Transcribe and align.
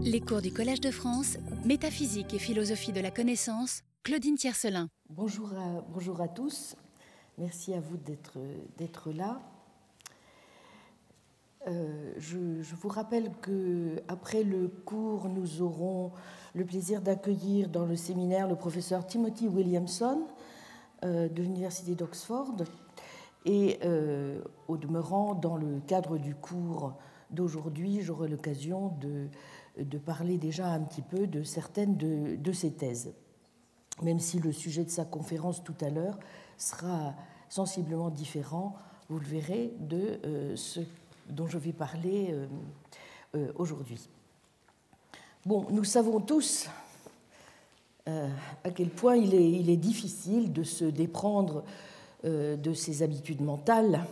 Les 0.00 0.20
cours 0.20 0.40
du 0.40 0.52
Collège 0.52 0.80
de 0.80 0.92
France, 0.92 1.38
Métaphysique 1.64 2.32
et 2.32 2.38
philosophie 2.38 2.92
de 2.92 3.00
la 3.00 3.10
connaissance, 3.10 3.82
Claudine 4.04 4.36
Tiercelin. 4.36 4.88
Bonjour 5.10 5.52
à, 5.54 5.82
bonjour 5.92 6.20
à 6.20 6.28
tous, 6.28 6.76
merci 7.36 7.74
à 7.74 7.80
vous 7.80 7.96
d'être 7.96 9.10
là. 9.10 9.40
Euh, 11.66 12.12
je, 12.16 12.38
vous 12.76 12.88
rappelle 12.88 13.32
que 13.42 14.00
après 14.06 14.44
le 14.44 14.68
cours, 14.68 15.28
nous 15.28 15.62
aurons 15.62 16.12
le 16.54 16.64
plaisir 16.64 17.02
d'accueillir 17.02 17.68
dans 17.68 17.84
le 17.84 17.96
séminaire 17.96 18.46
le 18.46 18.54
professeur 18.54 19.04
Timothy 19.04 19.48
Williamson 19.48 20.22
euh, 21.04 21.28
de 21.28 21.42
l'Université 21.42 21.96
d'Oxford. 21.96 22.54
Et 23.44 23.80
euh, 23.82 24.42
au 24.68 24.76
demeurant, 24.76 25.34
dans 25.34 25.56
le 25.56 25.80
cadre 25.88 26.18
du 26.18 26.36
cours 26.36 26.94
d'aujourd'hui, 27.30 28.00
j'aurai 28.00 28.28
l'occasion 28.28 28.92
de 29.00 29.26
de 29.78 29.98
parler 29.98 30.38
déjà 30.38 30.68
un 30.68 30.80
petit 30.80 31.02
peu 31.02 31.26
de 31.26 31.42
certaines 31.42 31.96
de, 31.96 32.52
ses 32.52 32.72
thèses, 32.72 33.12
même 34.02 34.20
si 34.20 34.38
le 34.38 34.52
sujet 34.52 34.84
de 34.84 34.90
sa 34.90 35.04
conférence 35.04 35.62
tout 35.62 35.76
à 35.80 35.90
l'heure 35.90 36.18
sera 36.56 37.14
sensiblement 37.48 38.10
différent, 38.10 38.76
vous 39.08 39.18
le 39.18 39.26
verrez, 39.26 39.72
de 39.80 40.20
euh, 40.24 40.56
ce 40.56 40.80
dont 41.30 41.46
je 41.46 41.58
vais 41.58 41.72
parler 41.72 42.28
euh, 42.30 42.46
euh, 43.36 43.52
aujourd'hui. 43.56 44.08
Bon, 45.46 45.66
nous 45.70 45.84
savons 45.84 46.20
tous 46.20 46.68
à 48.64 48.70
quel 48.74 48.88
point 48.88 49.16
il 49.16 49.34
est, 49.34 49.76
difficile 49.76 50.50
de 50.50 50.62
se 50.62 50.86
déprendre 50.86 51.62
de 52.24 52.72
ses 52.72 53.02
habitudes 53.02 53.42
mentales 53.42 54.02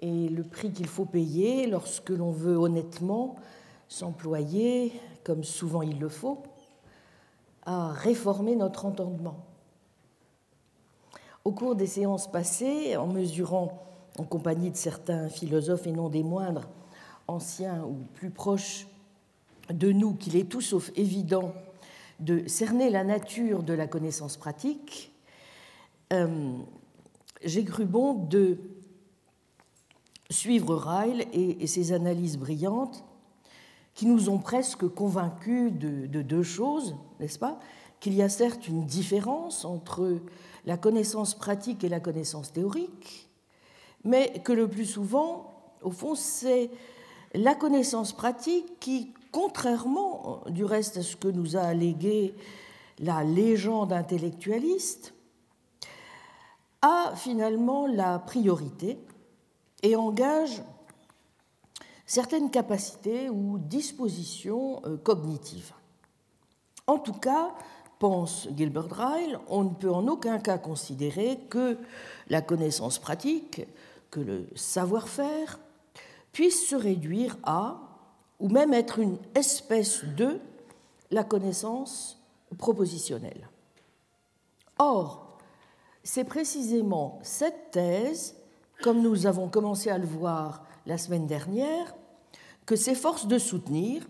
et 0.00 0.28
le 0.30 0.42
prix 0.42 0.72
qu'il 0.72 0.86
faut 0.86 1.04
payer 1.04 1.66
lorsque 1.66 2.08
l'on 2.08 2.30
veut 2.30 2.56
honnêtement 2.56 3.36
s'employer, 3.88 4.92
comme 5.24 5.44
souvent 5.44 5.82
il 5.82 5.98
le 5.98 6.08
faut, 6.08 6.42
à 7.64 7.88
réformer 7.88 8.54
notre 8.54 8.86
entendement. 8.86 9.44
Au 11.44 11.52
cours 11.52 11.74
des 11.74 11.86
séances 11.86 12.30
passées, 12.30 12.96
en 12.96 13.06
mesurant, 13.06 13.82
en 14.18 14.24
compagnie 14.24 14.70
de 14.70 14.76
certains 14.76 15.28
philosophes 15.28 15.86
et 15.86 15.92
non 15.92 16.08
des 16.08 16.22
moindres, 16.22 16.68
anciens 17.26 17.82
ou 17.84 17.96
plus 18.14 18.30
proches 18.30 18.86
de 19.70 19.92
nous, 19.92 20.14
qu'il 20.14 20.36
est 20.36 20.48
tout 20.48 20.60
sauf 20.60 20.90
évident 20.96 21.52
de 22.20 22.46
cerner 22.46 22.90
la 22.90 23.04
nature 23.04 23.62
de 23.62 23.72
la 23.72 23.86
connaissance 23.86 24.36
pratique, 24.36 25.12
euh, 26.12 26.56
j'ai 27.44 27.64
cru 27.64 27.84
bon 27.84 28.14
de 28.14 28.58
suivre 30.30 30.74
Ryle 30.74 31.26
et 31.32 31.66
ses 31.66 31.92
analyses 31.92 32.38
brillantes 32.38 33.04
qui 33.98 34.06
nous 34.06 34.28
ont 34.28 34.38
presque 34.38 34.86
convaincus 34.86 35.72
de, 35.72 36.22
deux 36.22 36.44
choses, 36.44 36.94
n'est-ce 37.18 37.36
pas? 37.36 37.58
Qu'il 37.98 38.14
y 38.14 38.22
a 38.22 38.28
certes 38.28 38.68
une 38.68 38.84
différence 38.84 39.64
entre 39.64 40.20
la 40.66 40.76
connaissance 40.76 41.34
pratique 41.34 41.82
et 41.82 41.88
la 41.88 41.98
connaissance 41.98 42.52
théorique, 42.52 43.28
mais 44.04 44.40
que 44.44 44.52
le 44.52 44.68
plus 44.68 44.84
souvent, 44.84 45.52
au 45.82 45.90
fond, 45.90 46.14
c'est 46.14 46.70
la 47.34 47.56
connaissance 47.56 48.12
pratique 48.12 48.78
qui, 48.78 49.14
contrairement 49.32 50.42
du 50.48 50.64
reste 50.64 50.98
à 50.98 51.02
ce 51.02 51.16
que 51.16 51.26
nous 51.26 51.56
a 51.56 51.62
allégué 51.62 52.36
la 53.00 53.24
légende 53.24 53.92
intellectualiste, 53.92 55.12
a 56.82 57.14
finalement 57.16 57.88
la 57.88 58.20
priorité 58.20 58.96
et 59.82 59.96
engage 59.96 60.62
certaines 62.08 62.50
capacités 62.50 63.28
ou 63.28 63.58
dispositions 63.58 64.82
euh, 64.86 64.96
cognitives. 64.96 65.72
En 66.86 66.98
tout 66.98 67.12
cas, 67.12 67.54
pense 67.98 68.48
Gilbert 68.56 68.90
Ryle, 68.90 69.38
on 69.48 69.64
ne 69.64 69.74
peut 69.74 69.92
en 69.92 70.08
aucun 70.08 70.38
cas 70.38 70.56
considérer 70.56 71.38
que 71.50 71.78
la 72.30 72.40
connaissance 72.40 72.98
pratique, 72.98 73.66
que 74.10 74.20
le 74.20 74.48
savoir-faire, 74.54 75.60
puisse 76.32 76.66
se 76.66 76.76
réduire 76.76 77.36
à, 77.42 77.78
ou 78.40 78.48
même 78.48 78.72
être 78.72 78.98
une 78.98 79.18
espèce 79.34 80.04
de, 80.04 80.40
la 81.10 81.24
connaissance 81.24 82.22
propositionnelle. 82.58 83.48
Or, 84.78 85.38
c'est 86.02 86.24
précisément 86.24 87.18
cette 87.22 87.70
thèse, 87.70 88.36
comme 88.82 89.02
nous 89.02 89.26
avons 89.26 89.48
commencé 89.48 89.90
à 89.90 89.98
le 89.98 90.06
voir 90.06 90.64
la 90.88 90.98
semaine 90.98 91.26
dernière, 91.26 91.94
que 92.68 92.76
s'efforce 92.76 93.26
de 93.26 93.38
soutenir 93.38 94.06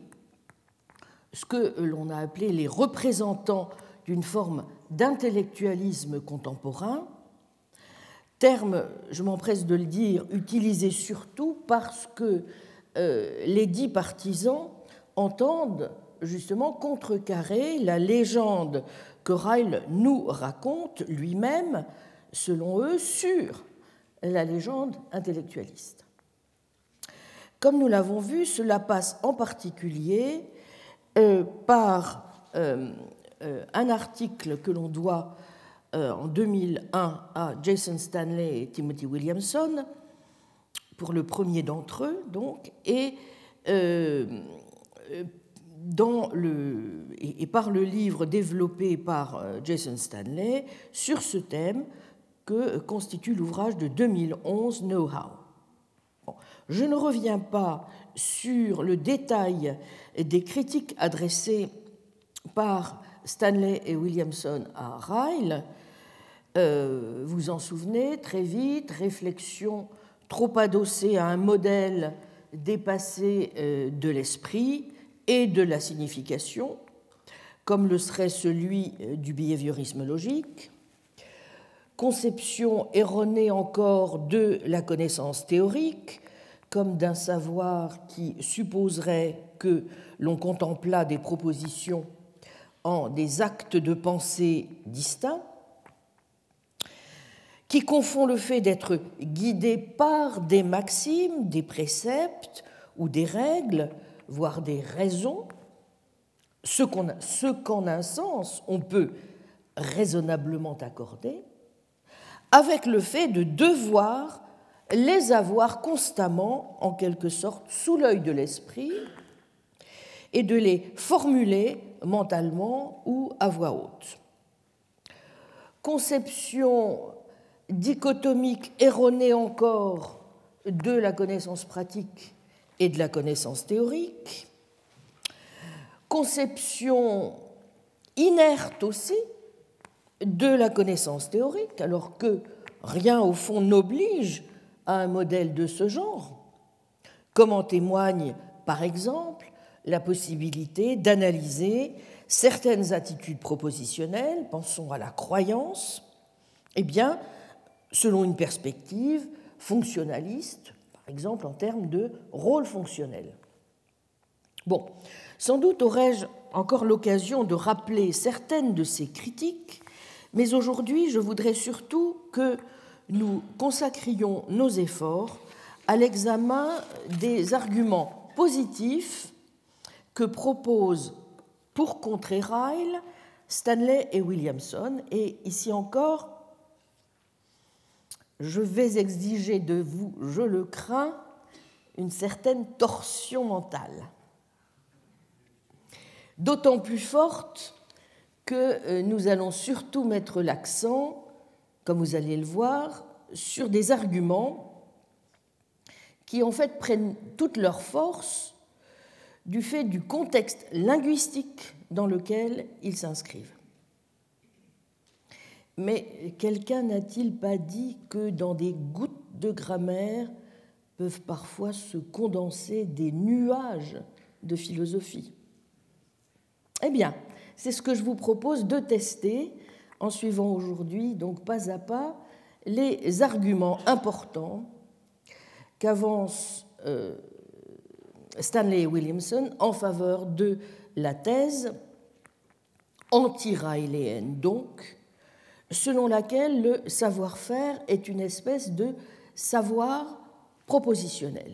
ce 1.33 1.45
que 1.45 1.81
l'on 1.81 2.11
a 2.11 2.17
appelé 2.17 2.49
les 2.49 2.67
représentants 2.67 3.71
d'une 4.05 4.25
forme 4.25 4.65
d'intellectualisme 4.91 6.21
contemporain, 6.21 7.07
terme, 8.41 8.87
je 9.13 9.23
m'empresse 9.23 9.65
de 9.65 9.77
le 9.77 9.85
dire, 9.85 10.27
utilisé 10.33 10.91
surtout 10.91 11.57
parce 11.69 12.09
que 12.17 12.43
euh, 12.97 13.47
les 13.47 13.67
dix 13.67 13.89
partisans 13.89 14.71
entendent 15.15 15.93
justement 16.21 16.73
contrecarrer 16.73 17.79
la 17.79 18.01
légende 18.01 18.83
que 19.23 19.35
Ryle 19.35 19.85
nous 19.89 20.25
raconte 20.25 21.03
lui-même, 21.07 21.85
selon 22.33 22.81
eux, 22.81 22.99
sur 22.99 23.65
la 24.21 24.45
légende 24.45 24.97
intellectualiste. 25.13 26.08
Comme 27.61 27.79
nous 27.79 27.89
l'avons 27.89 28.21
vu, 28.21 28.47
cela 28.47 28.79
passe 28.79 29.19
en 29.23 29.35
particulier 29.35 30.45
euh, 31.19 31.43
par 31.67 32.47
euh, 32.55 32.93
euh, 33.43 33.65
un 33.75 33.91
article 33.91 34.59
que 34.59 34.71
l'on 34.71 34.89
doit 34.89 35.37
en 35.95 36.27
2001 36.27 37.21
à 37.35 37.55
Jason 37.63 37.97
Stanley 37.97 38.61
et 38.61 38.67
Timothy 38.71 39.07
Williamson, 39.07 39.87
pour 40.99 41.15
le 41.15 41.25
premier 41.25 41.63
d'entre 41.63 42.05
eux, 42.05 42.23
donc, 42.31 42.71
et, 42.85 43.15
par 47.51 47.71
le 47.71 47.85
livre 47.85 48.27
développé 48.27 48.99
par 48.99 49.43
Jason 49.65 49.97
Stanley 49.97 50.67
sur 50.93 51.23
ce 51.23 51.39
thème 51.39 51.87
que 52.45 52.77
constitue 52.77 53.35
l'ouvrage 53.35 53.79
de 53.79 53.89
2011 53.89 54.83
Know-how. 54.83 55.38
Je 56.69 56.85
ne 56.85 56.95
reviens 56.95 57.39
pas 57.39 57.89
sur 58.15 58.83
le 58.83 58.97
détail 58.97 59.77
des 60.19 60.43
critiques 60.43 60.95
adressées 60.99 61.69
par 62.55 63.03
Stanley 63.25 63.83
et 63.87 63.97
Williamson 63.97 64.65
à 64.75 64.99
Ryle. 64.99 65.65
Euh, 66.57 67.23
vous 67.27 67.51
en 67.51 67.59
souvenez 67.59 68.21
très 68.21 68.43
vite, 68.43 68.91
réflexion 68.91 69.89
trop 70.29 70.59
adossée 70.59 71.17
à 71.17 71.27
un 71.27 71.37
modèle 71.37 72.15
dépassé 72.53 73.53
euh, 73.57 73.91
de 73.91 74.09
l'esprit 74.09 74.89
et 75.27 75.47
de 75.47 75.63
la 75.63 75.81
signification, 75.81 76.77
comme 77.65 77.87
le 77.87 77.99
serait 77.99 78.31
celui 78.31 78.93
euh, 79.01 79.17
du 79.17 79.35
behaviorisme 79.35 80.05
logique, 80.05 80.71
conception 81.97 82.89
erronée 82.95 83.51
encore 83.51 84.19
de 84.19 84.61
la 84.65 84.83
connaissance 84.83 85.47
théorique, 85.47 86.21
comme 86.71 86.97
d'un 86.97 87.15
savoir 87.15 88.07
qui 88.07 88.37
supposerait 88.41 89.43
que 89.59 89.85
l'on 90.19 90.37
contempla 90.37 91.05
des 91.05 91.19
propositions 91.19 92.05
en 92.85 93.09
des 93.09 93.43
actes 93.43 93.77
de 93.77 93.95
pensée 93.95 94.69
distincts, 94.87 95.43
qui 97.69 97.81
confond 97.81 98.25
le 98.25 98.37
fait 98.37 98.61
d'être 98.61 98.99
guidé 99.21 99.77
par 99.77 100.41
des 100.41 100.63
maximes, 100.63 101.49
des 101.49 101.63
préceptes 101.63 102.65
ou 102.97 103.09
des 103.09 103.25
règles, 103.25 103.91
voire 104.29 104.63
des 104.63 104.81
raisons, 104.81 105.47
ce 106.65 106.83
qu'en 107.53 107.87
un 107.87 108.03
sens 108.03 108.63
on 108.69 108.81
peut 108.81 109.11
raisonnablement 109.77 110.77
accorder, 110.81 111.43
avec 112.51 112.87
le 112.87 113.01
fait 113.01 113.29
de 113.29 113.43
devoir 113.43 114.43
les 114.93 115.33
avoir 115.33 115.81
constamment, 115.81 116.77
en 116.81 116.93
quelque 116.93 117.29
sorte, 117.29 117.71
sous 117.71 117.97
l'œil 117.97 118.21
de 118.21 118.33
l'esprit 118.33 118.93
et 120.33 120.43
de 120.43 120.57
les 120.57 120.93
formuler 120.97 121.79
mentalement 122.05 123.03
ou 123.07 123.33
à 123.41 123.49
voix 123.49 123.73
haute. 123.73 124.19
Conception 125.83 127.01
dichotomique 127.69 128.73
erronée 128.79 129.33
encore 129.33 130.21
de 130.67 130.93
la 130.93 131.13
connaissance 131.13 131.65
pratique 131.65 132.35
et 132.79 132.89
de 132.89 132.99
la 132.99 133.09
connaissance 133.09 133.67
théorique, 133.67 134.47
conception 136.09 137.35
inerte 138.17 138.83
aussi 138.83 139.17
de 140.21 140.49
la 140.49 140.69
connaissance 140.69 141.31
théorique, 141.31 141.81
alors 141.81 142.17
que 142.19 142.41
rien 142.83 143.21
au 143.21 143.33
fond 143.33 143.61
n'oblige 143.61 144.43
à 144.89 144.95
un 144.95 145.07
modèle 145.07 145.55
de 145.55 145.69
ce 145.69 145.87
genre, 145.87 146.37
comme 147.35 147.53
en 147.53 147.63
témoigne 147.63 148.35
par 148.67 148.83
exemple 148.83 149.53
la 149.85 150.01
possibilité 150.01 150.97
d'analyser 150.97 151.93
certaines 152.27 152.93
attitudes 152.93 153.39
propositionnelles, 153.39 154.49
pensons 154.51 154.91
à 154.91 154.99
la 154.99 155.11
croyance, 155.11 156.03
eh 156.75 156.83
bien, 156.83 157.19
selon 157.93 158.25
une 158.25 158.35
perspective 158.35 159.27
fonctionnaliste, 159.59 160.73
par 160.93 161.03
exemple 161.09 161.47
en 161.47 161.53
termes 161.53 161.89
de 161.89 162.11
rôle 162.33 162.65
fonctionnel. 162.65 163.33
Bon, 164.67 164.87
sans 165.39 165.59
doute 165.59 165.83
aurais-je 165.83 166.27
encore 166.53 166.85
l'occasion 166.85 167.45
de 167.45 167.55
rappeler 167.55 168.13
certaines 168.13 168.75
de 168.75 168.85
ces 168.85 169.07
critiques, 169.07 169.83
mais 170.33 170.55
aujourd'hui 170.55 171.11
je 171.11 171.19
voudrais 171.19 171.55
surtout 171.55 172.17
que 172.33 172.57
nous 173.09 173.43
consacrions 173.59 174.45
nos 174.49 174.69
efforts 174.69 175.39
à 175.87 175.97
l'examen 175.97 176.69
des 177.21 177.55
arguments 177.55 178.31
positifs 178.37 179.33
que 180.15 180.25
proposent 180.25 181.15
pour 181.75 182.01
contrer 182.01 182.41
Ryle, 182.41 183.01
Stanley 183.49 184.09
et 184.13 184.21
Williamson. 184.21 185.01
Et 185.11 185.39
ici 185.45 185.73
encore, 185.73 186.39
je 188.41 188.61
vais 188.61 188.99
exiger 188.99 189.59
de 189.59 189.81
vous, 189.81 190.13
je 190.21 190.43
le 190.43 190.65
crains, 190.65 191.17
une 191.97 192.11
certaine 192.11 192.67
torsion 192.79 193.45
mentale. 193.45 194.09
D'autant 196.37 196.79
plus 196.79 196.99
forte 196.99 197.75
que 198.45 198.55
euh, 198.87 199.03
nous 199.03 199.27
allons 199.27 199.51
surtout 199.51 200.05
mettre 200.05 200.43
l'accent, 200.43 201.28
comme 201.89 202.01
vous 202.01 202.17
allez 202.17 202.37
le 202.37 202.45
voir, 202.45 203.07
sur 203.33 203.71
des 203.71 203.93
arguments 203.93 204.85
qui 206.27 206.43
en 206.43 206.53
fait 206.53 206.79
prennent 206.79 207.15
toute 207.39 207.57
leur 207.57 207.81
force 207.81 208.55
du 209.47 209.63
fait 209.63 209.85
du 209.85 210.03
contexte 210.03 210.67
linguistique 210.71 211.75
dans 211.91 212.07
lequel 212.07 212.67
ils 212.83 212.95
s'inscrivent. 212.95 213.57
Mais 215.79 216.35
quelqu'un 216.37 216.83
n'a-t-il 216.83 217.35
pas 217.35 217.57
dit 217.57 217.97
que 218.11 218.29
dans 218.29 218.53
des 218.53 218.75
gouttes 218.75 219.25
de 219.33 219.51
grammaire 219.51 220.31
peuvent 220.99 221.23
parfois 221.23 221.73
se 221.73 221.97
condenser 221.97 222.85
des 222.85 223.13
nuages 223.13 223.97
de 224.43 224.57
philosophie? 224.57 225.33
Eh 226.85 226.91
bien, 226.91 227.15
c'est 227.57 227.73
ce 227.73 227.81
que 227.81 227.95
je 227.95 228.03
vous 228.03 228.15
propose 228.15 228.67
de 228.67 228.79
tester 228.79 229.55
en 230.01 230.11
suivant 230.11 230.53
aujourd'hui, 230.53 231.15
donc 231.15 231.45
pas 231.45 231.71
à 231.71 231.79
pas, 231.79 232.17
les 232.67 233.23
arguments 233.23 233.79
importants 233.87 234.69
qu'avance 235.79 236.67
euh, 236.87 237.15
Stanley 238.39 238.87
Williamson 238.87 239.51
en 239.59 239.73
faveur 239.73 240.27
de 240.27 240.59
la 240.97 241.15
thèse 241.15 241.73
anti-raéléenne, 243.11 244.39
donc, 244.41 244.99
selon 245.71 246.07
laquelle 246.07 246.63
le 246.63 246.89
savoir-faire 246.89 247.81
est 247.89 248.09
une 248.09 248.21
espèce 248.21 248.71
de 248.73 248.95
savoir 249.35 250.21
propositionnel. 250.67 251.53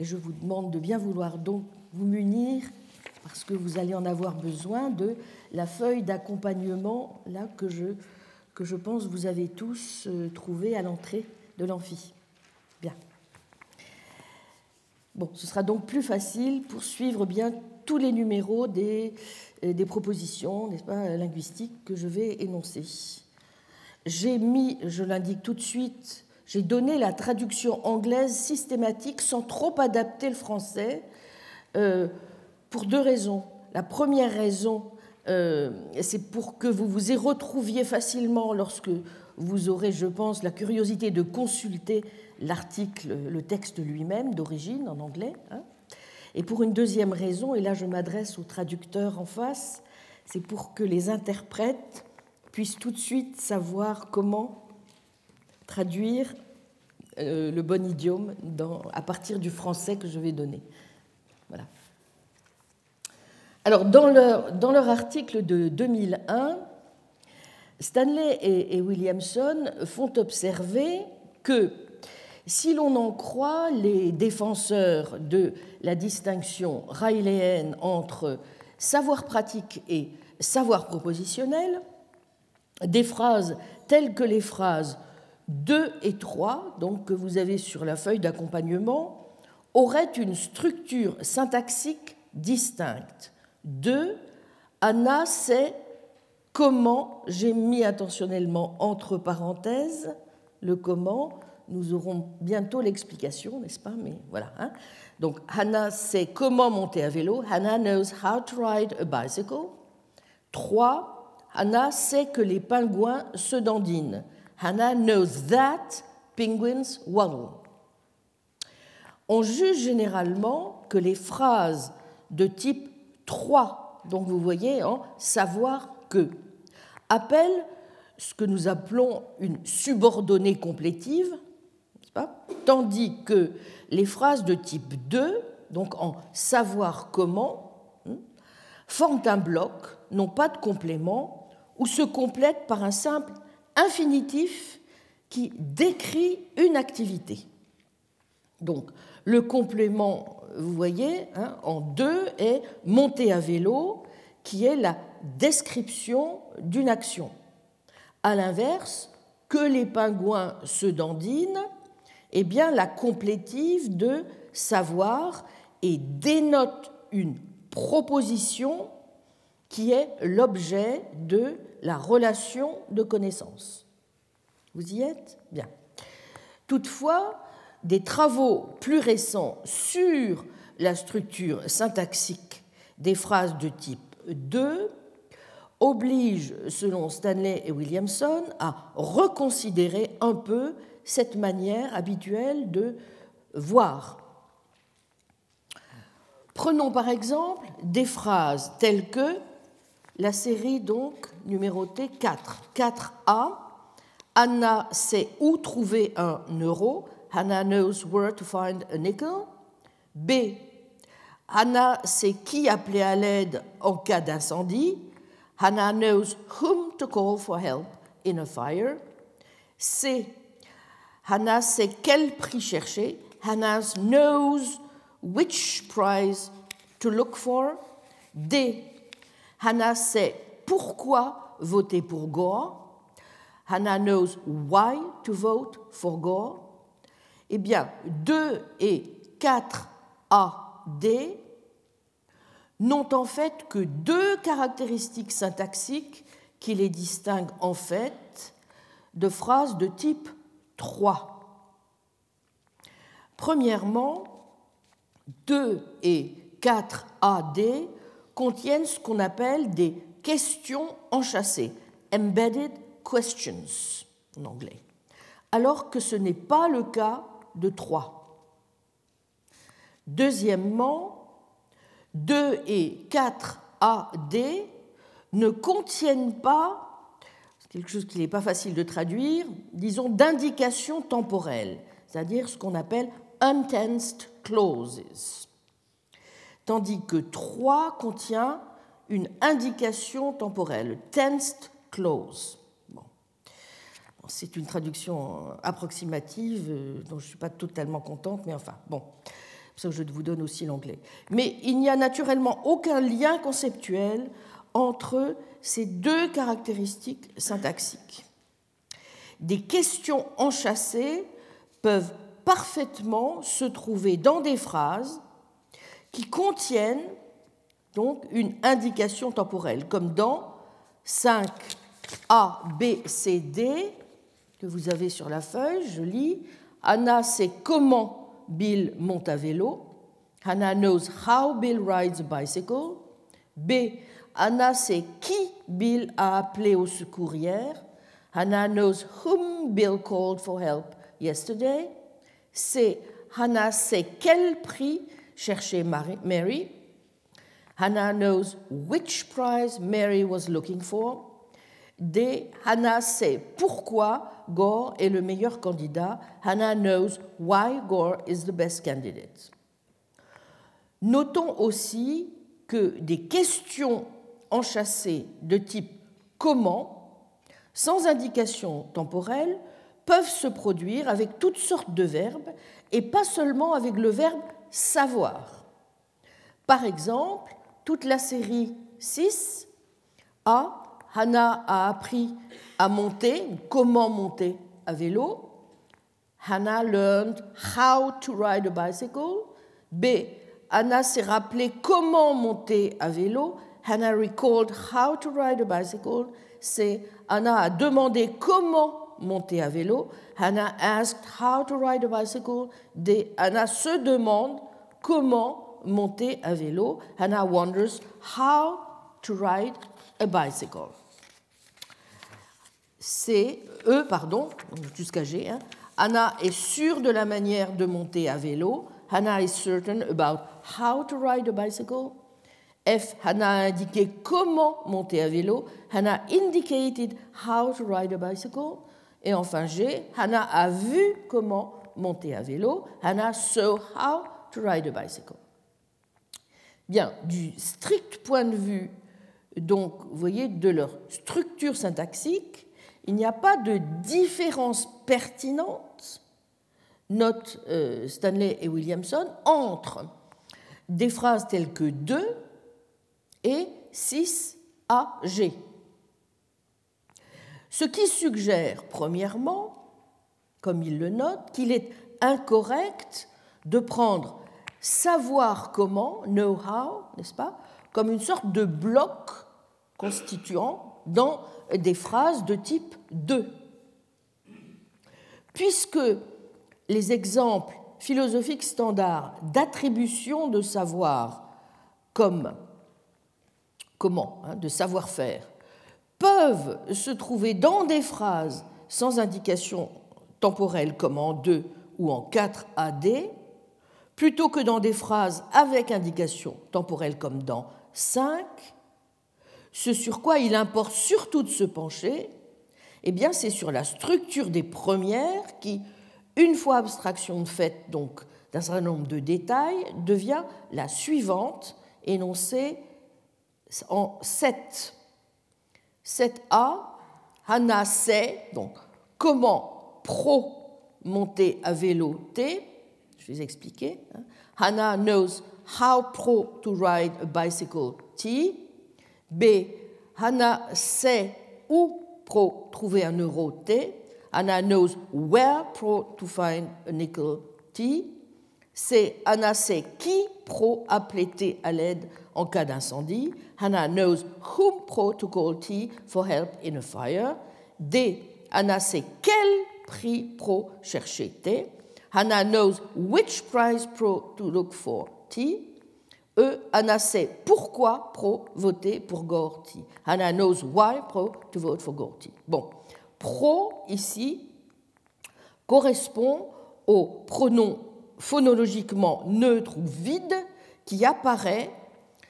Et 0.00 0.04
je 0.04 0.16
vous 0.16 0.32
demande 0.32 0.70
de 0.70 0.78
bien 0.78 0.98
vouloir 0.98 1.38
donc 1.38 1.64
vous 1.92 2.06
munir, 2.06 2.64
parce 3.22 3.44
que 3.44 3.54
vous 3.54 3.78
allez 3.78 3.94
en 3.94 4.04
avoir 4.04 4.34
besoin, 4.34 4.90
de 4.90 5.16
la 5.54 5.66
feuille 5.66 6.02
d'accompagnement 6.02 7.20
là 7.26 7.48
que 7.56 7.68
je, 7.68 7.86
que 8.54 8.64
je 8.64 8.76
pense 8.76 9.06
vous 9.06 9.26
avez 9.26 9.48
tous 9.48 10.06
euh, 10.06 10.28
trouvé 10.28 10.76
à 10.76 10.82
l'entrée 10.82 11.24
de 11.58 11.64
l'amphi. 11.64 12.12
Bien. 12.82 12.94
Bon, 15.14 15.30
ce 15.34 15.46
sera 15.46 15.62
donc 15.62 15.86
plus 15.86 16.02
facile 16.02 16.62
pour 16.62 16.82
suivre 16.82 17.24
bien 17.24 17.52
tous 17.86 17.98
les 17.98 18.10
numéros 18.10 18.66
des, 18.66 19.14
euh, 19.64 19.72
des 19.72 19.86
propositions, 19.86 20.68
n'est-ce 20.68 20.82
pas, 20.82 21.16
linguistiques 21.16 21.84
que 21.84 21.94
je 21.94 22.08
vais 22.08 22.42
énoncer. 22.42 22.82
J'ai 24.06 24.38
mis, 24.38 24.76
je 24.82 25.04
l'indique 25.04 25.42
tout 25.42 25.54
de 25.54 25.60
suite, 25.60 26.24
j'ai 26.46 26.62
donné 26.62 26.98
la 26.98 27.12
traduction 27.12 27.86
anglaise 27.86 28.34
systématique 28.34 29.20
sans 29.20 29.40
trop 29.40 29.80
adapter 29.80 30.28
le 30.28 30.34
français 30.34 31.02
euh, 31.76 32.08
pour 32.70 32.86
deux 32.86 33.00
raisons. 33.00 33.44
La 33.72 33.82
première 33.82 34.32
raison, 34.32 34.90
euh, 35.28 35.70
c'est 36.00 36.30
pour 36.30 36.58
que 36.58 36.68
vous 36.68 36.86
vous 36.86 37.12
y 37.12 37.16
retrouviez 37.16 37.84
facilement 37.84 38.52
lorsque 38.52 38.90
vous 39.36 39.68
aurez, 39.68 39.92
je 39.92 40.06
pense, 40.06 40.42
la 40.42 40.50
curiosité 40.50 41.10
de 41.10 41.22
consulter 41.22 42.04
l'article, 42.40 43.16
le 43.28 43.42
texte 43.42 43.78
lui-même 43.78 44.34
d'origine 44.34 44.88
en 44.88 45.00
anglais. 45.00 45.32
Hein. 45.50 45.62
Et 46.34 46.42
pour 46.42 46.62
une 46.62 46.72
deuxième 46.72 47.12
raison, 47.12 47.54
et 47.54 47.60
là 47.60 47.74
je 47.74 47.86
m'adresse 47.86 48.38
aux 48.38 48.44
traducteurs 48.44 49.20
en 49.20 49.24
face, 49.24 49.82
c'est 50.26 50.40
pour 50.40 50.74
que 50.74 50.82
les 50.82 51.08
interprètes 51.08 52.04
puissent 52.52 52.78
tout 52.78 52.90
de 52.90 52.98
suite 52.98 53.40
savoir 53.40 54.10
comment 54.10 54.68
traduire 55.66 56.34
euh, 57.18 57.50
le 57.50 57.62
bon 57.62 57.86
idiome 57.86 58.34
à 58.92 59.02
partir 59.02 59.38
du 59.38 59.50
français 59.50 59.96
que 59.96 60.08
je 60.08 60.18
vais 60.18 60.32
donner. 60.32 60.62
Voilà. 61.48 61.64
Alors, 63.66 63.86
dans 63.86 64.08
leur, 64.08 64.88
article 64.90 65.44
de 65.44 65.68
2001, 65.68 66.58
Stanley 67.80 68.38
et 68.42 68.80
Williamson 68.82 69.70
font 69.86 70.12
observer 70.18 71.00
que 71.42 71.72
si 72.46 72.74
l'on 72.74 72.94
en 72.96 73.10
croit 73.10 73.70
les 73.70 74.12
défenseurs 74.12 75.18
de 75.18 75.54
la 75.80 75.94
distinction 75.94 76.84
raéléenne 76.88 77.74
entre 77.80 78.38
savoir 78.76 79.24
pratique 79.24 79.82
et 79.88 80.10
savoir 80.40 80.86
propositionnel, 80.86 81.80
des 82.84 83.02
phrases 83.02 83.56
telles 83.88 84.12
que 84.12 84.24
les 84.24 84.42
phrases 84.42 84.98
2 85.48 85.92
et 86.02 86.14
3, 86.18 86.76
donc 86.80 87.06
que 87.06 87.14
vous 87.14 87.38
avez 87.38 87.56
sur 87.56 87.86
la 87.86 87.96
feuille 87.96 88.18
d'accompagnement, 88.18 89.36
auraient 89.72 90.12
une 90.16 90.34
structure 90.34 91.16
syntaxique 91.22 92.16
distincte. 92.34 93.33
2, 93.64 94.16
Anna 94.80 95.26
sait 95.26 95.74
comment, 96.52 97.22
j'ai 97.26 97.52
mis 97.52 97.84
intentionnellement 97.84 98.76
entre 98.78 99.18
parenthèses 99.18 100.14
le 100.60 100.76
comment, 100.76 101.40
nous 101.68 101.94
aurons 101.94 102.28
bientôt 102.40 102.80
l'explication, 102.80 103.60
n'est-ce 103.60 103.78
pas? 103.78 103.92
Mais 103.96 104.14
voilà. 104.30 104.52
Hein. 104.58 104.70
Donc, 105.20 105.38
Hannah 105.48 105.90
sait 105.90 106.26
comment 106.26 106.70
monter 106.70 107.04
à 107.04 107.08
vélo. 107.08 107.42
Hannah 107.50 107.78
knows 107.78 108.12
how 108.22 108.40
to 108.40 108.56
ride 108.56 108.94
a 108.98 109.04
bicycle. 109.04 109.70
3. 110.52 111.38
Hannah 111.54 111.90
sait 111.90 112.26
que 112.26 112.40
les 112.40 112.60
pingouins 112.60 113.24
se 113.34 113.56
dandinent. 113.56 114.24
Hannah 114.60 114.94
knows 114.94 115.46
that 115.48 116.04
penguins 116.36 117.00
waddle. 117.06 117.48
On 119.28 119.42
juge 119.42 119.78
généralement 119.78 120.82
que 120.88 120.98
les 120.98 121.14
phrases 121.14 121.92
de 122.30 122.46
type 122.46 122.90
3, 123.26 124.02
donc 124.10 124.26
vous 124.26 124.40
voyez, 124.40 124.82
en 124.82 125.02
savoir 125.18 125.90
que, 126.08 126.30
appellent 127.08 127.66
ce 128.16 128.34
que 128.34 128.44
nous 128.44 128.68
appelons 128.68 129.22
une 129.40 129.58
subordonnée 129.64 130.56
complétive, 130.56 131.36
Tandis 132.64 133.12
que 133.24 133.52
les 133.90 134.06
phrases 134.06 134.44
de 134.44 134.54
type 134.54 134.94
2, 135.08 135.40
donc 135.70 136.00
en 136.00 136.16
savoir 136.32 137.10
comment, 137.10 137.72
hein, 138.08 138.16
forment 138.86 139.22
un 139.26 139.36
bloc, 139.36 139.72
n'ont 140.10 140.28
pas 140.28 140.48
de 140.48 140.56
complément, 140.58 141.48
ou 141.78 141.86
se 141.86 142.02
complètent 142.02 142.66
par 142.66 142.84
un 142.84 142.90
simple 142.90 143.32
infinitif 143.76 144.80
qui 145.28 145.52
décrit 145.58 146.38
une 146.56 146.76
activité. 146.76 147.46
Donc, 148.60 148.90
le 149.24 149.42
complément, 149.42 150.36
vous 150.56 150.72
voyez, 150.72 151.26
hein, 151.34 151.56
en 151.62 151.80
deux 151.80 152.26
est 152.38 152.62
monter 152.84 153.32
à 153.32 153.40
vélo, 153.40 154.02
qui 154.42 154.66
est 154.66 154.76
la 154.76 154.96
description 155.38 156.40
d'une 156.58 156.88
action. 156.88 157.30
À 158.22 158.34
l'inverse, 158.34 159.10
que 159.48 159.58
les 159.58 159.86
pingouins 159.86 160.56
se 160.64 160.86
dandinent 160.86 161.64
eh 162.36 162.44
bien, 162.44 162.72
la 162.72 162.86
complétive 162.86 163.96
de 163.96 164.24
savoir 164.52 165.46
et 165.82 165.98
dénote 165.98 166.92
une 167.12 167.36
proposition 167.70 168.88
qui 169.68 169.92
est 169.92 170.08
l'objet 170.20 171.02
de 171.14 171.56
la 171.82 171.96
relation 171.96 172.78
de 172.90 173.02
connaissance. 173.02 173.86
Vous 174.74 174.92
y 174.92 175.02
êtes? 175.02 175.38
Bien. 175.52 175.68
Toutefois, 176.66 177.38
des 177.84 178.00
travaux 178.00 178.70
plus 178.80 178.98
récents 178.98 179.58
sur 179.64 180.44
la 180.78 180.94
structure 180.94 181.62
syntaxique 181.68 182.64
des 182.98 183.14
phrases 183.14 183.56
de 183.58 183.68
type 183.68 184.16
2 184.26 184.90
obligent, 185.80 186.54
selon 186.68 187.08
Stanley 187.08 187.62
et 187.66 187.72
Williamson, 187.72 188.44
à 188.58 188.90
reconsidérer 188.94 190.16
un 190.20 190.34
peu 190.34 190.74
cette 191.04 191.36
manière 191.36 191.94
habituelle 191.94 192.70
de 192.70 192.96
voir. 193.54 194.18
Prenons 196.54 196.90
par 196.90 197.08
exemple 197.08 197.66
des 197.82 198.04
phrases 198.04 198.72
telles 198.78 199.10
que 199.10 199.36
la 200.16 200.32
série 200.32 200.80
donc 200.80 201.28
numérotée 201.44 202.08
4. 202.08 202.62
4A. 202.74 203.52
Anna 204.36 204.88
sait 204.90 205.28
où 205.40 205.58
trouver 205.58 206.12
un 206.16 206.40
euro. 206.60 207.08
Hannah 207.34 207.64
knows 207.64 208.06
where 208.06 208.30
to 208.30 208.44
find 208.44 208.84
a 208.92 208.96
nickel. 208.96 209.48
B. 210.14 210.56
Hannah 211.48 211.98
sait 212.04 212.32
qui 212.44 212.68
appeler 212.68 213.02
à 213.02 213.16
l'aide 213.16 213.60
en 213.80 213.96
cas 213.96 214.20
d'incendie. 214.20 214.96
Hannah 215.58 215.92
knows 215.92 216.36
whom 216.60 216.96
to 216.96 217.08
call 217.08 217.36
for 217.36 217.58
help 217.58 217.86
in 218.24 218.38
a 218.38 218.46
fire. 218.46 218.98
C. 219.76 220.26
Hannah 221.24 221.60
sait 221.60 221.96
quel 222.04 222.30
prix 222.36 222.60
chercher. 222.60 223.16
Hannah 223.42 223.80
knows 223.98 224.78
which 225.20 225.88
prize 225.88 226.52
to 227.00 227.10
look 227.10 227.34
for. 227.34 227.76
D. 228.32 228.84
Hannah 229.58 229.96
sait 229.96 230.36
pourquoi 230.66 231.56
voter 231.58 232.00
pour 232.00 232.28
Gore. 232.28 232.76
Hannah 233.64 233.98
knows 233.98 234.38
why 234.44 235.00
to 235.24 235.32
vote 235.32 235.88
for 235.90 236.20
Gore. 236.20 236.63
Eh 237.50 237.58
bien, 237.58 237.90
2 238.06 238.64
et 238.80 239.20
4AD 239.38 241.36
n'ont 242.80 243.14
en 243.14 243.24
fait 243.24 243.66
que 243.68 243.78
deux 243.78 244.36
caractéristiques 244.38 245.32
syntaxiques 245.32 246.24
qui 246.60 246.74
les 246.74 246.88
distinguent 246.88 247.52
en 247.60 247.74
fait 247.74 248.54
de 249.14 249.28
phrases 249.28 249.76
de 249.76 249.86
type 249.86 250.28
3. 250.76 251.30
Premièrement, 253.36 254.24
2 255.46 255.98
et 256.02 256.34
4AD 256.60 257.88
contiennent 258.34 258.86
ce 258.86 258.98
qu'on 258.98 259.18
appelle 259.18 259.70
des 259.70 259.92
questions 260.22 260.96
enchâssées, 261.10 261.72
embedded 262.12 262.72
questions 263.04 264.06
en 264.38 264.46
anglais, 264.46 264.82
alors 265.52 265.90
que 265.90 266.00
ce 266.00 266.16
n'est 266.16 266.32
pas 266.32 266.68
le 266.68 266.82
cas 266.82 267.24
de 267.54 267.68
3. 267.68 268.48
Deuxièmement, 270.06 271.28
2 272.14 272.60
et 272.66 273.06
4 273.10 273.62
AD 273.80 274.36
ne 275.32 275.48
contiennent 275.50 276.40
pas, 276.40 276.80
quelque 277.70 277.90
chose 277.90 278.06
qui 278.06 278.18
n'est 278.18 278.28
pas 278.28 278.40
facile 278.40 278.74
de 278.74 278.82
traduire, 278.82 279.46
disons 279.72 280.08
d'indications 280.08 281.02
temporelles, 281.02 281.80
c'est-à-dire 282.06 282.48
ce 282.48 282.56
qu'on 282.56 282.74
appelle 282.74 283.10
untensed 283.40 284.30
clauses 284.44 285.02
tandis 286.66 287.00
que 287.06 287.16
3 287.16 287.96
contient 287.98 288.60
une 289.08 289.28
indication 289.40 290.32
temporelle, 290.32 290.98
tensed 291.10 291.70
clause. 291.90 292.58
C'est 294.28 294.56
une 294.56 294.66
traduction 294.66 295.56
approximative 295.62 296.66
euh, 296.68 297.02
dont 297.02 297.18
je 297.18 297.24
ne 297.24 297.28
suis 297.28 297.38
pas 297.38 297.50
totalement 297.50 298.00
contente, 298.00 298.42
mais 298.46 298.54
enfin, 298.54 298.74
bon, 298.88 299.02
ça 299.76 299.90
je 299.90 300.02
vous 300.02 300.22
donne 300.22 300.42
aussi 300.42 300.66
l'anglais. 300.66 300.98
Mais 301.30 301.56
il 301.62 301.78
n'y 301.78 301.88
a 301.88 301.96
naturellement 301.96 302.66
aucun 302.66 303.00
lien 303.00 303.38
conceptuel 303.38 304.30
entre 304.72 305.36
ces 305.62 305.86
deux 305.86 306.28
caractéristiques 306.28 307.32
syntaxiques. 307.36 308.26
Des 309.40 309.60
questions 309.60 310.26
enchâssées 310.36 311.24
peuvent 311.82 312.12
parfaitement 312.44 313.42
se 313.42 313.64
trouver 313.64 314.16
dans 314.16 314.40
des 314.40 314.56
phrases 314.56 315.20
qui 316.12 316.28
contiennent 316.28 317.02
donc 317.94 318.24
une 318.30 318.54
indication 318.62 319.32
temporelle, 319.32 319.88
comme 319.88 320.14
dans 320.14 320.54
5 321.04 321.46
A, 322.28 322.62
B, 322.78 323.06
C, 323.06 323.40
D, 323.40 323.92
que 324.64 324.70
vous 324.70 324.88
avez 324.88 325.10
sur 325.10 325.28
la 325.28 325.42
feuille, 325.42 325.86
je 325.86 326.00
lis. 326.00 326.42
Anna 326.82 327.22
sait 327.22 327.50
comment 327.62 328.44
Bill 328.48 328.94
monte 328.98 329.28
à 329.28 329.36
vélo. 329.36 329.84
Anna 330.42 330.74
knows 330.74 331.10
how 331.26 331.52
Bill 331.52 331.80
rides 331.80 332.20
a 332.20 332.22
bicycle. 332.22 332.96
B. 333.54 333.98
Anna 334.34 334.72
sait 334.72 335.04
qui 335.20 335.50
Bill 335.68 336.10
a 336.16 336.38
appelé 336.38 336.74
au 336.74 336.86
secours 336.86 337.34
hier. 337.34 337.74
Hannah 338.32 338.66
knows 338.66 339.06
whom 339.22 339.74
Bill 339.74 339.98
called 339.98 340.40
for 340.40 340.60
help 340.62 340.94
yesterday. 341.20 341.86
C. 342.50 342.96
Hannah 343.36 343.70
sait 343.70 344.18
quel 344.18 344.62
prix 344.62 345.02
chercher 345.36 345.84
Mary. 345.84 346.70
Hannah 347.76 348.14
knows 348.14 348.56
which 348.70 349.28
prize 349.28 349.78
Mary 349.78 350.24
was 350.24 350.48
looking 350.48 350.80
for. 350.80 351.33
D. 351.98 352.50
Hannah 352.64 353.00
sait 353.00 353.38
pourquoi 353.56 354.30
Gore 354.50 354.94
est 354.98 355.08
le 355.08 355.22
meilleur 355.22 355.60
candidat. 355.60 356.20
Hannah 356.42 356.74
knows 356.74 357.18
why 357.38 357.80
Gore 357.88 358.18
is 358.26 358.44
the 358.44 358.50
best 358.50 358.84
candidate. 358.84 359.50
Notons 361.02 361.58
aussi 361.58 362.32
que 362.66 362.98
des 362.98 363.22
questions 363.22 364.06
enchâssées 364.50 365.26
de 365.42 365.58
type 365.58 365.90
comment, 366.38 367.30
sans 367.74 368.06
indication 368.06 368.84
temporelle, 368.94 369.58
peuvent 370.06 370.28
se 370.28 370.46
produire 370.46 371.08
avec 371.08 371.38
toutes 371.38 371.58
sortes 371.58 371.92
de 371.92 372.04
verbes 372.04 372.50
et 372.92 373.02
pas 373.02 373.24
seulement 373.24 373.74
avec 373.74 373.94
le 373.94 374.10
verbe 374.10 374.40
savoir. 374.70 375.64
Par 376.66 376.84
exemple, 376.84 377.54
toute 377.84 378.04
la 378.04 378.18
série 378.18 378.74
6 378.98 379.68
A, 380.44 380.83
Hannah 381.14 381.64
a 381.68 381.88
appris 381.90 382.34
à 382.78 382.88
monter, 382.88 383.46
comment 383.70 384.10
monter 384.10 384.56
à 384.84 384.92
vélo. 384.92 385.48
Hannah 386.48 386.82
learned 386.82 387.40
how 387.76 388.10
to 388.20 388.34
ride 388.34 388.66
a 388.66 388.70
bicycle. 388.70 389.54
B, 389.92 390.26
Hannah 390.70 391.04
s'est 391.04 391.22
rappelé 391.22 391.70
comment 391.82 392.34
monter 392.34 392.96
à 392.98 393.08
vélo. 393.08 393.58
Hannah 393.86 394.16
recalled 394.16 394.72
how 394.92 395.14
to 395.16 395.30
ride 395.30 395.60
a 395.60 395.64
bicycle. 395.64 396.32
C, 396.58 397.00
Hannah 397.28 397.60
a 397.60 397.70
demandé 397.70 398.34
comment 398.40 399.14
monter 399.20 399.62
à 399.62 399.68
vélo. 399.68 400.10
Hannah 400.36 400.74
asked 400.80 401.24
how 401.38 401.62
to 401.62 401.76
ride 401.76 402.02
a 402.02 402.08
bicycle. 402.08 402.70
D. 402.96 403.32
Hannah 403.38 403.68
se 403.68 404.02
demande 404.02 404.60
comment 405.00 405.78
monter 405.84 406.40
à 406.42 406.54
vélo. 406.54 406.98
Hannah 407.18 407.44
wonders 407.44 408.00
how 408.36 408.80
to 409.22 409.34
ride 409.34 409.74
a 410.18 410.26
bicycle. 410.26 411.03
C'est 413.06 413.58
E, 413.86 414.02
pardon, 414.08 414.48
jusqu'à 414.94 415.24
G. 415.24 415.46
Hein. 415.46 415.58
Hannah 415.98 416.32
est 416.42 416.50
sûre 416.50 417.02
de 417.02 417.10
la 417.10 417.26
manière 417.26 417.74
de 417.74 417.84
monter 417.84 418.30
à 418.30 418.38
vélo. 418.38 418.86
Hannah 419.10 419.42
is 419.42 419.48
certain 419.48 420.00
about 420.08 420.38
how 420.78 421.04
to 421.04 421.18
ride 421.18 421.46
a 421.46 421.52
bicycle. 421.52 422.12
F. 422.88 423.14
Hannah 423.22 423.50
a 423.50 423.66
indiqué 423.66 424.08
comment 424.22 424.78
monter 424.86 425.20
à 425.20 425.28
vélo. 425.28 425.66
Hannah 425.92 426.22
indicated 426.30 427.14
how 427.46 427.74
to 427.74 427.84
ride 427.84 428.14
a 428.14 428.16
bicycle. 428.16 428.78
Et 429.22 429.34
enfin 429.34 429.66
G, 429.66 430.04
Hannah 430.16 430.44
a 430.44 430.70
vu 430.70 431.14
comment 431.28 431.82
monter 431.96 432.34
à 432.34 432.40
vélo. 432.40 432.86
Hannah 433.02 433.34
saw 433.34 433.78
how 433.94 434.24
to 434.50 434.62
ride 434.62 434.86
a 434.86 435.02
bicycle. 435.02 435.36
Bien, 436.88 437.12
du 437.24 437.52
strict 437.58 438.22
point 438.24 438.46
de 438.46 438.56
vue, 438.56 438.90
donc, 439.58 439.92
vous 440.10 440.16
voyez, 440.16 440.48
de 440.48 440.70
leur 440.70 440.88
structure 441.10 441.76
syntaxique, 441.76 442.66
il 443.04 443.14
n'y 443.14 443.24
a 443.24 443.32
pas 443.32 443.56
de 443.56 443.78
différence 444.02 444.88
pertinente, 445.06 446.22
note 447.10 447.60
euh, 447.68 448.08
Stanley 448.08 448.58
et 448.60 448.68
Williamson, 448.68 449.28
entre 449.44 450.06
des 450.88 451.10
phrases 451.10 451.46
telles 451.48 451.72
que 451.72 451.84
2 451.84 452.36
et 453.44 453.68
6 453.92 454.58
AG. 454.88 455.52
Ce 457.70 457.84
qui 457.84 458.06
suggère, 458.06 458.84
premièrement, 458.84 459.90
comme 460.60 460.82
il 460.82 460.98
le 460.98 461.10
note, 461.10 461.50
qu'il 461.52 461.72
est 461.72 461.90
incorrect 462.20 463.28
de 463.66 463.78
prendre 463.78 464.40
savoir 464.80 465.72
comment, 465.72 466.22
know-how, 466.26 467.04
n'est-ce 467.16 467.34
pas, 467.34 467.58
comme 467.92 468.10
une 468.10 468.20
sorte 468.20 468.50
de 468.52 468.64
bloc 468.64 469.30
constituant 469.98 470.83
dans 471.06 471.40
des 471.72 471.94
phrases 471.94 472.44
de 472.44 472.54
type 472.54 472.94
2. 473.10 473.46
Puisque 475.52 475.98
les 476.88 477.12
exemples 477.12 477.74
philosophiques 477.98 478.62
standards 478.62 479.34
d'attribution 479.42 480.48
de 480.48 480.60
savoir 480.60 481.44
comme 482.12 482.54
comment, 483.98 484.42
hein, 484.44 484.56
de 484.56 484.68
savoir-faire, 484.68 485.48
peuvent 486.18 486.78
se 486.92 487.10
trouver 487.10 487.54
dans 487.54 487.84
des 487.84 488.02
phrases 488.02 488.64
sans 488.88 489.18
indication 489.18 489.90
temporelle 490.40 490.96
comme 490.96 491.18
en 491.18 491.32
2 491.32 491.64
ou 491.98 492.12
en 492.12 492.20
4 492.20 492.66
AD, 492.76 493.06
plutôt 494.16 494.48
que 494.48 494.60
dans 494.60 494.80
des 494.80 494.92
phrases 494.92 495.44
avec 495.52 495.90
indication 495.90 496.56
temporelle 496.70 497.18
comme 497.18 497.42
dans 497.42 497.66
5, 497.92 498.44
ce 499.74 499.92
sur 499.92 500.22
quoi 500.22 500.38
il 500.38 500.54
importe 500.54 500.92
surtout 500.92 501.42
de 501.42 501.48
se 501.48 501.64
pencher, 501.64 502.30
eh 503.02 503.10
bien, 503.10 503.32
c'est 503.32 503.50
sur 503.50 503.72
la 503.72 503.82
structure 503.82 504.48
des 504.48 504.62
premières 504.62 505.58
qui, 505.58 505.82
une 506.36 506.54
fois 506.54 506.76
abstraction 506.76 507.42
de 507.42 507.72
donc 507.90 508.20
d'un 508.52 508.60
certain 508.60 508.80
nombre 508.80 509.08
de 509.08 509.18
détails, 509.18 509.84
devient 510.06 510.44
la 510.70 510.86
suivante, 510.86 511.76
énoncée 512.04 512.78
en 513.88 514.16
7. 514.22 514.94
7a, 516.06 516.78
Hana 517.48 517.84
sait 517.84 518.46
donc 518.54 518.78
comment 519.18 520.00
pro 520.04 520.52
monter 521.04 521.58
à 521.64 521.72
vélo 521.72 522.30
T. 522.32 522.64
Je 523.18 523.32
vais 523.32 523.42
expliquer. 523.42 523.98
Hein. 524.14 524.22
Hana 524.56 524.96
knows 524.96 525.42
how 525.80 526.00
pro 526.12 526.60
to 526.62 526.72
ride 526.72 527.12
a 527.20 527.26
bicycle 527.26 527.94
T. 528.16 528.63
B. 529.34 529.66
Hana 530.16 530.68
sait 530.74 531.34
où 531.68 532.06
pro 532.24 532.68
trouver 532.70 533.04
un 533.04 533.18
euro 533.18 533.50
T. 533.50 533.92
Hana 534.32 534.62
knows 534.62 534.96
where 535.12 535.64
pro 535.74 536.14
to 536.18 536.26
find 536.26 536.68
a 536.86 536.92
nickel 536.92 537.42
T. 537.72 538.10
C. 538.72 539.14
Hana 539.24 539.54
sait 539.54 539.84
qui 539.98 540.26
pro 540.44 540.84
appeler 540.88 541.26
T 541.26 541.60
à 541.62 541.72
l'aide 541.72 542.08
en 542.34 542.46
cas 542.46 542.64
d'incendie. 542.64 543.32
Hannah 543.58 543.88
knows 543.88 544.24
whom 544.56 544.86
pro 544.86 545.12
to 545.12 545.28
call 545.28 545.60
T 545.60 545.90
for 546.06 546.26
help 546.26 546.50
in 546.62 546.76
a 546.76 546.82
fire. 546.82 547.36
D. 547.78 548.22
Hannah 548.50 548.80
sait 548.80 549.04
quel 549.22 549.64
prix 549.86 550.34
pro 550.36 550.70
chercher 550.82 551.30
T. 551.42 551.66
Hannah 552.10 552.44
knows 552.44 552.80
which 552.94 553.44
prize 553.50 553.86
pro 553.86 554.34
to 554.36 554.44
look 554.44 554.72
for 554.72 555.08
T. 555.28 555.73
E. 556.36 556.58
Hannah 556.72 556.98
sait 556.98 557.38
pourquoi 557.44 558.12
pro 558.12 558.46
voter 558.54 558.98
pour 558.98 559.24
Gore 559.24 559.62
T. 559.62 559.78
Hannah 560.04 560.32
knows 560.32 560.64
why 560.64 561.00
pro 561.08 561.32
to 561.52 561.60
vote 561.60 561.80
for 561.80 561.94
Gore 561.94 562.18
T. 562.18 562.30
Bon, 562.48 562.70
pro 563.18 563.84
ici 563.88 564.48
correspond 565.66 566.48
au 566.86 567.22
pronom 567.26 567.78
phonologiquement 568.18 569.22
neutre 569.26 569.78
ou 569.78 569.86
vide 569.86 570.34
qui 570.84 571.04
apparaît 571.04 571.70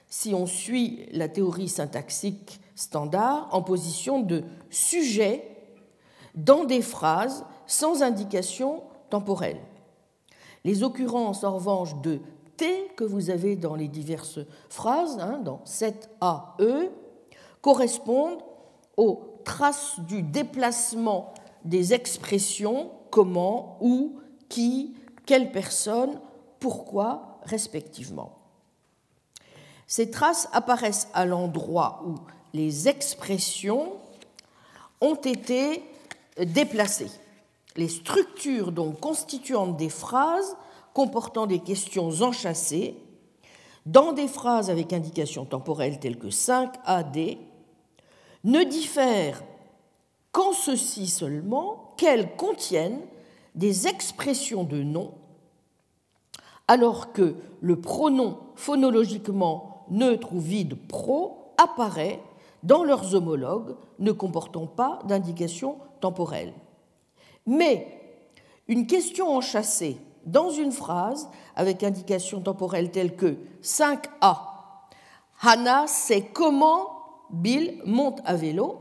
si 0.08 0.34
on 0.34 0.46
suit 0.46 1.06
la 1.12 1.28
théorie 1.28 1.68
syntaxique 1.68 2.61
standard 2.76 3.49
en 3.52 3.62
position 3.62 4.20
de 4.20 4.44
sujet 4.70 5.56
dans 6.34 6.64
des 6.64 6.82
phrases 6.82 7.44
sans 7.66 8.02
indication 8.02 8.82
temporelle. 9.11 9.61
Les 10.64 10.82
occurrences, 10.82 11.44
en 11.44 11.54
revanche, 11.54 12.00
de 12.02 12.20
T 12.56 12.88
que 12.96 13.04
vous 13.04 13.30
avez 13.30 13.56
dans 13.56 13.75
les 13.75 13.88
diverses 13.88 14.40
phrases, 14.68 15.18
hein, 15.18 15.38
dans 15.38 15.62
7A, 15.66 16.54
E, 16.61 16.90
correspondent 17.61 18.42
aux 18.96 19.40
traces 19.44 20.00
du 20.00 20.23
déplacement 20.23 21.34
des 21.64 21.94
expressions 21.94 22.90
comment, 23.11 23.78
où, 23.80 24.18
qui, 24.49 24.94
quelle 25.26 25.52
personne, 25.52 26.20
pourquoi, 26.61 27.40
respectivement. 27.44 28.38
Ces 29.87 30.11
traces 30.11 30.49
apparaissent 30.52 31.08
à 31.14 31.26
l'endroit 31.26 32.02
où 32.06 32.14
les 32.52 32.88
expressions 32.88 33.92
ont 35.00 35.14
été 35.14 35.82
déplacées. 36.38 37.11
Les 37.76 37.88
structures 37.88 38.73
donc 38.73 39.00
constituantes 39.00 39.76
des 39.76 39.88
phrases 39.88 40.56
comportant 40.94 41.46
des 41.46 41.58
questions 41.58 42.08
enchâssées, 42.22 42.96
dans 43.84 44.12
des 44.12 44.28
phrases 44.28 44.70
avec 44.70 44.94
indication 44.94 45.44
temporelle 45.44 46.00
telles 46.00 46.18
que 46.18 46.28
5AD, 46.28 47.36
ne 48.44 48.62
diffèrent 48.62 49.42
qu'en 50.33 50.52
ceci 50.52 51.07
seulement 51.07 51.94
qu'elles 51.96 52.37
contiennent 52.37 53.02
des 53.54 53.87
expressions 53.87 54.64
de 54.64 54.83
nom, 54.83 55.12
alors 56.68 57.12
que 57.12 57.37
le 57.61 57.80
pronom 57.80 58.38
phonologiquement 58.54 59.85
neutre 59.90 60.33
ou 60.33 60.40
vide 60.40 60.76
pro 60.88 61.52
apparaît 61.62 62.20
dans 62.62 62.85
leurs 62.85 63.14
homologues 63.14 63.76
ne 63.98 64.12
comportant 64.12 64.66
pas 64.66 65.00
d'indication 65.04 65.78
temporelle. 66.00 66.54
Mais 67.46 67.87
une 68.66 68.87
question 68.87 69.37
enchâssée 69.37 69.98
dans 70.26 70.50
une 70.50 70.72
phrase 70.72 71.28
avec 71.56 71.82
indication 71.82 72.40
temporelle 72.40 72.90
telle 72.90 73.16
que 73.16 73.37
5A, 73.62 74.38
Hannah 75.40 75.87
sait 75.87 76.30
comment 76.32 76.90
Bill 77.30 77.82
monte 77.84 78.20
à 78.24 78.34
vélo, 78.34 78.80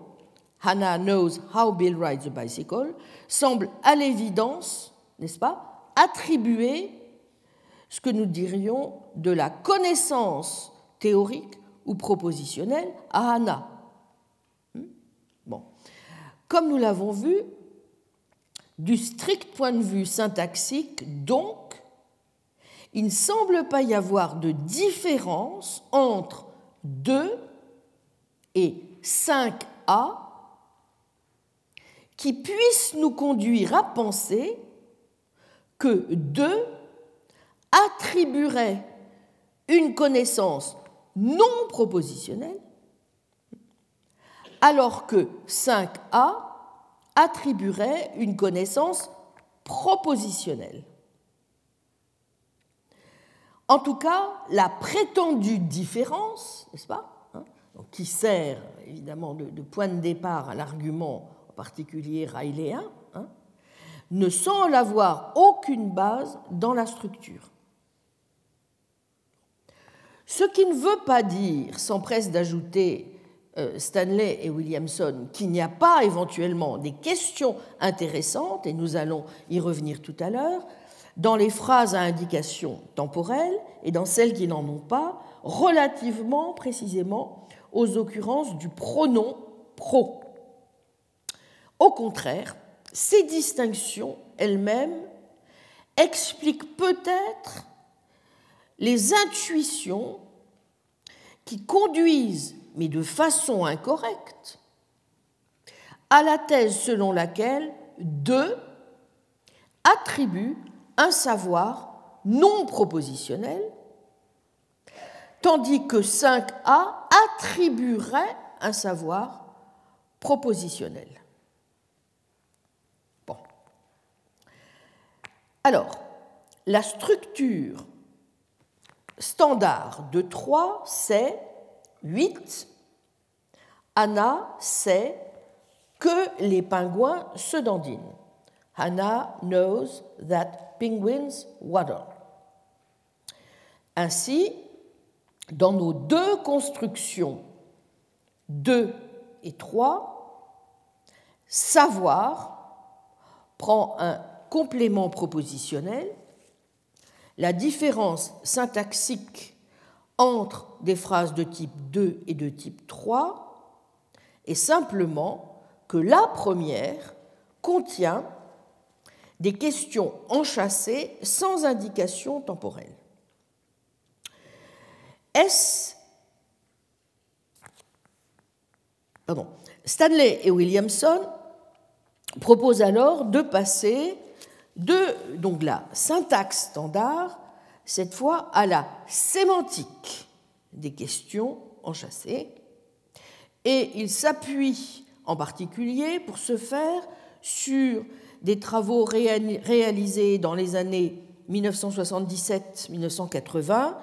Hannah 0.62 0.98
knows 0.98 1.40
how 1.54 1.72
Bill 1.72 1.96
rides 1.96 2.28
a 2.28 2.30
bicycle, 2.30 2.96
semble 3.28 3.70
à 3.84 3.96
l'évidence, 3.96 4.94
n'est-ce 5.20 5.40
pas, 5.40 5.92
attribuer 5.96 6.92
ce 7.90 8.02
que 8.02 8.10
nous 8.10 8.26
dirions 8.26 8.94
de 9.16 9.32
la 9.32 9.50
connaissance 9.50 10.72
théorique 11.00 11.60
ou 11.86 11.96
propositionnel 11.96 12.88
à 13.12 13.34
Anna. 13.34 13.68
Hmm? 14.74 14.84
Bon. 15.46 15.64
Comme 16.48 16.70
nous 16.70 16.78
l'avons 16.78 17.12
vu, 17.12 17.36
du 18.78 18.98
strict 18.98 19.56
point 19.56 19.72
de 19.72 19.84
vue 19.84 20.06
syntaxique, 20.06 21.26
donc, 21.26 21.82
il 22.94 23.06
ne 23.06 23.10
semble 23.10 23.68
pas 23.70 23.82
y 23.82 23.94
avoir 23.94 24.36
de 24.36 24.52
différence 24.52 25.84
entre 25.92 26.46
2 26.84 27.38
et 28.56 28.76
5A 29.02 30.18
qui 32.18 32.34
puisse 32.34 32.94
nous 32.96 33.12
conduire 33.12 33.74
à 33.74 33.84
penser 33.84 34.58
que 35.80 36.06
2 36.14 36.66
attribuerait 37.72 38.88
une 39.68 39.96
connaissance 39.96 40.78
non 41.16 41.68
propositionnel, 41.70 42.58
alors 44.62 45.08
que 45.08 45.28
5A 45.48 46.53
attribuerait 47.16 48.12
une 48.18 48.36
connaissance 48.36 49.10
propositionnelle. 49.64 50.84
En 53.68 53.80
tout 53.80 53.96
cas, 53.96 54.32
la 54.50 54.70
prétendue 54.70 55.58
différence, 55.58 56.68
n'est-ce 56.74 56.88
pas, 56.88 57.30
hein, 57.34 57.44
qui 57.92 58.06
sert 58.06 58.62
évidemment 58.86 59.34
de, 59.34 59.62
point 59.62 59.88
de 59.88 60.00
départ 60.00 60.50
à 60.50 60.56
l'argument 60.56 61.30
en 61.50 61.54
particulier 61.54 62.26
railéen, 62.26 62.84
hein, 63.14 63.28
ne 64.12 64.30
semble 64.30 64.76
avoir 64.76 65.32
aucune 65.36 65.92
base 65.92 66.38
dans 66.52 66.74
la 66.74 66.86
structure. 66.86 67.50
Ce 70.26 70.44
qui 70.44 70.66
ne 70.66 70.74
veut 70.74 71.04
pas 71.06 71.24
dire, 71.24 71.80
s'empresse 71.80 72.32
d'ajouter 72.32 73.13
Stanley 73.78 74.40
et 74.42 74.50
Williamson, 74.50 75.28
qu'il 75.32 75.50
n'y 75.50 75.62
a 75.62 75.68
pas 75.68 76.04
éventuellement 76.04 76.78
des 76.78 76.92
questions 76.92 77.56
intéressantes, 77.80 78.66
et 78.66 78.74
nous 78.74 78.96
allons 78.96 79.26
y 79.50 79.60
revenir 79.60 80.02
tout 80.02 80.16
à 80.20 80.30
l'heure, 80.30 80.66
dans 81.18 81.36
les 81.36 81.52
phrases 81.52 81.94
à 81.94 82.02
indication 82.02 82.82
temporelle 82.96 83.54
et 83.84 83.92
dans 83.92 84.06
celles 84.06 84.34
qui 84.34 84.48
n'en 84.48 84.68
ont 84.68 84.80
pas, 84.80 85.22
relativement 85.44 86.54
précisément 86.54 87.48
aux 87.72 87.98
occurrences 87.98 88.58
du 88.58 88.70
pronom 88.70 89.38
pro. 89.76 90.22
Au 91.80 91.92
contraire, 91.92 92.56
ces 92.92 93.24
distinctions 93.24 94.18
elles-mêmes 94.38 95.02
expliquent 95.98 96.76
peut-être 96.78 97.68
les 98.80 99.14
intuitions 99.14 100.20
qui 101.46 101.64
conduisent, 101.66 102.56
mais 102.76 102.88
de 102.88 103.02
façon 103.02 103.66
incorrecte, 103.66 104.60
à 106.10 106.24
la 106.24 106.38
thèse 106.38 106.80
selon 106.80 107.12
laquelle 107.12 107.74
deux 108.00 108.56
attribuent 109.84 110.58
un 110.98 111.12
savoir 111.12 112.20
non 112.26 112.66
propositionnel, 112.66 113.62
tandis 115.42 115.88
que 115.88 115.98
5A 115.98 116.94
attribuerait 117.26 118.38
un 118.62 118.74
savoir 118.74 119.46
propositionnel. 120.20 121.10
Bon. 123.28 123.38
Alors, 125.64 126.00
la 126.66 126.82
structure 126.82 127.86
standard 129.18 130.10
de 130.12 130.22
3, 130.22 130.84
c'est 130.86 131.38
8. 132.04 132.68
Anna 133.96 134.56
sait 134.60 135.20
que 136.00 136.42
les 136.42 136.62
pingouins 136.62 137.28
se 137.36 137.58
dandinent. 137.58 138.14
Hannah 138.76 139.38
knows 139.42 140.04
that 140.28 140.76
penguins 140.80 141.46
waddle. 141.62 142.06
Ainsi, 143.96 144.52
dans 145.52 145.72
nos 145.72 145.94
deux 145.94 146.38
constructions 146.38 147.44
2 148.50 148.94
et 149.44 149.52
3, 149.54 150.14
savoir 151.48 152.76
prend 153.58 153.96
un 154.00 154.22
complément 154.50 155.10
propositionnel. 155.10 156.10
La 157.38 157.54
différence 157.54 158.34
syntaxique 158.44 159.53
entre 160.18 160.68
des 160.82 160.96
phrases 160.96 161.34
de 161.34 161.44
type 161.44 161.72
2 161.92 162.22
et 162.28 162.34
de 162.34 162.50
type 162.50 162.88
3 162.88 163.80
est 164.46 164.56
simplement 164.56 165.62
que 165.88 165.98
la 165.98 166.28
première 166.34 167.16
contient 167.62 168.26
des 169.40 169.54
questions 169.54 170.14
enchâssées 170.30 171.18
sans 171.22 171.66
indication 171.66 172.42
temporelle. 172.42 172.96
Est-ce 175.34 175.96
Stanley 179.86 180.40
et 180.44 180.52
Williamson 180.52 181.22
proposent 182.40 182.82
alors 182.82 183.26
de 183.26 183.42
passer 183.42 184.18
de 184.76 185.38
donc 185.38 185.64
la 185.64 185.86
syntaxe 185.94 186.70
standard, 186.70 187.40
cette 187.86 188.14
fois 188.14 188.50
à 188.54 188.66
la 188.66 188.88
sémantique 189.08 190.28
des 190.72 190.94
questions 190.94 191.58
enchâssées, 191.84 192.48
et 193.66 193.92
ils 193.96 194.10
s'appuient 194.10 195.04
en 195.26 195.36
particulier 195.36 196.20
pour 196.20 196.38
ce 196.38 196.56
faire 196.58 197.02
sur 197.42 198.06
des 198.42 198.60
travaux 198.60 199.06
réalisés 199.06 200.38
dans 200.38 200.54
les 200.54 200.76
années 200.76 201.24
1977-1980 201.50 203.96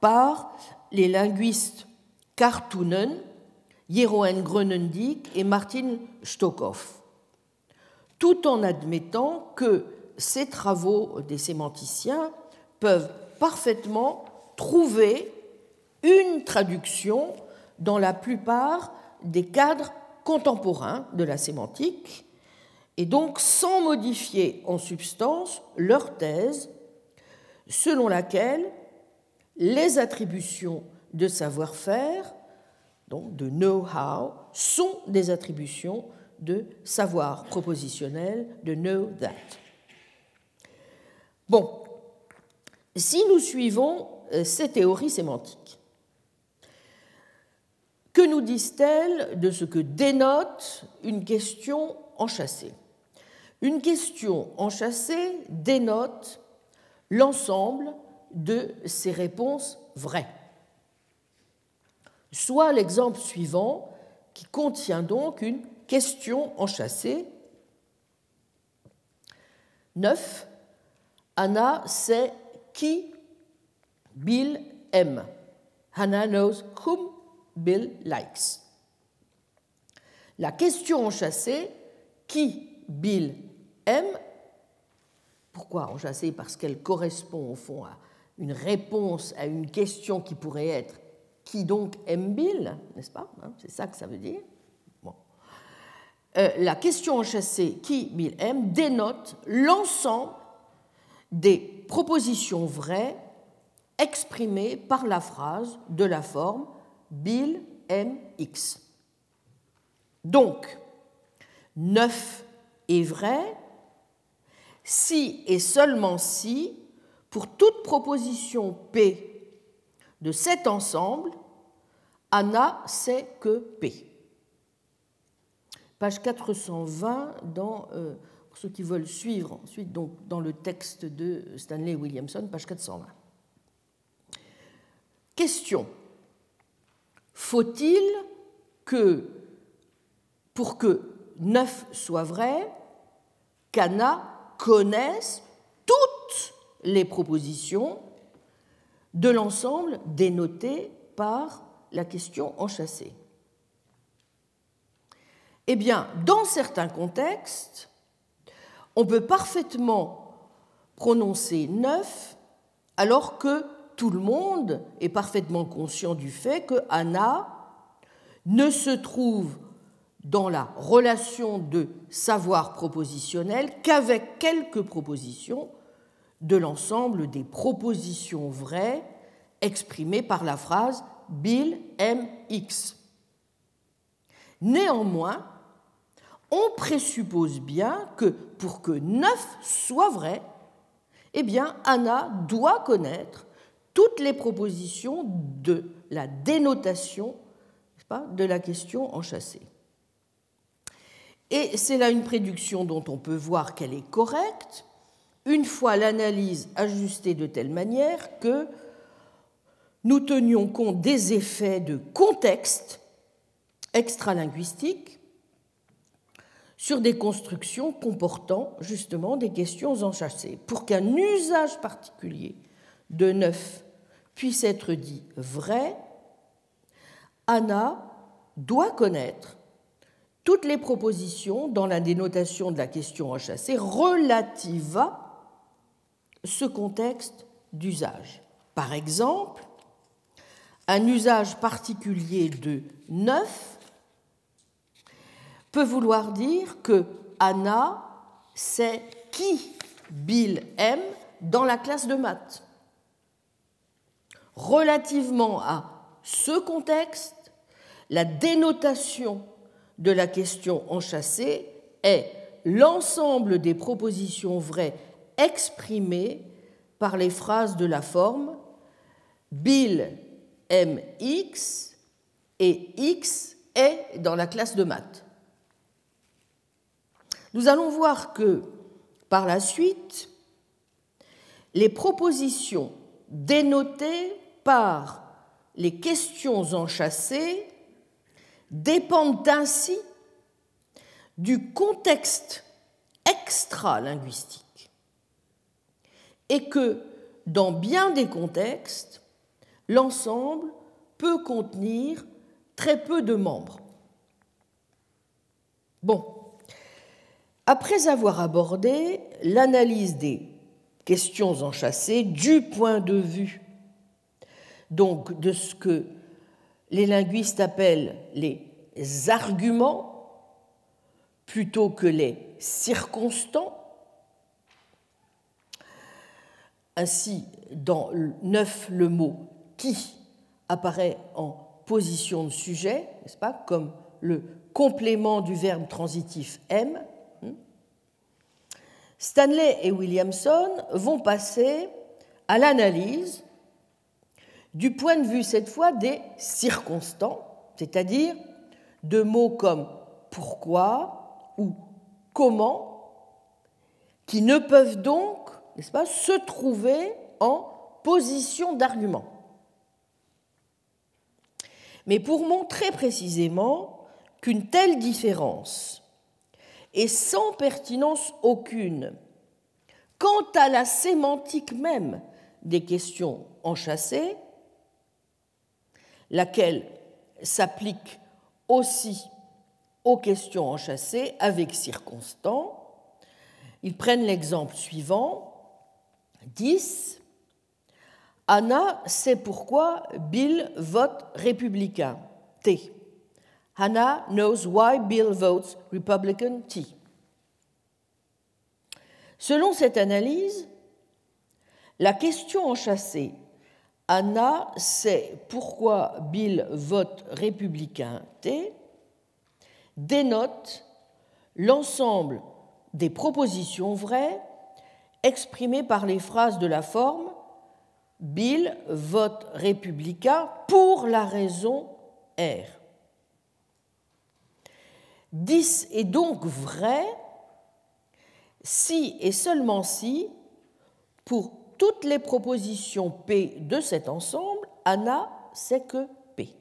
par 0.00 0.56
les 0.92 1.08
linguistes 1.08 1.88
Kartunen 2.36 3.18
Jeroen 3.90 4.42
Grönendik 4.42 5.30
et 5.34 5.42
Martin 5.44 5.96
Stockhoff, 6.22 7.00
tout 8.18 8.46
en 8.46 8.62
admettant 8.62 9.52
que 9.56 9.86
ces 10.18 10.48
travaux 10.48 11.20
des 11.26 11.38
sémanticiens 11.38 12.30
peuvent 12.80 13.10
parfaitement 13.38 14.24
trouver 14.56 15.32
une 16.02 16.44
traduction 16.44 17.34
dans 17.78 17.98
la 17.98 18.12
plupart 18.12 18.92
des 19.22 19.46
cadres 19.46 19.92
contemporains 20.24 21.06
de 21.12 21.24
la 21.24 21.36
sémantique, 21.36 22.24
et 22.96 23.06
donc 23.06 23.40
sans 23.40 23.80
modifier 23.82 24.62
en 24.66 24.78
substance 24.78 25.62
leur 25.76 26.16
thèse 26.16 26.70
selon 27.68 28.08
laquelle 28.08 28.64
les 29.56 29.98
attributions 29.98 30.84
de 31.14 31.28
savoir-faire 31.28 32.34
donc 33.08 33.36
de 33.36 33.48
know-how, 33.48 34.34
sont 34.52 35.00
des 35.06 35.30
attributions 35.30 36.04
de 36.40 36.66
savoir 36.84 37.44
propositionnel, 37.44 38.46
de 38.62 38.74
know 38.74 39.10
that. 39.20 39.32
Bon, 41.48 41.84
si 42.98 43.24
nous 43.28 43.38
suivons 43.38 44.08
euh, 44.32 44.44
ces 44.44 44.70
théories 44.70 45.10
sémantiques, 45.10 45.78
que 48.12 48.26
nous 48.26 48.40
disent-elles 48.40 49.38
de 49.38 49.50
ce 49.50 49.64
que 49.64 49.78
dénote 49.78 50.84
une 51.04 51.24
question 51.24 51.96
enchâssée? 52.16 52.72
Une 53.60 53.80
question 53.80 54.50
enchâssée 54.56 55.38
dénote 55.48 56.40
l'ensemble 57.10 57.92
de 58.32 58.74
ses 58.84 59.12
réponses 59.12 59.78
vraies 59.94 60.28
soit 62.32 62.72
l'exemple 62.72 63.18
suivant 63.18 63.94
qui 64.34 64.44
contient 64.44 65.02
donc 65.02 65.42
une 65.42 65.62
question 65.86 66.58
enchâssée. 66.60 67.26
9. 69.96 70.46
Anna 71.36 71.82
sait 71.86 72.32
qui? 72.78 73.12
Bill 74.14 74.60
aime. 74.92 75.24
Hannah 75.96 76.28
knows 76.28 76.62
whom 76.86 77.10
Bill 77.56 77.90
likes. 78.04 78.60
La 80.38 80.52
question 80.52 81.04
enchâssée, 81.04 81.70
qui 82.28 82.68
Bill 82.88 83.34
aime, 83.84 84.16
pourquoi 85.52 85.88
enchâssée? 85.90 86.30
Parce 86.30 86.56
qu'elle 86.56 86.80
correspond 86.80 87.50
au 87.50 87.56
fond 87.56 87.84
à 87.84 87.98
une 88.38 88.52
réponse 88.52 89.34
à 89.36 89.46
une 89.46 89.68
question 89.68 90.20
qui 90.20 90.36
pourrait 90.36 90.68
être 90.68 90.94
qui 91.44 91.64
donc 91.64 91.94
aime 92.06 92.34
Bill, 92.34 92.76
n'est-ce 92.94 93.10
pas? 93.10 93.28
Hein, 93.42 93.52
C'est 93.56 93.72
ça 93.72 93.88
que 93.88 93.96
ça 93.96 94.06
veut 94.06 94.18
dire. 94.18 94.40
Euh, 96.36 96.50
la 96.58 96.76
question 96.76 97.16
enchâssée 97.16 97.80
qui 97.82 98.10
Bill 98.12 98.36
aime 98.38 98.70
dénote 98.70 99.34
l'ensemble 99.46 100.34
des 101.30 101.58
propositions 101.88 102.66
vraies 102.66 103.16
exprimées 103.98 104.76
par 104.76 105.06
la 105.06 105.20
phrase 105.20 105.78
de 105.88 106.04
la 106.04 106.22
forme 106.22 106.66
Bill 107.10 107.62
aime 107.88 108.18
X. 108.38 108.80
Donc, 110.24 110.78
9 111.76 112.44
est 112.88 113.02
vrai 113.02 113.56
si 114.84 115.44
et 115.46 115.58
seulement 115.58 116.16
si, 116.16 116.74
pour 117.28 117.46
toute 117.46 117.82
proposition 117.82 118.72
P 118.90 119.52
de 120.22 120.32
cet 120.32 120.66
ensemble, 120.66 121.30
Anna 122.30 122.82
sait 122.86 123.28
que 123.40 123.58
P. 123.58 124.06
Page 125.98 126.22
420, 126.22 127.34
dans, 127.54 127.88
euh, 127.92 128.14
ceux 128.60 128.68
qui 128.68 128.82
veulent 128.82 129.06
suivre 129.06 129.60
ensuite 129.62 129.92
donc, 129.92 130.26
dans 130.26 130.40
le 130.40 130.52
texte 130.52 131.04
de 131.04 131.44
Stanley 131.56 131.94
Williamson, 131.94 132.48
page 132.50 132.66
420. 132.66 133.06
Question. 135.36 135.86
Faut-il 137.34 138.02
que, 138.84 139.30
pour 140.54 140.76
que 140.76 141.14
9 141.38 141.86
soit 141.92 142.24
vrai, 142.24 142.68
qu'Anna 143.70 144.28
connaisse 144.58 145.44
toutes 145.86 146.54
les 146.82 147.04
propositions 147.04 148.00
de 149.14 149.28
l'ensemble 149.28 150.00
dénoté 150.04 150.90
par 151.14 151.62
la 151.92 152.04
question 152.04 152.60
enchâssée? 152.60 153.12
Eh 155.68 155.76
bien, 155.76 156.08
dans 156.26 156.44
certains 156.44 156.88
contextes, 156.88 157.88
on 158.98 159.06
peut 159.06 159.20
parfaitement 159.20 160.34
prononcer 160.96 161.68
neuf 161.68 162.36
alors 162.96 163.38
que 163.38 163.64
tout 163.94 164.10
le 164.10 164.18
monde 164.18 164.82
est 165.00 165.08
parfaitement 165.08 165.64
conscient 165.64 166.16
du 166.16 166.32
fait 166.32 166.66
que 166.66 166.74
Anna 166.88 167.46
ne 168.44 168.70
se 168.70 168.90
trouve 168.90 169.56
dans 170.24 170.48
la 170.48 170.74
relation 170.76 171.58
de 171.60 171.86
savoir 172.10 172.72
propositionnel 172.72 173.70
qu'avec 173.84 174.40
quelques 174.40 174.82
propositions 174.82 175.68
de 176.40 176.56
l'ensemble 176.56 177.30
des 177.30 177.44
propositions 177.44 178.50
vraies 178.50 179.04
exprimées 179.60 180.22
par 180.22 180.42
la 180.42 180.56
phrase 180.56 181.04
Bill 181.28 181.80
aime 181.98 182.26
X. 182.48 182.96
Néanmoins, 184.60 185.46
on 186.50 186.70
présuppose 186.76 187.60
bien 187.60 188.08
que 188.16 188.26
pour 188.26 188.82
que 188.82 188.92
9 188.92 189.58
soit 189.62 190.10
vrai, 190.10 190.42
eh 191.34 191.42
bien, 191.42 191.76
Anna 191.84 192.30
doit 192.48 192.80
connaître 192.80 193.46
toutes 193.94 194.20
les 194.20 194.32
propositions 194.32 195.24
de 195.62 195.90
la 196.10 196.26
dénotation 196.26 197.34
de 198.32 198.44
la 198.44 198.58
question 198.58 199.14
enchâssée. 199.14 199.60
Et 201.50 201.76
c'est 201.76 201.98
là 201.98 202.10
une 202.10 202.24
prédiction 202.24 202.84
dont 202.84 203.04
on 203.08 203.18
peut 203.18 203.36
voir 203.36 203.74
qu'elle 203.74 203.94
est 203.94 204.08
correcte, 204.10 204.84
une 205.46 205.64
fois 205.64 205.96
l'analyse 205.96 206.68
ajustée 206.76 207.34
de 207.34 207.46
telle 207.46 207.70
manière 207.70 208.38
que 208.38 208.66
nous 210.04 210.20
tenions 210.20 210.66
compte 210.68 211.00
des 211.00 211.32
effets 211.32 211.80
de 211.80 211.96
contexte 211.96 213.00
extralinguistique 213.94 215.17
sur 216.78 217.00
des 217.00 217.18
constructions 217.18 217.92
comportant 217.92 218.76
justement 218.80 219.36
des 219.36 219.52
questions 219.52 220.04
enchâssées. 220.04 220.58
Pour 220.66 220.86
qu'un 220.86 221.16
usage 221.16 221.78
particulier 221.80 222.54
de 223.10 223.32
neuf 223.32 223.84
puisse 224.36 224.62
être 224.62 224.94
dit 224.94 225.24
vrai, 225.36 225.96
Anna 227.48 228.06
doit 228.56 228.92
connaître 228.92 229.56
toutes 230.44 230.64
les 230.64 230.78
propositions 230.78 231.66
dans 231.66 231.86
la 231.86 232.00
dénotation 232.00 232.70
de 232.70 232.78
la 232.78 232.86
question 232.86 233.32
enchâssée 233.32 233.76
relative 233.76 234.96
à 234.96 235.24
ce 236.44 236.64
contexte 236.64 237.46
d'usage 237.72 238.40
Par 238.74 238.92
exemple, 238.92 239.64
un 240.86 241.06
usage 241.06 241.56
particulier 241.56 242.48
de 242.48 242.82
neuf 243.08 243.77
peut 245.78 245.84
vouloir 245.84 246.32
dire 246.32 246.82
que 246.82 247.04
Anna 247.38 248.02
sait 248.52 249.00
qui 249.30 249.76
Bill 250.10 250.60
aime 250.76 250.98
dans 251.40 251.64
la 251.64 251.76
classe 251.76 252.08
de 252.08 252.16
maths. 252.16 252.64
Relativement 254.56 255.60
à 255.62 255.84
ce 256.24 256.58
contexte, 256.58 257.52
la 258.10 258.24
dénotation 258.24 259.40
de 259.98 260.10
la 260.10 260.26
question 260.26 260.82
enchâssée 260.92 261.68
est 262.02 262.32
l'ensemble 262.64 263.60
des 263.60 263.74
propositions 263.74 264.58
vraies 264.58 264.98
exprimées 265.36 266.42
par 266.98 267.16
les 267.16 267.30
phrases 267.30 267.76
de 267.76 267.86
la 267.86 268.02
forme 268.02 268.56
Bill 269.52 270.18
aime 270.68 271.00
X 271.20 271.94
et 272.58 272.90
X 272.96 273.54
est 273.76 274.18
dans 274.18 274.34
la 274.34 274.48
classe 274.48 274.74
de 274.74 274.82
maths. 274.82 275.24
Nous 277.58 277.66
allons 277.66 277.88
voir 277.88 278.34
que 278.34 278.62
par 279.28 279.44
la 279.44 279.58
suite, 279.58 280.28
les 281.74 281.88
propositions 281.88 282.92
dénotées 283.30 284.32
par 284.62 285.24
les 285.74 285.98
questions 285.98 286.60
enchâssées 286.72 287.66
dépendent 288.70 289.48
ainsi 289.48 289.98
du 291.36 291.72
contexte 291.72 292.62
extra-linguistique 293.28 294.92
et 296.48 296.68
que 296.68 297.02
dans 297.46 297.72
bien 297.72 298.10
des 298.10 298.28
contextes, 298.28 299.20
l'ensemble 299.88 300.72
peut 301.16 301.42
contenir 301.42 302.24
très 302.76 303.02
peu 303.02 303.20
de 303.20 303.34
membres. 303.34 303.80
Bon, 306.04 306.37
après 307.68 308.08
avoir 308.08 308.40
abordé 308.40 309.20
l'analyse 309.42 310.16
des 310.16 310.48
questions 311.04 311.50
enchâssées 311.62 312.22
du 312.22 312.62
point 312.62 312.98
de 312.98 313.16
vue 313.16 313.60
donc 314.90 315.38
de 315.38 315.52
ce 315.52 315.74
que 315.74 316.06
les 316.90 317.04
linguistes 317.04 317.60
appellent 317.60 318.16
les 318.32 319.28
arguments 319.28 320.30
plutôt 321.44 321.90
que 321.90 322.06
les 322.06 322.38
circonstants. 322.58 323.76
Ainsi, 326.96 327.44
dans 327.70 328.10
neuf, 328.42 328.88
le 328.90 329.10
mot 329.10 329.50
qui 329.76 330.14
apparaît 330.70 331.18
en 331.34 331.50
position 331.84 332.44
de 332.44 332.50
sujet, 332.50 333.10
n'est-ce 333.20 333.36
pas, 333.36 333.52
comme 333.66 333.92
le 334.22 334.42
complément 334.72 335.42
du 335.42 335.54
verbe 335.54 335.86
transitif 335.86 336.60
M. 336.70 336.98
Stanley 339.18 339.78
et 339.82 339.90
Williamson 339.90 340.70
vont 340.92 341.18
passer 341.18 341.88
à 342.46 342.58
l'analyse 342.58 343.44
du 344.74 344.94
point 344.94 345.16
de 345.16 345.26
vue 345.26 345.42
cette 345.42 345.68
fois 345.68 345.92
des 345.92 346.20
circonstants, 346.36 347.44
c'est-à-dire 347.76 348.34
de 349.02 349.22
mots 349.22 349.50
comme 349.50 349.88
pourquoi 350.30 351.52
ou 351.58 351.74
comment, 352.32 353.12
qui 354.26 354.42
ne 354.42 354.58
peuvent 354.58 355.02
donc, 355.02 355.50
n'est-ce 355.76 355.90
pas, 355.90 356.06
se 356.06 356.32
trouver 356.44 357.12
en 357.40 357.66
position 358.04 358.74
d'argument. 358.74 359.24
Mais 362.06 362.20
pour 362.20 362.46
montrer 362.46 362.90
précisément 362.92 364.06
qu'une 364.40 364.66
telle 364.66 364.98
différence 364.98 366.02
est 366.94 367.08
sans 367.08 367.52
pertinence 367.52 368.32
aucune 368.42 369.12
quant 370.18 370.50
à 370.54 370.68
la 370.68 370.84
sémantique 370.84 371.72
même 371.72 372.20
des 372.62 372.84
questions 372.84 373.46
enchâssées, 373.62 374.36
laquelle 376.30 376.86
s'applique 377.42 378.18
aussi 378.66 379.24
aux 380.04 380.16
questions 380.16 380.68
enchâssées 380.68 381.34
avec 381.38 381.74
circonstants. 381.74 382.84
Ils 383.82 383.96
prennent 383.96 384.24
l'exemple 384.24 384.74
suivant. 384.74 385.54
10. 386.56 387.20
Anna 388.48 389.02
sait 389.06 389.36
pourquoi 389.36 390.04
Bill 390.30 390.72
vote 390.76 391.26
républicain. 391.34 392.18
T. 392.62 392.92
Hannah 393.78 394.24
knows 394.28 394.66
why 394.66 394.98
Bill 394.98 395.32
votes 395.32 395.76
Republican 395.92 396.62
T. 396.68 396.84
Selon 399.38 399.72
cette 399.72 399.96
analyse, 399.96 400.68
la 402.00 402.12
question 402.12 402.68
enchâssée 402.68 403.32
Anna 404.08 404.72
sait 404.76 405.38
pourquoi 405.48 406.16
Bill 406.32 406.66
vote 406.70 407.24
républicain 407.30 408.22
T 408.40 408.72
dénote 409.96 410.84
l'ensemble 411.54 412.40
des 412.94 413.10
propositions 413.10 413.94
vraies 413.94 414.40
exprimées 415.22 415.82
par 415.82 416.06
les 416.06 416.18
phrases 416.18 416.58
de 416.58 416.66
la 416.66 416.82
forme 416.82 417.30
Bill 418.18 418.76
vote 418.88 419.46
républicain 419.54 420.48
pour 420.66 421.06
la 421.06 421.24
raison 421.24 421.88
R. 422.38 422.77
10 425.32 425.88
est 425.92 426.04
donc 426.04 426.44
vrai 426.46 427.04
si 428.62 429.16
et 429.20 429.32
seulement 429.32 429.82
si, 429.82 430.28
pour 431.24 431.52
toutes 431.78 432.04
les 432.04 432.18
propositions 432.18 433.10
P 433.10 433.56
de 433.60 433.80
cet 433.80 434.08
ensemble, 434.08 434.68
Anna 434.84 435.30
sait 435.52 435.82
que 435.82 436.06
P. 436.36 436.54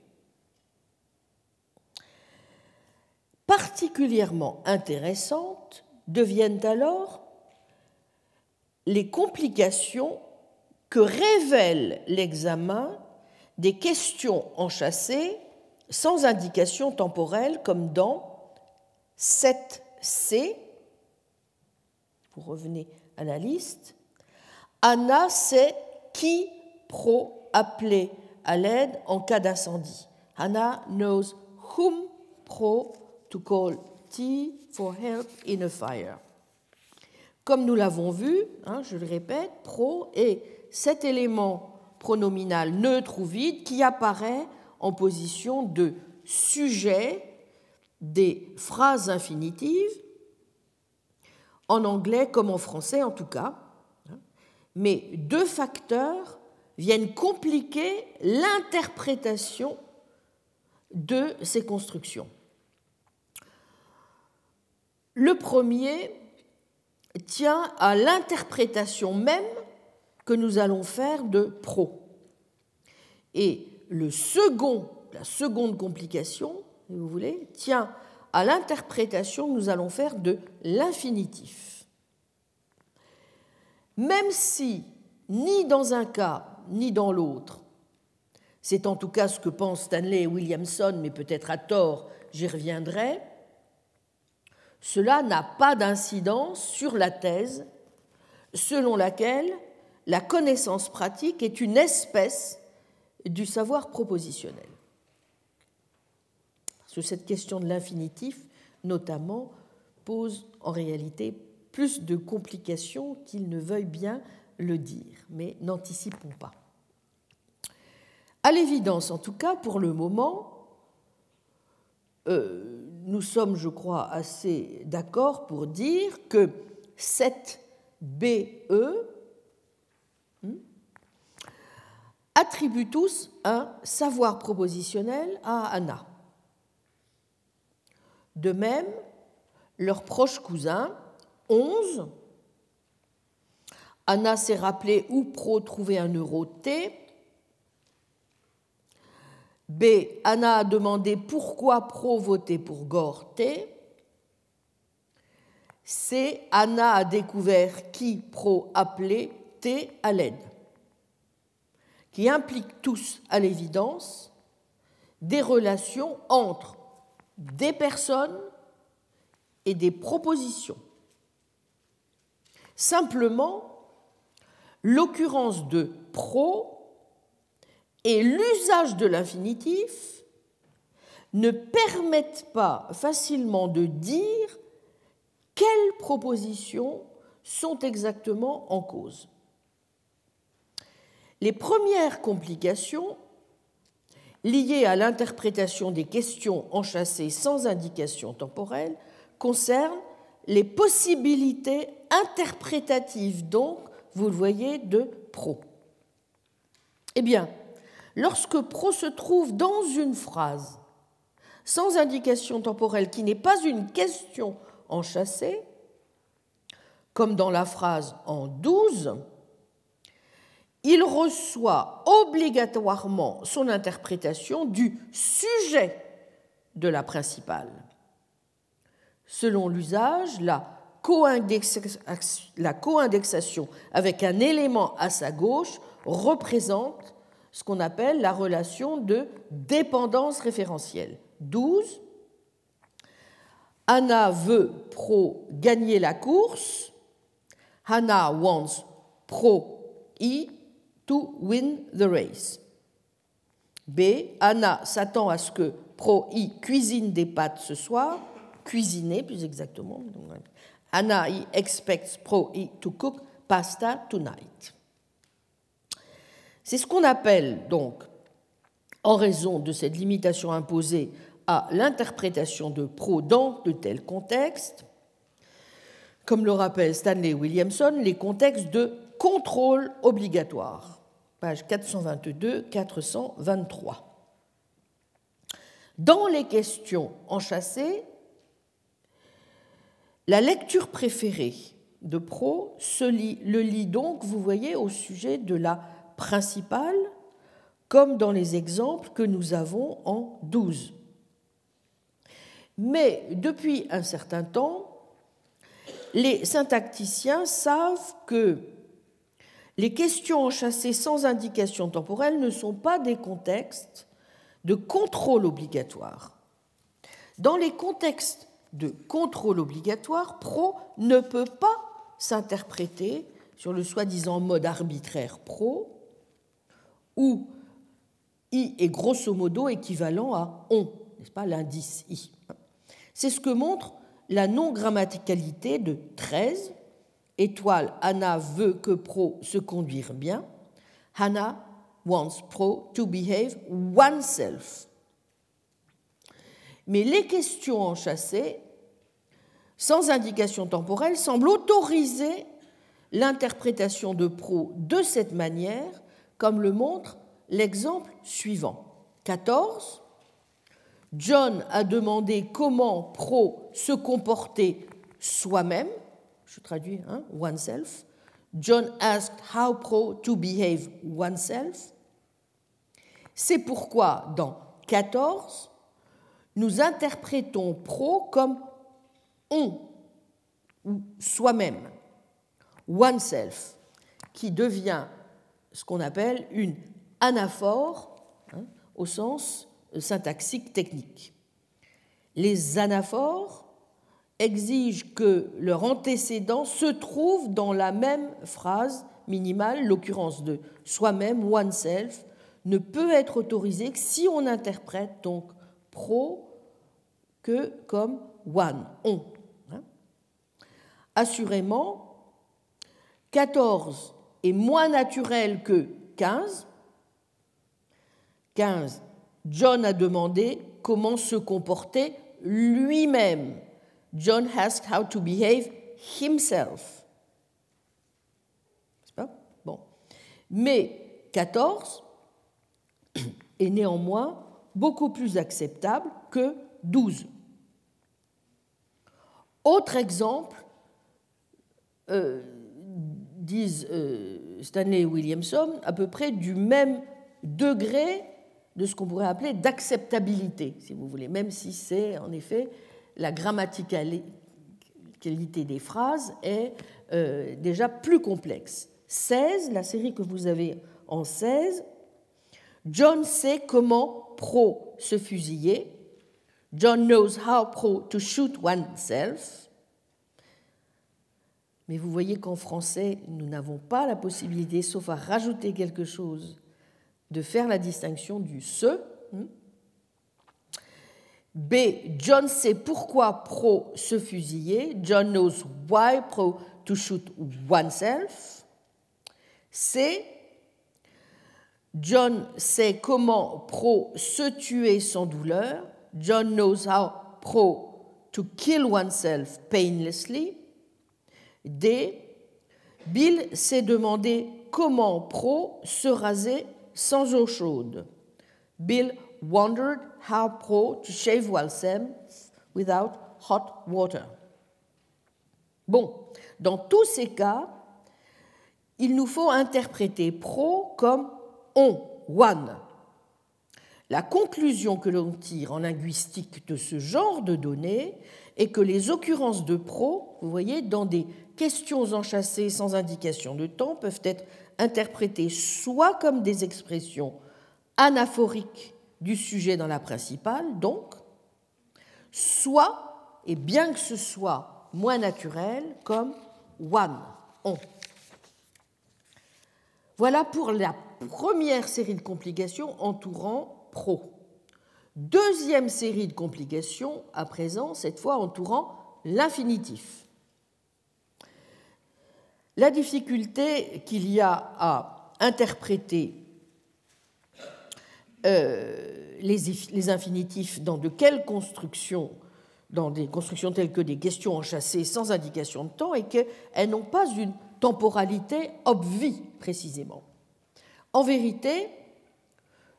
Particulièrement 3.45 4.61
intéressantes 4.65 5.85
deviennent 6.07 6.65
alors 6.65 7.23
les 8.85 9.09
complications 9.09 10.19
que 10.89 10.99
révèle 10.99 12.01
l'examen 12.07 12.97
des 13.57 13.73
questions 13.77 14.45
enchâssées 14.55 15.37
sans 15.89 16.25
indication 16.25 16.91
temporelle 16.91 17.61
comme 17.63 17.91
dans 17.91 18.36
7C, 19.17 20.55
vous 22.35 22.41
revenez 22.41 22.87
à 23.17 23.23
la 23.23 23.37
liste, 23.37 23.95
Anna 24.81 25.29
sait 25.29 25.75
qui 26.13 26.47
pro 26.87 27.49
appeler 27.53 28.11
à 28.43 28.57
l'aide 28.57 28.99
en 29.07 29.19
cas 29.19 29.39
d'incendie. 29.39 30.07
Anna 30.37 30.83
knows 30.89 31.35
whom 31.77 32.05
pro 32.45 32.93
to 33.29 33.39
call 33.39 33.77
T 34.09 34.53
for 34.71 34.93
help 34.95 35.27
in 35.47 35.61
a 35.61 35.69
fire. 35.69 36.19
Comme 37.43 37.65
nous 37.65 37.75
l'avons 37.75 38.11
vu, 38.11 38.43
hein, 38.65 38.83
je 38.83 38.97
le 38.97 39.05
répète, 39.05 39.51
pro 39.63 40.11
est 40.13 40.43
cet 40.69 41.03
élément 41.03 41.73
pronominal 41.99 42.71
neutre 42.71 43.19
ou 43.19 43.25
vide 43.25 43.63
qui 43.63 43.81
apparaît 43.81 44.45
en 44.79 44.93
position 44.93 45.63
de 45.63 45.93
sujet 46.23 47.23
des 48.01 48.53
phrases 48.57 49.09
infinitives, 49.09 49.91
en 51.67 51.83
anglais 51.83 52.29
comme 52.31 52.49
en 52.49 52.57
français 52.57 53.03
en 53.03 53.11
tout 53.11 53.25
cas, 53.25 53.59
mais 54.75 55.09
deux 55.13 55.45
facteurs 55.45 56.39
viennent 56.77 57.13
compliquer 57.13 58.05
l'interprétation 58.21 59.77
de 60.93 61.35
ces 61.41 61.65
constructions. 61.65 62.29
Le 65.15 65.35
premier 65.35 66.13
tient 67.25 67.73
à 67.79 67.95
l'interprétation 67.95 69.15
même 69.15 69.43
que 70.25 70.33
nous 70.33 70.59
allons 70.59 70.83
faire 70.83 71.23
de 71.23 71.45
pro. 71.45 72.03
Et 73.33 73.67
le 73.89 74.11
second, 74.11 74.89
la 75.13 75.23
seconde 75.23 75.77
complication, 75.77 76.63
si 76.87 76.97
vous 76.97 77.07
voulez, 77.07 77.47
tient 77.53 77.93
à 78.33 78.43
l'interprétation 78.43 79.47
que 79.47 79.53
nous 79.53 79.69
allons 79.69 79.89
faire 79.89 80.15
de 80.15 80.39
l'infinitif 80.63 81.77
même 83.97 84.29
si 84.29 84.83
ni 85.27 85.65
dans 85.65 85.93
un 85.93 86.05
cas 86.05 86.45
ni 86.69 86.91
dans 86.91 87.11
l'autre, 87.11 87.61
c'est 88.61 88.85
en 88.85 88.95
tout 88.95 89.09
cas 89.09 89.27
ce 89.27 89.39
que 89.39 89.49
pensent 89.49 89.83
Stanley 89.83 90.23
et 90.23 90.27
Williamson, 90.27 90.97
mais 91.01 91.09
peut-être 91.09 91.49
à 91.49 91.57
tort, 91.57 92.09
j'y 92.31 92.47
reviendrai, 92.47 93.21
cela 94.79 95.23
n'a 95.23 95.43
pas 95.43 95.75
d'incidence 95.75 96.63
sur 96.63 96.95
la 96.95 97.09
thèse 97.09 97.65
selon 98.53 98.95
laquelle 98.95 99.51
la 100.05 100.21
connaissance 100.21 100.89
pratique 100.89 101.41
est 101.41 101.59
une 101.59 101.77
espèce 101.77 102.59
du 103.25 103.45
savoir 103.45 103.89
propositionnel. 103.89 104.69
Cette 107.01 107.25
question 107.25 107.59
de 107.59 107.67
l'infinitif, 107.67 108.39
notamment, 108.83 109.51
pose 110.05 110.47
en 110.61 110.71
réalité 110.71 111.33
plus 111.71 112.01
de 112.01 112.15
complications 112.15 113.15
qu'il 113.25 113.49
ne 113.49 113.59
veuille 113.59 113.85
bien 113.85 114.21
le 114.57 114.77
dire, 114.77 115.17
mais 115.29 115.57
n'anticipons 115.61 116.31
pas. 116.39 116.51
À 118.43 118.51
l'évidence, 118.51 119.11
en 119.11 119.17
tout 119.17 119.33
cas, 119.33 119.55
pour 119.55 119.79
le 119.79 119.93
moment, 119.93 120.57
euh, 122.27 122.83
nous 123.03 123.21
sommes, 123.21 123.55
je 123.55 123.69
crois, 123.69 124.09
assez 124.11 124.81
d'accord 124.85 125.45
pour 125.45 125.67
dire 125.67 126.17
que 126.29 126.49
cette 126.95 127.59
BE 128.01 129.05
hmm, 130.43 130.53
attribue 132.35 132.89
tous 132.89 133.29
un 133.43 133.69
savoir 133.83 134.39
propositionnel 134.39 135.39
à 135.43 135.67
Anna. 135.67 136.05
De 138.37 138.51
même, 138.51 138.85
leur 139.79 140.03
proche 140.03 140.37
cousin, 140.37 140.95
11, 141.49 142.07
Anna 144.05 144.37
s'est 144.37 144.55
rappelé 144.55 145.07
où 145.09 145.23
Pro 145.23 145.59
trouvait 145.59 145.97
un 145.97 146.13
euro 146.13 146.45
T. 146.45 146.93
B. 149.67 149.83
Anna 150.23 150.57
a 150.57 150.63
demandé 150.63 151.17
pourquoi 151.17 151.87
Pro 151.87 152.19
votait 152.19 152.59
pour 152.59 152.85
Gore 152.85 153.33
T. 153.33 153.73
C. 155.83 156.39
Anna 156.51 156.93
a 156.93 157.03
découvert 157.05 157.89
qui 157.89 158.17
Pro 158.17 158.69
appelait 158.75 159.31
T 159.61 159.89
à 160.03 160.13
l'aide, 160.13 160.35
qui 162.11 162.29
impliquent 162.29 162.83
tous, 162.83 163.19
à 163.31 163.39
l'évidence, 163.39 164.31
des 165.23 165.41
relations 165.41 166.17
entre 166.29 166.76
des 167.37 167.73
personnes 167.73 168.39
et 169.65 169.73
des 169.73 169.91
propositions. 169.91 170.77
Simplement, 172.75 173.79
l'occurrence 174.83 175.67
de 175.67 175.91
pro 176.13 176.77
et 178.03 178.23
l'usage 178.23 178.95
de 178.95 179.05
l'infinitif 179.05 180.23
ne 181.33 181.51
permettent 181.51 182.47
pas 182.53 182.87
facilement 182.93 183.67
de 183.67 183.85
dire 183.85 184.57
quelles 185.55 185.97
propositions 185.99 187.03
sont 187.43 187.79
exactement 187.79 188.71
en 188.71 188.81
cause. 188.81 189.27
Les 191.41 191.51
premières 191.51 192.21
complications 192.21 193.17
liées 194.47 194.85
à 194.85 194.95
l'interprétation 194.95 195.91
des 195.91 196.05
questions 196.05 196.65
enchâssées 196.71 197.29
sans 197.29 197.67
indication 197.67 198.33
temporelle 198.33 198.95
concernent 199.39 199.99
les 200.47 200.63
possibilités 200.63 201.89
interprétatives, 202.09 203.47
donc, 203.49 203.79
vous 204.15 204.27
le 204.27 204.31
voyez, 204.31 204.79
de 204.79 205.11
pro. 205.31 205.59
Eh 207.15 207.21
bien, 207.21 207.49
lorsque 208.15 208.59
pro 208.61 208.91
se 208.91 209.05
trouve 209.05 209.55
dans 209.55 209.83
une 209.83 210.15
phrase 210.15 210.79
sans 211.65 211.97
indication 211.97 212.61
temporelle 212.61 213.09
qui 213.09 213.23
n'est 213.23 213.35
pas 213.35 213.61
une 213.63 213.91
question 213.91 214.55
enchâssée, 214.87 215.61
comme 217.13 217.35
dans 217.35 217.51
la 217.51 217.65
phrase 217.65 218.15
en 218.25 218.47
12, 218.47 219.17
il 220.87 221.03
reçoit 221.03 222.03
obligatoirement 222.05 223.43
son 223.43 223.67
interprétation 223.67 224.63
du 224.63 224.97
sujet 225.11 226.01
de 226.75 226.87
la 226.87 227.03
principale. 227.03 227.69
Selon 229.25 229.67
l'usage, 229.67 230.39
la 230.39 230.79
co-indexation 231.01 233.67
avec 233.91 234.23
un 234.23 234.39
élément 234.39 234.95
à 234.95 235.09
sa 235.09 235.33
gauche 235.33 235.81
représente 236.05 237.13
ce 237.51 237.65
qu'on 237.65 237.81
appelle 237.81 238.21
la 238.21 238.31
relation 238.31 238.95
de 238.95 239.27
dépendance 239.51 240.39
référentielle. 240.39 241.19
12. 241.41 241.99
Anna 243.87 244.31
veut 244.31 244.71
pro 244.91 245.49
gagner 245.51 245.99
la 245.99 246.13
course. 246.13 246.93
Hannah 247.85 248.31
wants 248.31 248.85
pro 249.27 249.73
E 250.21 250.56
to 251.07 251.35
win 251.39 251.79
the 251.97 252.07
race. 252.07 252.59
B. 253.87 254.35
Anna 254.39 254.81
s'attend 254.83 255.29
à 255.29 255.37
ce 255.37 255.51
que 255.51 255.73
pro 255.95 256.27
I 256.31 256.59
cuisine 256.61 257.11
des 257.11 257.25
pâtes 257.25 257.59
ce 257.59 257.73
soir 257.73 258.19
cuisiner 258.67 259.23
plus 259.23 259.43
exactement. 259.43 260.03
Anna 260.91 261.27
expects 261.53 262.17
Pro 262.23 262.51
to 262.81 262.91
cook 262.91 263.21
pasta 263.47 264.05
tonight. 264.09 264.73
C'est 266.63 266.77
ce 266.77 266.85
qu'on 266.85 267.03
appelle 267.03 267.67
donc, 267.69 268.03
en 269.03 269.15
raison 269.15 269.59
de 269.59 269.71
cette 269.71 269.95
limitation 269.97 270.51
imposée 270.51 271.11
à 271.47 271.69
l'interprétation 271.71 272.69
de 272.69 272.85
Pro 272.85 273.21
dans 273.21 273.61
de 273.63 273.71
tels 273.71 274.03
contextes, 274.03 274.85
comme 276.25 276.43
le 276.43 276.51
rappelle 276.51 276.93
Stanley 276.93 277.33
Williamson, 277.33 278.01
les 278.01 278.15
contextes 278.15 278.69
de 278.69 278.97
contrôle 279.17 279.91
obligatoire, 280.03 280.96
page 281.39 281.63
422-423. 281.65 284.03
Dans 285.97 286.27
les 286.27 286.43
questions 286.43 287.13
enchâssées, 287.27 288.03
la 290.27 290.41
lecture 290.41 290.89
préférée 290.89 291.55
de 292.01 292.17
Pro 292.17 292.75
se 292.79 293.05
le 293.05 293.61
lit 293.61 293.87
donc, 293.87 294.23
vous 294.23 294.41
voyez, 294.41 294.75
au 294.75 294.89
sujet 294.89 295.37
de 295.37 295.55
la 295.55 295.81
principale, 296.17 296.95
comme 297.87 298.17
dans 298.17 298.31
les 298.31 298.55
exemples 298.55 299.09
que 299.09 299.23
nous 299.23 299.53
avons 299.53 299.99
en 300.05 300.39
12. 300.43 300.93
Mais 302.77 303.23
depuis 303.31 303.87
un 303.89 304.03
certain 304.03 304.43
temps, 304.43 304.91
les 306.13 306.45
syntacticiens 306.45 307.45
savent 307.45 308.13
que 308.25 308.59
les 309.77 309.93
questions 309.93 310.45
enchâssées 310.45 310.93
sans 310.93 311.25
indication 311.25 311.89
temporelle 311.89 312.39
ne 312.39 312.49
sont 312.49 312.73
pas 312.73 312.99
des 312.99 313.15
contextes 313.15 314.07
de 314.65 314.75
contrôle 314.75 315.45
obligatoire. 315.45 316.37
Dans 317.37 317.55
les 317.55 317.71
contextes 317.71 318.47
de 318.73 318.89
contrôle 318.89 319.59
obligatoire, 319.59 320.39
pro 320.39 320.75
ne 320.97 321.19
peut 321.19 321.45
pas 321.45 321.75
s'interpréter 322.17 323.27
sur 323.55 323.73
le 323.73 323.83
soi-disant 323.83 324.39
mode 324.39 324.65
arbitraire 324.65 325.39
pro, 325.39 325.97
où 327.15 327.47
i 328.51 328.75
est 328.79 328.89
grosso 328.89 329.33
modo 329.33 329.67
équivalent 329.67 330.33
à 330.33 330.67
on, 330.69 330.91
n'est-ce 331.19 331.31
pas, 331.31 331.45
l'indice 331.45 332.05
i. 332.09 332.31
C'est 333.13 333.29
ce 333.29 333.39
que 333.39 333.49
montre 333.49 333.93
la 334.29 334.47
non-grammaticalité 334.47 335.79
de 335.79 335.97
13. 336.15 336.73
Étoile, 337.37 337.93
Anna 338.01 338.37
veut 338.37 338.73
que 338.73 338.91
pro 338.91 339.39
se 339.41 339.57
conduire 339.57 340.13
bien. 340.13 340.43
Hannah 341.17 341.63
wants 342.05 342.41
pro 342.49 342.91
to 342.93 343.05
behave 343.05 343.57
oneself 343.95 344.87
mais 346.87 347.03
les 347.03 347.27
questions 347.27 347.81
enchâssées, 347.81 348.59
sans 349.77 350.09
indication 350.09 350.65
temporelle, 350.65 351.17
semblent 351.17 351.49
autoriser 351.49 352.45
l'interprétation 353.11 354.13
de 354.13 354.27
Pro 354.27 354.71
de 354.75 355.03
cette 355.03 355.33
manière, 355.33 356.01
comme 356.37 356.61
le 356.61 356.71
montre 356.71 357.17
l'exemple 357.49 358.11
suivant. 358.23 358.85
14. 359.25 360.01
John 361.13 361.65
a 361.69 361.83
demandé 361.83 362.49
comment 362.51 363.03
Pro 363.03 363.69
se 363.73 363.91
comportait 363.91 364.87
soi-même. 365.19 365.89
Je 366.47 366.61
traduis, 366.61 367.01
hein, 367.07 367.23
oneself. 367.37 368.05
John 368.57 368.91
asked 369.01 369.35
how 369.53 369.73
Pro 369.73 370.13
to 370.13 370.35
behave 370.35 370.89
oneself. 371.03 371.93
C'est 373.35 373.59
pourquoi 373.59 374.33
dans 374.35 374.57
14, 374.87 375.69
nous 376.55 376.81
interprétons 376.81 377.73
pro 377.73 378.21
comme 378.31 378.57
on 379.49 379.81
ou 380.85 381.01
soi-même, 381.19 381.89
oneself, 382.87 383.75
qui 384.31 384.51
devient 384.51 385.05
ce 385.73 385.83
qu'on 385.83 385.99
appelle 385.99 386.47
une 386.51 386.75
anaphore 387.19 388.23
hein, 388.53 388.63
au 388.95 389.05
sens 389.05 389.67
syntaxique 389.99 390.71
technique. 390.71 391.33
Les 392.35 392.77
anaphores 392.77 393.66
exigent 394.39 395.05
que 395.15 395.49
leur 395.59 395.83
antécédent 395.83 396.65
se 396.65 396.85
trouve 396.85 397.53
dans 397.53 397.73
la 397.73 397.91
même 397.91 398.29
phrase 398.45 399.05
minimale, 399.27 399.85
l'occurrence 399.85 400.43
de 400.43 400.59
soi-même, 400.85 401.51
oneself, 401.51 402.25
ne 402.65 402.77
peut 402.77 403.11
être 403.11 403.37
autorisée 403.37 403.91
que 403.91 403.97
si 403.97 404.27
on 404.27 404.45
interprète 404.45 405.11
donc 405.23 405.45
pro 405.91 406.47
que 407.41 407.71
comme 407.87 408.19
one, 408.53 408.85
on. 409.03 409.21
Hein. 409.71 409.81
Assurément, 411.15 412.07
14 413.31 414.13
est 414.43 414.51
moins 414.51 414.89
naturel 414.89 415.63
que 415.63 415.87
15. 416.17 416.67
15. 418.55 419.01
John 419.45 419.85
a 419.85 419.93
demandé 419.93 420.59
comment 420.81 421.15
se 421.15 421.35
comporter 421.35 422.13
lui-même. 422.41 423.55
John 424.17 424.49
asked 424.57 424.85
how 424.91 425.03
to 425.03 425.19
behave 425.19 425.69
himself. 426.19 427.03
Bon. 429.65 429.79
Mais 430.49 431.29
14 431.33 432.03
est 433.59 433.69
néanmoins 433.69 434.43
beaucoup 434.75 435.09
plus 435.09 435.37
acceptable 435.37 436.09
que 436.31 436.55
12. 436.83 437.25
Autre 439.63 439.97
exemple, 439.97 440.63
euh, 442.09 442.41
disent 443.47 443.87
euh, 443.91 444.61
Stanley 444.61 445.01
et 445.01 445.05
Williamson, 445.05 445.79
à 445.83 445.93
peu 445.93 446.07
près 446.07 446.31
du 446.31 446.55
même 446.55 447.01
degré 447.43 448.23
de 448.75 448.85
ce 448.85 448.95
qu'on 448.95 449.07
pourrait 449.07 449.27
appeler 449.27 449.53
d'acceptabilité, 449.53 450.75
si 450.79 450.93
vous 450.93 451.07
voulez, 451.07 451.27
même 451.27 451.51
si 451.51 451.73
c'est 451.73 452.17
en 452.17 452.31
effet 452.31 452.69
la 453.17 453.31
grammaticalité 453.31 454.23
des 455.65 455.79
phrases 455.79 456.33
est 456.43 456.73
euh, 457.11 457.55
déjà 457.57 457.89
plus 457.89 458.21
complexe. 458.21 458.89
16, 459.07 459.71
la 459.71 459.83
série 459.83 460.13
que 460.13 460.21
vous 460.21 460.47
avez 460.47 460.79
en 461.07 461.23
16, 461.23 461.83
John 462.85 463.23
sait 463.23 463.61
comment 463.67 464.33
pro 464.37 464.93
se 464.97 465.17
fusiller. 465.17 465.91
John 466.73 467.07
knows 467.07 467.37
how 467.45 467.65
pro 467.65 468.01
to 468.01 468.19
shoot 468.19 468.55
oneself. 468.61 469.69
Mais 471.87 471.97
vous 471.97 472.11
voyez 472.11 472.37
qu'en 472.37 472.57
français, 472.57 473.19
nous 473.27 473.47
n'avons 473.47 473.77
pas 473.77 474.05
la 474.07 474.15
possibilité, 474.17 474.81
sauf 474.81 475.07
à 475.09 475.15
rajouter 475.15 475.73
quelque 475.73 476.03
chose, 476.03 476.59
de 477.31 477.41
faire 477.41 477.67
la 477.67 477.77
distinction 477.77 478.39
du 478.39 478.61
ce. 478.61 478.99
Hmm. 479.31 479.45
B. 481.57 481.75
John 482.19 482.47
sait 482.47 482.75
pourquoi 482.75 483.43
pro 483.43 483.91
se 483.95 484.19
fusiller. 484.19 484.95
John 485.01 485.33
knows 485.33 485.65
why 485.89 486.21
pro 486.21 486.59
to 486.85 486.93
shoot 486.93 487.33
oneself. 487.67 488.63
C. 489.71 490.21
John 491.99 492.47
sait 492.57 492.99
comment 492.99 493.65
pro 493.67 494.11
se 494.15 494.51
tuer 494.51 494.99
sans 494.99 495.25
douleur. 495.25 495.81
John 496.13 496.55
knows 496.55 496.85
how 496.85 497.11
pro 497.41 498.05
to 498.33 498.43
kill 498.55 498.85
oneself 498.93 499.59
painlessly. 499.71 500.55
D. 501.65 502.21
Bill 503.07 503.47
s'est 503.53 503.81
demandé 503.81 504.47
comment 504.69 505.21
Pro 505.21 505.79
se 505.83 506.07
raser 506.07 506.67
sans 506.93 507.33
eau 507.33 507.47
chaude. 507.47 508.05
Bill 508.77 509.11
wondered 509.41 509.99
how 510.29 510.49
Pro 510.49 511.01
to 511.05 511.11
shave 511.11 511.49
oneself 511.49 512.09
without 512.73 513.37
hot 513.39 513.83
water. 513.87 514.25
Bon, 515.87 516.13
dans 516.59 516.77
tous 516.77 517.05
ces 517.05 517.27
cas, 517.27 517.69
il 518.99 519.15
nous 519.15 519.27
faut 519.27 519.49
interpréter 519.49 520.31
pro 520.31 520.93
comme 520.97 521.29
on, 521.75 522.01
one. 522.27 522.77
La 524.09 524.21
conclusion 524.21 524.97
que 524.97 525.09
l'on 525.09 525.31
tire 525.31 525.73
en 525.73 525.79
linguistique 525.79 526.67
de 526.67 526.75
ce 526.75 526.97
genre 526.97 527.41
de 527.41 527.55
données 527.55 528.17
est 528.57 528.71
que 528.71 528.81
les 528.81 529.11
occurrences 529.11 529.65
de 529.65 529.75
pro, 529.75 530.37
vous 530.41 530.49
voyez, 530.49 530.81
dans 530.81 531.05
des 531.05 531.27
questions 531.55 532.13
enchâssées 532.13 532.69
sans 532.69 532.95
indication 532.95 533.53
de 533.55 533.67
temps 533.67 533.95
peuvent 533.95 534.21
être 534.23 534.45
interprétées 534.79 535.49
soit 535.49 536.15
comme 536.15 536.41
des 536.41 536.63
expressions 536.63 537.33
anaphoriques 537.97 538.93
du 539.21 539.35
sujet 539.35 539.77
dans 539.77 539.87
la 539.87 539.99
principale, 539.99 540.79
donc, 540.79 541.15
soit, 542.31 543.41
et 543.45 543.55
bien 543.55 543.93
que 543.93 543.99
ce 543.99 544.15
soit 544.15 544.89
moins 544.93 545.17
naturel, 545.17 545.83
comme 546.03 546.33
one, 546.91 547.19
on. 547.63 547.77
Voilà 550.17 550.43
pour 550.43 550.71
la 550.71 550.95
première 551.29 551.87
série 551.87 552.15
de 552.15 552.21
complications 552.21 553.01
entourant 553.01 553.89
pro. 553.91 554.33
Deuxième 555.15 555.89
série 555.89 556.27
de 556.27 556.33
complications, 556.33 557.23
à 557.33 557.45
présent, 557.45 557.93
cette 557.93 558.19
fois 558.19 558.37
entourant 558.37 559.19
l'infinitif. 559.25 560.25
La 562.77 562.91
difficulté 562.91 564.03
qu'il 564.05 564.29
y 564.29 564.39
a 564.39 564.53
à 564.77 565.33
interpréter 565.39 566.46
euh, 568.45 569.37
les, 569.41 570.09
infinitifs 570.09 570.81
dans 570.81 570.97
de 570.97 571.09
quelles 571.09 571.45
constructions, 571.45 572.31
dans 572.89 573.11
des 573.11 573.27
constructions 573.27 573.71
telles 573.71 573.91
que 573.91 574.01
des 574.01 574.17
questions 574.17 574.55
enchâssées 574.55 575.03
sans 575.03 575.31
indication 575.31 575.85
de 575.85 575.89
temps, 575.89 576.13
et 576.13 576.23
qu'elles 576.23 576.89
n'ont 576.89 577.03
pas 577.03 577.27
une 577.31 577.53
temporalité 577.79 578.71
obvie 578.85 579.41
précisément. 579.59 580.23
En 581.13 581.23
vérité, 581.23 581.89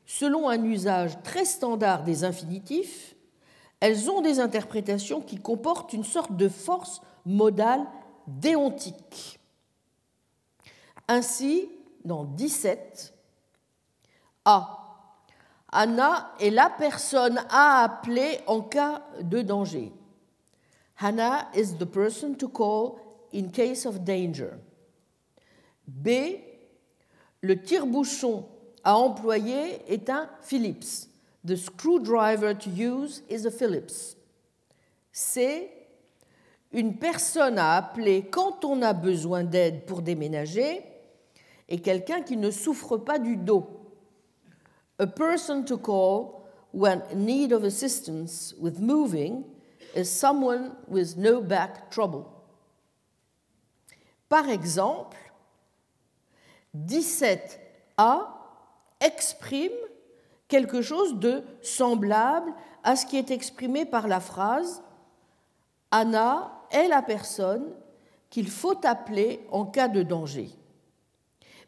selon 0.06 0.48
un 0.48 0.62
usage 0.64 1.22
très 1.22 1.44
standard 1.44 2.04
des 2.04 2.24
infinitifs, 2.24 3.14
elles 3.80 4.10
ont 4.10 4.20
des 4.20 4.40
interprétations 4.40 5.20
qui 5.20 5.36
comportent 5.36 5.92
une 5.92 6.04
sorte 6.04 6.36
de 6.36 6.48
force 6.48 7.00
modale 7.24 7.86
déontique. 8.26 9.38
Ainsi, 11.06 11.68
dans 12.04 12.24
17, 12.24 13.14
A. 14.44 14.77
Anna 15.70 16.34
est 16.40 16.50
la 16.50 16.70
personne 16.70 17.38
à 17.50 17.82
appeler 17.82 18.40
en 18.46 18.62
cas 18.62 19.02
de 19.20 19.42
danger. 19.42 19.92
Hannah 21.00 21.48
is 21.54 21.76
the 21.78 21.84
person 21.84 22.34
to 22.36 22.48
call 22.48 22.98
in 23.32 23.50
case 23.50 23.86
of 23.86 24.04
danger. 24.04 24.54
B. 25.86 26.08
Le 27.40 27.62
tire-bouchon 27.62 28.46
à 28.82 28.96
employer 28.96 29.82
est 29.86 30.10
un 30.10 30.28
Phillips. 30.42 31.08
The 31.46 31.56
screwdriver 31.56 32.54
to 32.54 32.70
use 32.70 33.22
is 33.30 33.46
a 33.46 33.50
Phillips. 33.50 34.16
C. 35.12 35.70
Une 36.72 36.96
personne 36.96 37.58
à 37.58 37.76
appeler 37.76 38.26
quand 38.26 38.64
on 38.64 38.82
a 38.82 38.92
besoin 38.92 39.44
d'aide 39.44 39.86
pour 39.86 40.02
déménager 40.02 40.82
et 41.68 41.80
quelqu'un 41.80 42.22
qui 42.22 42.36
ne 42.36 42.50
souffre 42.50 42.96
pas 42.96 43.18
du 43.18 43.36
dos. 43.36 43.77
A 44.98 45.06
person 45.06 45.64
to 45.66 45.78
call 45.78 46.46
when 46.72 47.02
in 47.10 47.24
need 47.24 47.52
of 47.52 47.64
assistance 47.64 48.54
with 48.58 48.80
moving 48.80 49.44
is 49.94 50.10
someone 50.10 50.76
with 50.86 51.16
no 51.16 51.40
back 51.40 51.90
trouble. 51.90 52.26
Par 54.28 54.48
exemple, 54.48 55.16
17a 56.76 58.28
exprime 59.00 59.70
quelque 60.48 60.82
chose 60.82 61.14
de 61.14 61.44
semblable 61.62 62.52
à 62.82 62.96
ce 62.96 63.06
qui 63.06 63.16
est 63.16 63.30
exprimé 63.30 63.84
par 63.84 64.08
la 64.08 64.20
phrase 64.20 64.82
Anna 65.90 66.52
est 66.70 66.88
la 66.88 67.02
personne 67.02 67.72
qu'il 68.30 68.48
faut 68.48 68.78
appeler 68.84 69.46
en 69.50 69.64
cas 69.64 69.88
de 69.88 70.02
danger. 70.02 70.50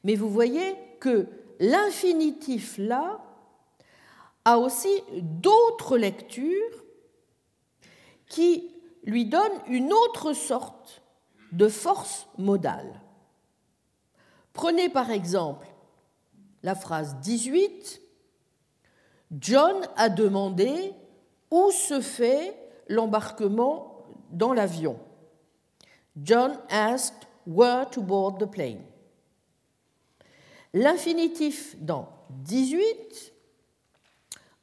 Mais 0.05 0.15
vous 0.15 0.29
voyez 0.29 0.77
que 0.99 1.27
l'infinitif 1.61 2.77
là 2.79 3.21
a 4.45 4.59
aussi 4.59 5.03
d'autres 5.13 5.97
lectures 5.99 6.85
qui 8.27 8.75
lui 9.05 9.27
donnent 9.27 9.61
une 9.69 9.93
autre 9.93 10.33
sorte 10.33 11.03
de 11.53 11.69
force 11.69 12.27
modale. 12.39 13.01
Prenez 14.53 14.89
par 14.89 15.11
exemple 15.11 15.67
la 16.63 16.75
phrase 16.75 17.17
18. 17.21 18.01
John 19.39 19.87
a 19.97 20.09
demandé 20.09 20.93
où 21.51 21.71
se 21.71 22.01
fait 22.01 22.57
l'embarquement 22.89 24.07
dans 24.31 24.53
l'avion? 24.53 24.99
John 26.23 26.59
asked 26.69 27.29
where 27.47 27.89
to 27.91 28.03
board 28.03 28.39
the 28.39 28.51
plane? 28.51 28.90
L'infinitif 30.73 31.77
dans 31.81 32.09
18 32.31 33.33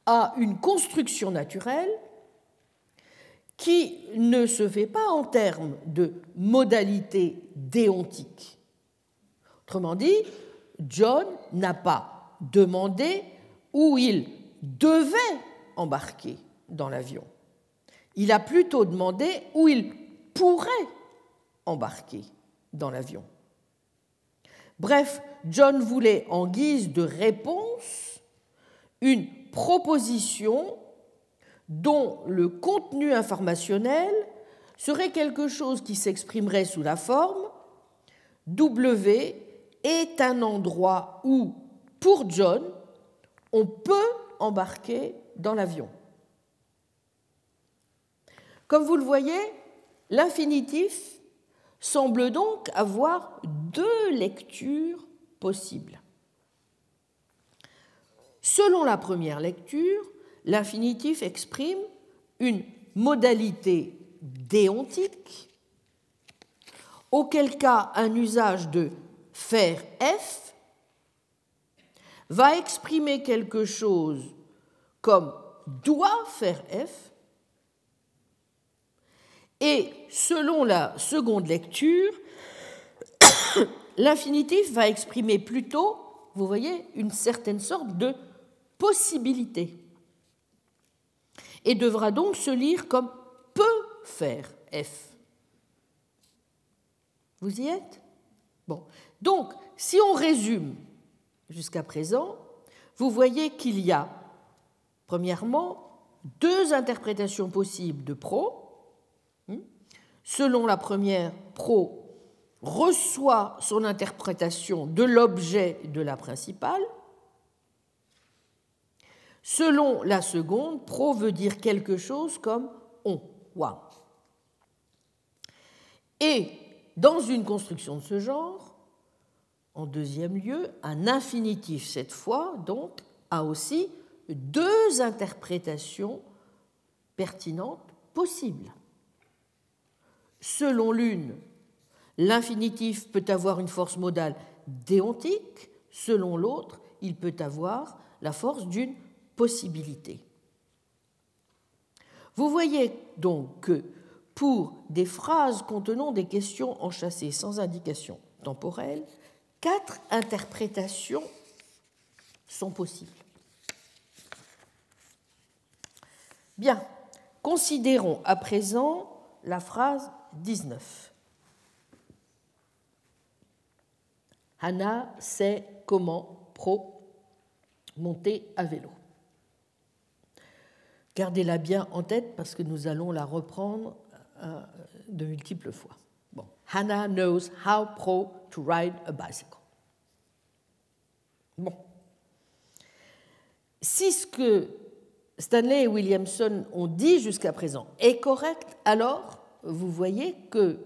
a 0.06 0.34
une 0.38 0.58
construction 0.58 1.30
naturelle 1.30 1.90
qui 3.58 3.98
ne 4.16 4.46
se 4.46 4.68
fait 4.68 4.86
pas 4.86 5.08
en 5.10 5.24
termes 5.24 5.76
de 5.84 6.14
modalité 6.36 7.36
déontique. 7.54 8.58
Autrement 9.66 9.96
dit, 9.96 10.16
John 10.88 11.26
n'a 11.52 11.74
pas 11.74 12.36
demandé 12.40 13.22
où 13.72 13.98
il 13.98 14.28
devait 14.62 15.38
embarquer 15.76 16.38
dans 16.68 16.88
l'avion. 16.88 17.24
Il 18.16 18.32
a 18.32 18.40
plutôt 18.40 18.84
demandé 18.84 19.28
où 19.54 19.68
il 19.68 19.92
pourrait 20.32 20.68
embarquer 21.66 22.22
dans 22.72 22.90
l'avion. 22.90 23.24
Bref, 24.78 25.20
John 25.48 25.80
voulait 25.80 26.26
en 26.30 26.46
guise 26.46 26.92
de 26.92 27.02
réponse 27.02 28.20
une 29.00 29.26
proposition 29.50 30.76
dont 31.68 32.20
le 32.26 32.48
contenu 32.48 33.12
informationnel 33.12 34.12
serait 34.76 35.10
quelque 35.10 35.48
chose 35.48 35.82
qui 35.82 35.94
s'exprimerait 35.94 36.64
sous 36.64 36.82
la 36.82 36.96
forme 36.96 37.48
W 38.46 39.36
est 39.84 40.20
un 40.20 40.42
endroit 40.42 41.20
où, 41.24 41.54
pour 42.00 42.30
John, 42.30 42.62
on 43.52 43.66
peut 43.66 44.10
embarquer 44.38 45.14
dans 45.36 45.54
l'avion. 45.54 45.88
Comme 48.66 48.84
vous 48.84 48.96
le 48.96 49.04
voyez, 49.04 49.38
l'infinitif 50.10 51.17
semble 51.80 52.30
donc 52.30 52.68
avoir 52.74 53.40
deux 53.44 54.10
lectures 54.10 55.06
possibles. 55.40 56.00
Selon 58.40 58.84
la 58.84 58.96
première 58.96 59.40
lecture, 59.40 60.02
l'infinitif 60.44 61.22
exprime 61.22 61.78
une 62.40 62.64
modalité 62.94 63.98
déontique, 64.22 65.48
auquel 67.10 67.56
cas 67.56 67.92
un 67.94 68.14
usage 68.14 68.68
de 68.70 68.90
faire 69.32 69.80
F 70.00 70.54
va 72.30 72.56
exprimer 72.56 73.22
quelque 73.22 73.64
chose 73.64 74.22
comme 75.00 75.32
doit 75.84 76.24
faire 76.26 76.62
F, 76.70 77.12
et 79.60 79.92
selon 80.08 80.64
la 80.64 80.96
seconde 80.98 81.48
lecture, 81.48 82.12
l'infinitif 83.96 84.72
va 84.72 84.88
exprimer 84.88 85.38
plutôt, 85.38 85.96
vous 86.34 86.46
voyez, 86.46 86.86
une 86.94 87.10
certaine 87.10 87.60
sorte 87.60 87.96
de 87.96 88.14
possibilité 88.78 89.78
et 91.64 91.74
devra 91.74 92.10
donc 92.10 92.36
se 92.36 92.50
lire 92.50 92.88
comme 92.88 93.10
peut 93.54 93.86
faire 94.04 94.48
F. 94.72 95.08
Vous 97.40 97.60
y 97.60 97.68
êtes? 97.68 98.00
Bon. 98.66 98.84
Donc, 99.22 99.52
si 99.76 99.98
on 100.00 100.12
résume 100.12 100.74
jusqu'à 101.50 101.82
présent, 101.82 102.36
vous 102.96 103.10
voyez 103.10 103.50
qu'il 103.50 103.80
y 103.80 103.92
a, 103.92 104.08
premièrement, 105.06 105.88
deux 106.40 106.72
interprétations 106.72 107.48
possibles 107.48 108.04
de 108.04 108.14
pro, 108.14 108.57
Selon 110.30 110.66
la 110.66 110.76
première, 110.76 111.32
pro 111.54 112.04
reçoit 112.60 113.56
son 113.60 113.82
interprétation 113.82 114.86
de 114.86 115.02
l'objet 115.02 115.80
de 115.84 116.02
la 116.02 116.18
principale. 116.18 116.82
Selon 119.42 120.02
la 120.02 120.20
seconde, 120.20 120.84
pro 120.84 121.14
veut 121.14 121.32
dire 121.32 121.56
quelque 121.56 121.96
chose 121.96 122.36
comme 122.36 122.68
on, 123.06 123.22
wa. 123.56 123.88
Et 126.20 126.50
dans 126.98 127.20
une 127.20 127.46
construction 127.46 127.96
de 127.96 128.02
ce 128.02 128.20
genre, 128.20 128.76
en 129.72 129.86
deuxième 129.86 130.36
lieu, 130.36 130.68
un 130.82 131.06
infinitif, 131.06 131.88
cette 131.88 132.12
fois, 132.12 132.54
donc, 132.66 133.00
a 133.30 133.44
aussi 133.44 133.90
deux 134.28 135.00
interprétations 135.00 136.20
pertinentes 137.16 137.94
possibles. 138.12 138.70
Selon 140.40 140.92
l'une, 140.92 141.36
l'infinitif 142.16 143.10
peut 143.10 143.24
avoir 143.28 143.60
une 143.60 143.68
force 143.68 143.96
modale 143.96 144.36
déontique, 144.66 145.70
selon 145.90 146.36
l'autre, 146.36 146.80
il 147.00 147.16
peut 147.16 147.34
avoir 147.38 147.98
la 148.22 148.32
force 148.32 148.66
d'une 148.66 148.94
possibilité. 149.36 150.20
Vous 152.36 152.50
voyez 152.50 152.92
donc 153.16 153.60
que 153.60 153.84
pour 154.34 154.84
des 154.90 155.06
phrases 155.06 155.62
contenant 155.62 156.12
des 156.12 156.26
questions 156.26 156.80
enchâssées 156.84 157.32
sans 157.32 157.58
indication 157.58 158.20
temporelle, 158.44 159.04
quatre 159.60 159.98
interprétations 160.10 161.24
sont 162.46 162.70
possibles. 162.70 163.10
Bien, 166.56 166.80
considérons 167.42 168.20
à 168.24 168.36
présent 168.36 169.10
la 169.44 169.60
phrase 169.60 170.10
19. 170.34 171.12
Hannah 174.60 175.12
sait 175.18 175.64
comment 175.86 176.50
pro 176.54 177.00
monter 177.96 178.52
à 178.56 178.64
vélo. 178.64 178.90
Gardez-la 181.14 181.58
bien 181.58 181.88
en 181.90 182.02
tête 182.02 182.36
parce 182.36 182.54
que 182.54 182.62
nous 182.62 182.86
allons 182.86 183.10
la 183.10 183.24
reprendre 183.24 183.96
euh, 184.42 184.62
de 185.08 185.24
multiples 185.24 185.72
fois. 185.72 185.96
Hannah 186.72 187.08
knows 187.08 187.50
how 187.64 187.86
pro 187.96 188.30
to 188.50 188.62
ride 188.62 188.94
a 189.06 189.12
bicycle. 189.12 189.58
Bon. 191.56 191.74
Si 193.80 194.12
ce 194.12 194.26
que 194.26 194.68
Stanley 195.38 195.84
et 195.84 195.86
Williamson 195.88 196.66
ont 196.72 196.86
dit 196.86 197.20
jusqu'à 197.20 197.52
présent 197.52 197.86
est 197.98 198.20
correct, 198.20 198.76
alors 198.84 199.37
vous 199.62 199.90
voyez 199.90 200.34
que 200.50 200.78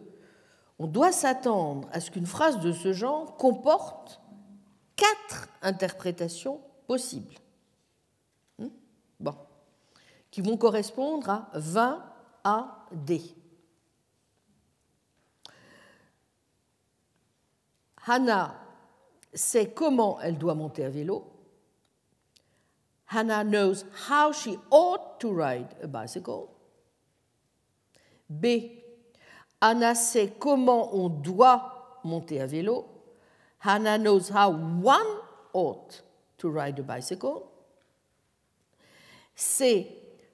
on 0.78 0.86
doit 0.86 1.12
s'attendre 1.12 1.88
à 1.92 2.00
ce 2.00 2.10
qu'une 2.10 2.26
phrase 2.26 2.58
de 2.60 2.72
ce 2.72 2.92
genre 2.92 3.36
comporte 3.36 4.20
quatre 4.96 5.48
interprétations 5.62 6.60
possibles. 6.86 7.34
Hmm? 8.58 8.68
Bon. 9.20 9.36
Qui 10.30 10.40
vont 10.40 10.56
correspondre 10.56 11.30
à 11.30 11.50
20 11.54 12.04
A, 12.44 12.86
D. 12.92 13.22
Hannah 18.06 18.54
sait 19.32 19.70
comment 19.70 20.20
elle 20.20 20.38
doit 20.38 20.54
monter 20.54 20.84
à 20.84 20.90
vélo. 20.90 21.32
Hannah 23.08 23.44
knows 23.44 23.84
how 24.08 24.32
she 24.32 24.58
ought 24.70 25.20
to 25.20 25.30
ride 25.32 25.68
a 25.82 25.86
bicycle. 25.86 26.48
B. 28.40 28.46
Anna 29.60 29.94
sait 29.94 30.32
comment 30.38 30.94
on 30.94 31.08
doit 31.08 32.00
monter 32.04 32.40
à 32.40 32.46
vélo. 32.46 32.86
Hannah 33.64 33.98
knows 33.98 34.30
how 34.30 34.50
one 34.50 35.06
ought 35.52 36.02
to 36.38 36.50
ride 36.50 36.78
a 36.80 36.82
bicycle. 36.82 37.48
C. 39.36 39.86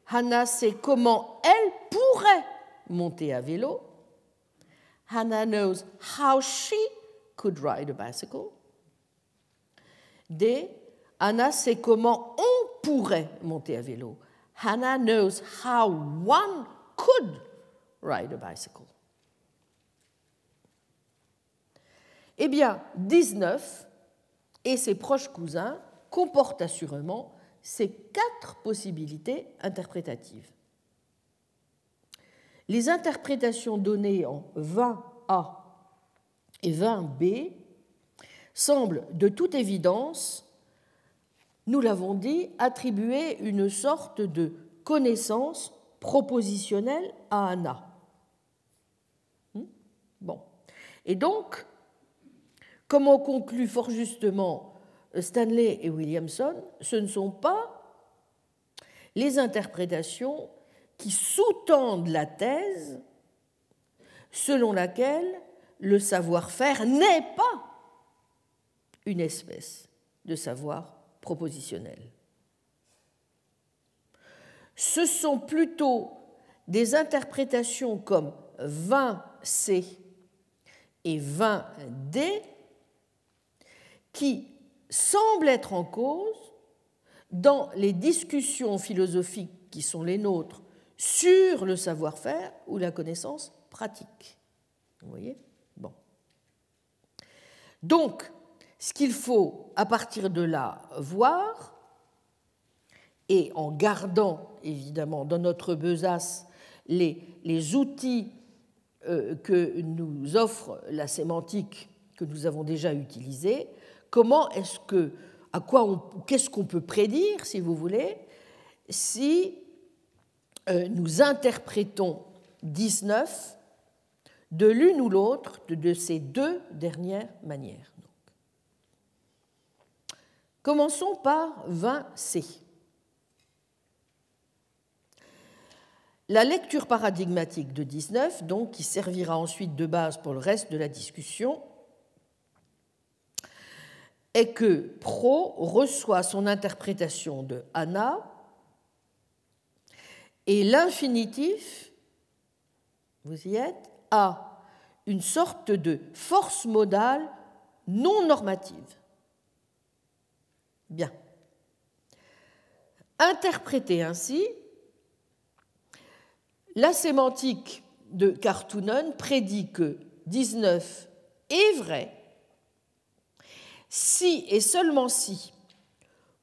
Hannah 0.07 0.47
sait 0.47 0.73
comment 0.81 1.43
elle 1.45 1.73
pourrait 1.91 2.45
monter 2.89 3.35
à 3.35 3.41
vélo. 3.41 3.83
Hannah 5.11 5.45
knows 5.45 5.85
how 6.19 6.41
she 6.41 6.77
could 7.37 7.59
ride 7.59 7.91
a 7.91 7.95
bicycle. 7.95 8.53
D. 10.31 10.69
Anna 11.21 11.53
sait 11.53 11.77
comment 11.77 12.37
on 12.39 12.69
pourrait 12.83 13.29
monter 13.43 13.77
à 13.77 13.83
vélo. 13.83 14.17
Hannah 14.63 14.99
knows 14.99 15.43
how 15.63 15.89
one 15.89 16.67
could 16.97 17.41
ride 18.03 18.33
a 18.33 18.37
bicycle. 18.37 18.83
Eh 22.39 22.49
bien, 22.49 22.81
19 22.97 23.87
et 24.65 24.77
ses 24.77 24.95
proches 24.95 25.29
cousins 25.29 25.81
comportent 26.11 26.63
assurément 26.63 27.35
ces 27.63 27.91
quatre 27.91 28.63
possibilités 28.63 29.47
interprétatives. 29.61 30.51
Les 32.69 32.89
interprétations 32.89 33.79
données 33.79 34.25
en 34.25 34.45
20A 34.57 35.57
et 36.63 36.73
20B 36.73 37.53
semblent 38.55 39.07
de 39.13 39.29
toute 39.29 39.55
évidence, 39.55 40.47
nous 41.67 41.81
l'avons 41.81 42.15
dit, 42.15 42.51
attribuer 42.59 43.39
une 43.39 43.69
sorte 43.69 44.21
de 44.21 44.53
connaissance 44.85 45.73
propositionnelle 46.01 47.13
à 47.31 47.49
Anna. 47.49 47.88
Bon. 50.21 50.41
Et 51.05 51.15
donc, 51.15 51.65
comme 52.87 53.09
ont 53.09 53.19
conclu 53.19 53.67
fort 53.69 53.91
justement 53.91 54.75
Stanley 55.19 55.79
et 55.83 55.91
Williamson, 55.91 56.55
ce 56.81 56.97
ne 56.97 57.07
sont 57.07 57.31
pas 57.31 57.83
les 59.15 59.39
interprétations 59.39 60.49
qui 60.97 61.11
sous-tendent 61.11 62.09
la 62.09 62.27
thèse 62.27 63.01
selon 64.31 64.73
laquelle 64.73 65.41
le 65.81 65.99
savoir-faire 65.99 66.85
n'est 66.85 67.27
pas 67.37 67.65
une 69.07 69.21
espèce 69.21 69.89
de 70.25 70.35
savoir 70.35 70.99
propositionnel. 71.21 71.99
Ce 74.77 75.07
sont 75.07 75.39
plutôt 75.39 76.13
des 76.69 76.95
interprétations 76.95 77.99
comme 77.99 78.33
20C 78.61 79.99
et 81.09 81.19
20D 81.19 82.43
qui 84.13 84.47
semblent 84.91 85.49
être 85.49 85.73
en 85.73 85.85
cause 85.85 86.53
dans 87.31 87.71
les 87.75 87.95
discussions 87.95 88.77
philosophiques 88.77 89.71
qui 89.71 89.81
sont 89.81 90.03
les 90.03 90.19
nôtres 90.19 90.63
sur 90.99 91.65
le 91.65 91.77
savoir-faire 91.77 92.53
ou 92.67 92.77
la 92.77 92.91
connaissance 92.91 93.53
pratique. 93.71 94.37
Vous 95.01 95.09
voyez? 95.09 95.39
Bon. 95.79 95.93
Donc, 97.83 98.31
ce 98.79 98.93
qu'il 98.93 99.13
faut 99.13 99.73
à 99.77 99.87
partir 99.87 100.29
de 100.29 100.43
là 100.43 100.83
voir, 100.99 101.75
et 103.31 103.51
en 103.55 103.73
gardant 103.73 104.51
évidemment 104.63 105.25
dans 105.25 105.39
notre 105.39 105.75
besace 105.75 106.47
les, 106.87 107.75
outils 107.75 108.31
que 109.43 109.81
nous 109.81 110.37
offre 110.37 110.83
la 110.91 111.07
sémantique 111.07 111.89
que 112.19 112.25
nous 112.25 112.47
avons 112.47 112.65
déjà 112.65 112.93
utilisée, 112.93 113.69
comment 114.11 114.49
est-ce 114.51 114.81
que, 114.81 115.13
à 115.53 115.61
quoi 115.61 116.11
qu'est-ce 116.27 116.51
qu'on 116.51 116.65
peut 116.65 116.81
prédire, 116.81 117.47
si 117.47 117.61
vous 117.61 117.75
voulez, 117.75 118.17
si 118.89 119.55
euh, 120.69 120.89
nous 120.89 121.23
interprétons 121.23 122.23
19 122.63 123.57
de 124.51 124.67
l'une 124.67 125.01
ou 125.01 125.09
l'autre 125.09 125.61
de 125.69 125.95
ces 125.95 126.19
deux 126.19 126.61
dernières 126.73 127.29
manières. 127.45 127.93
Commençons 130.63 131.15
par 131.23 131.67
20C. 131.71 132.61
La 136.29 136.45
lecture 136.45 136.87
paradigmatique 136.87 137.73
de 137.73 137.83
19, 137.83 138.45
donc, 138.45 138.73
qui 138.73 138.83
servira 138.83 139.39
ensuite 139.39 139.77
de 139.77 139.87
base 139.87 140.19
pour 140.19 140.35
le 140.35 140.39
reste 140.39 140.71
de 140.71 140.77
la 140.77 140.89
discussion, 140.89 141.63
est 144.35 144.53
que 144.53 144.95
Pro 145.01 145.55
reçoit 145.57 146.23
son 146.23 146.47
interprétation 146.47 147.43
de 147.43 147.65
Anna 147.73 148.31
et 150.47 150.65
l'infinitif, 150.65 151.93
vous 153.25 153.49
y 153.49 153.57
êtes, 153.57 153.91
a 154.11 154.63
une 155.07 155.23
sorte 155.23 155.71
de 155.71 156.01
force 156.13 156.67
modale 156.67 157.27
non 157.87 158.27
normative. 158.27 158.97
Bien. 160.91 161.13
Interprété 163.19 164.03
ainsi, 164.03 164.47
la 166.79 166.93
sémantique 166.93 167.83
de 168.13 168.31
Cartoonen 168.31 169.13
prédit 169.17 169.73
que 169.73 169.99
19 170.27 171.09
est 171.51 171.77
vrai 171.79 172.15
si 173.89 174.45
et 174.49 174.61
seulement 174.61 175.09
si, 175.09 175.53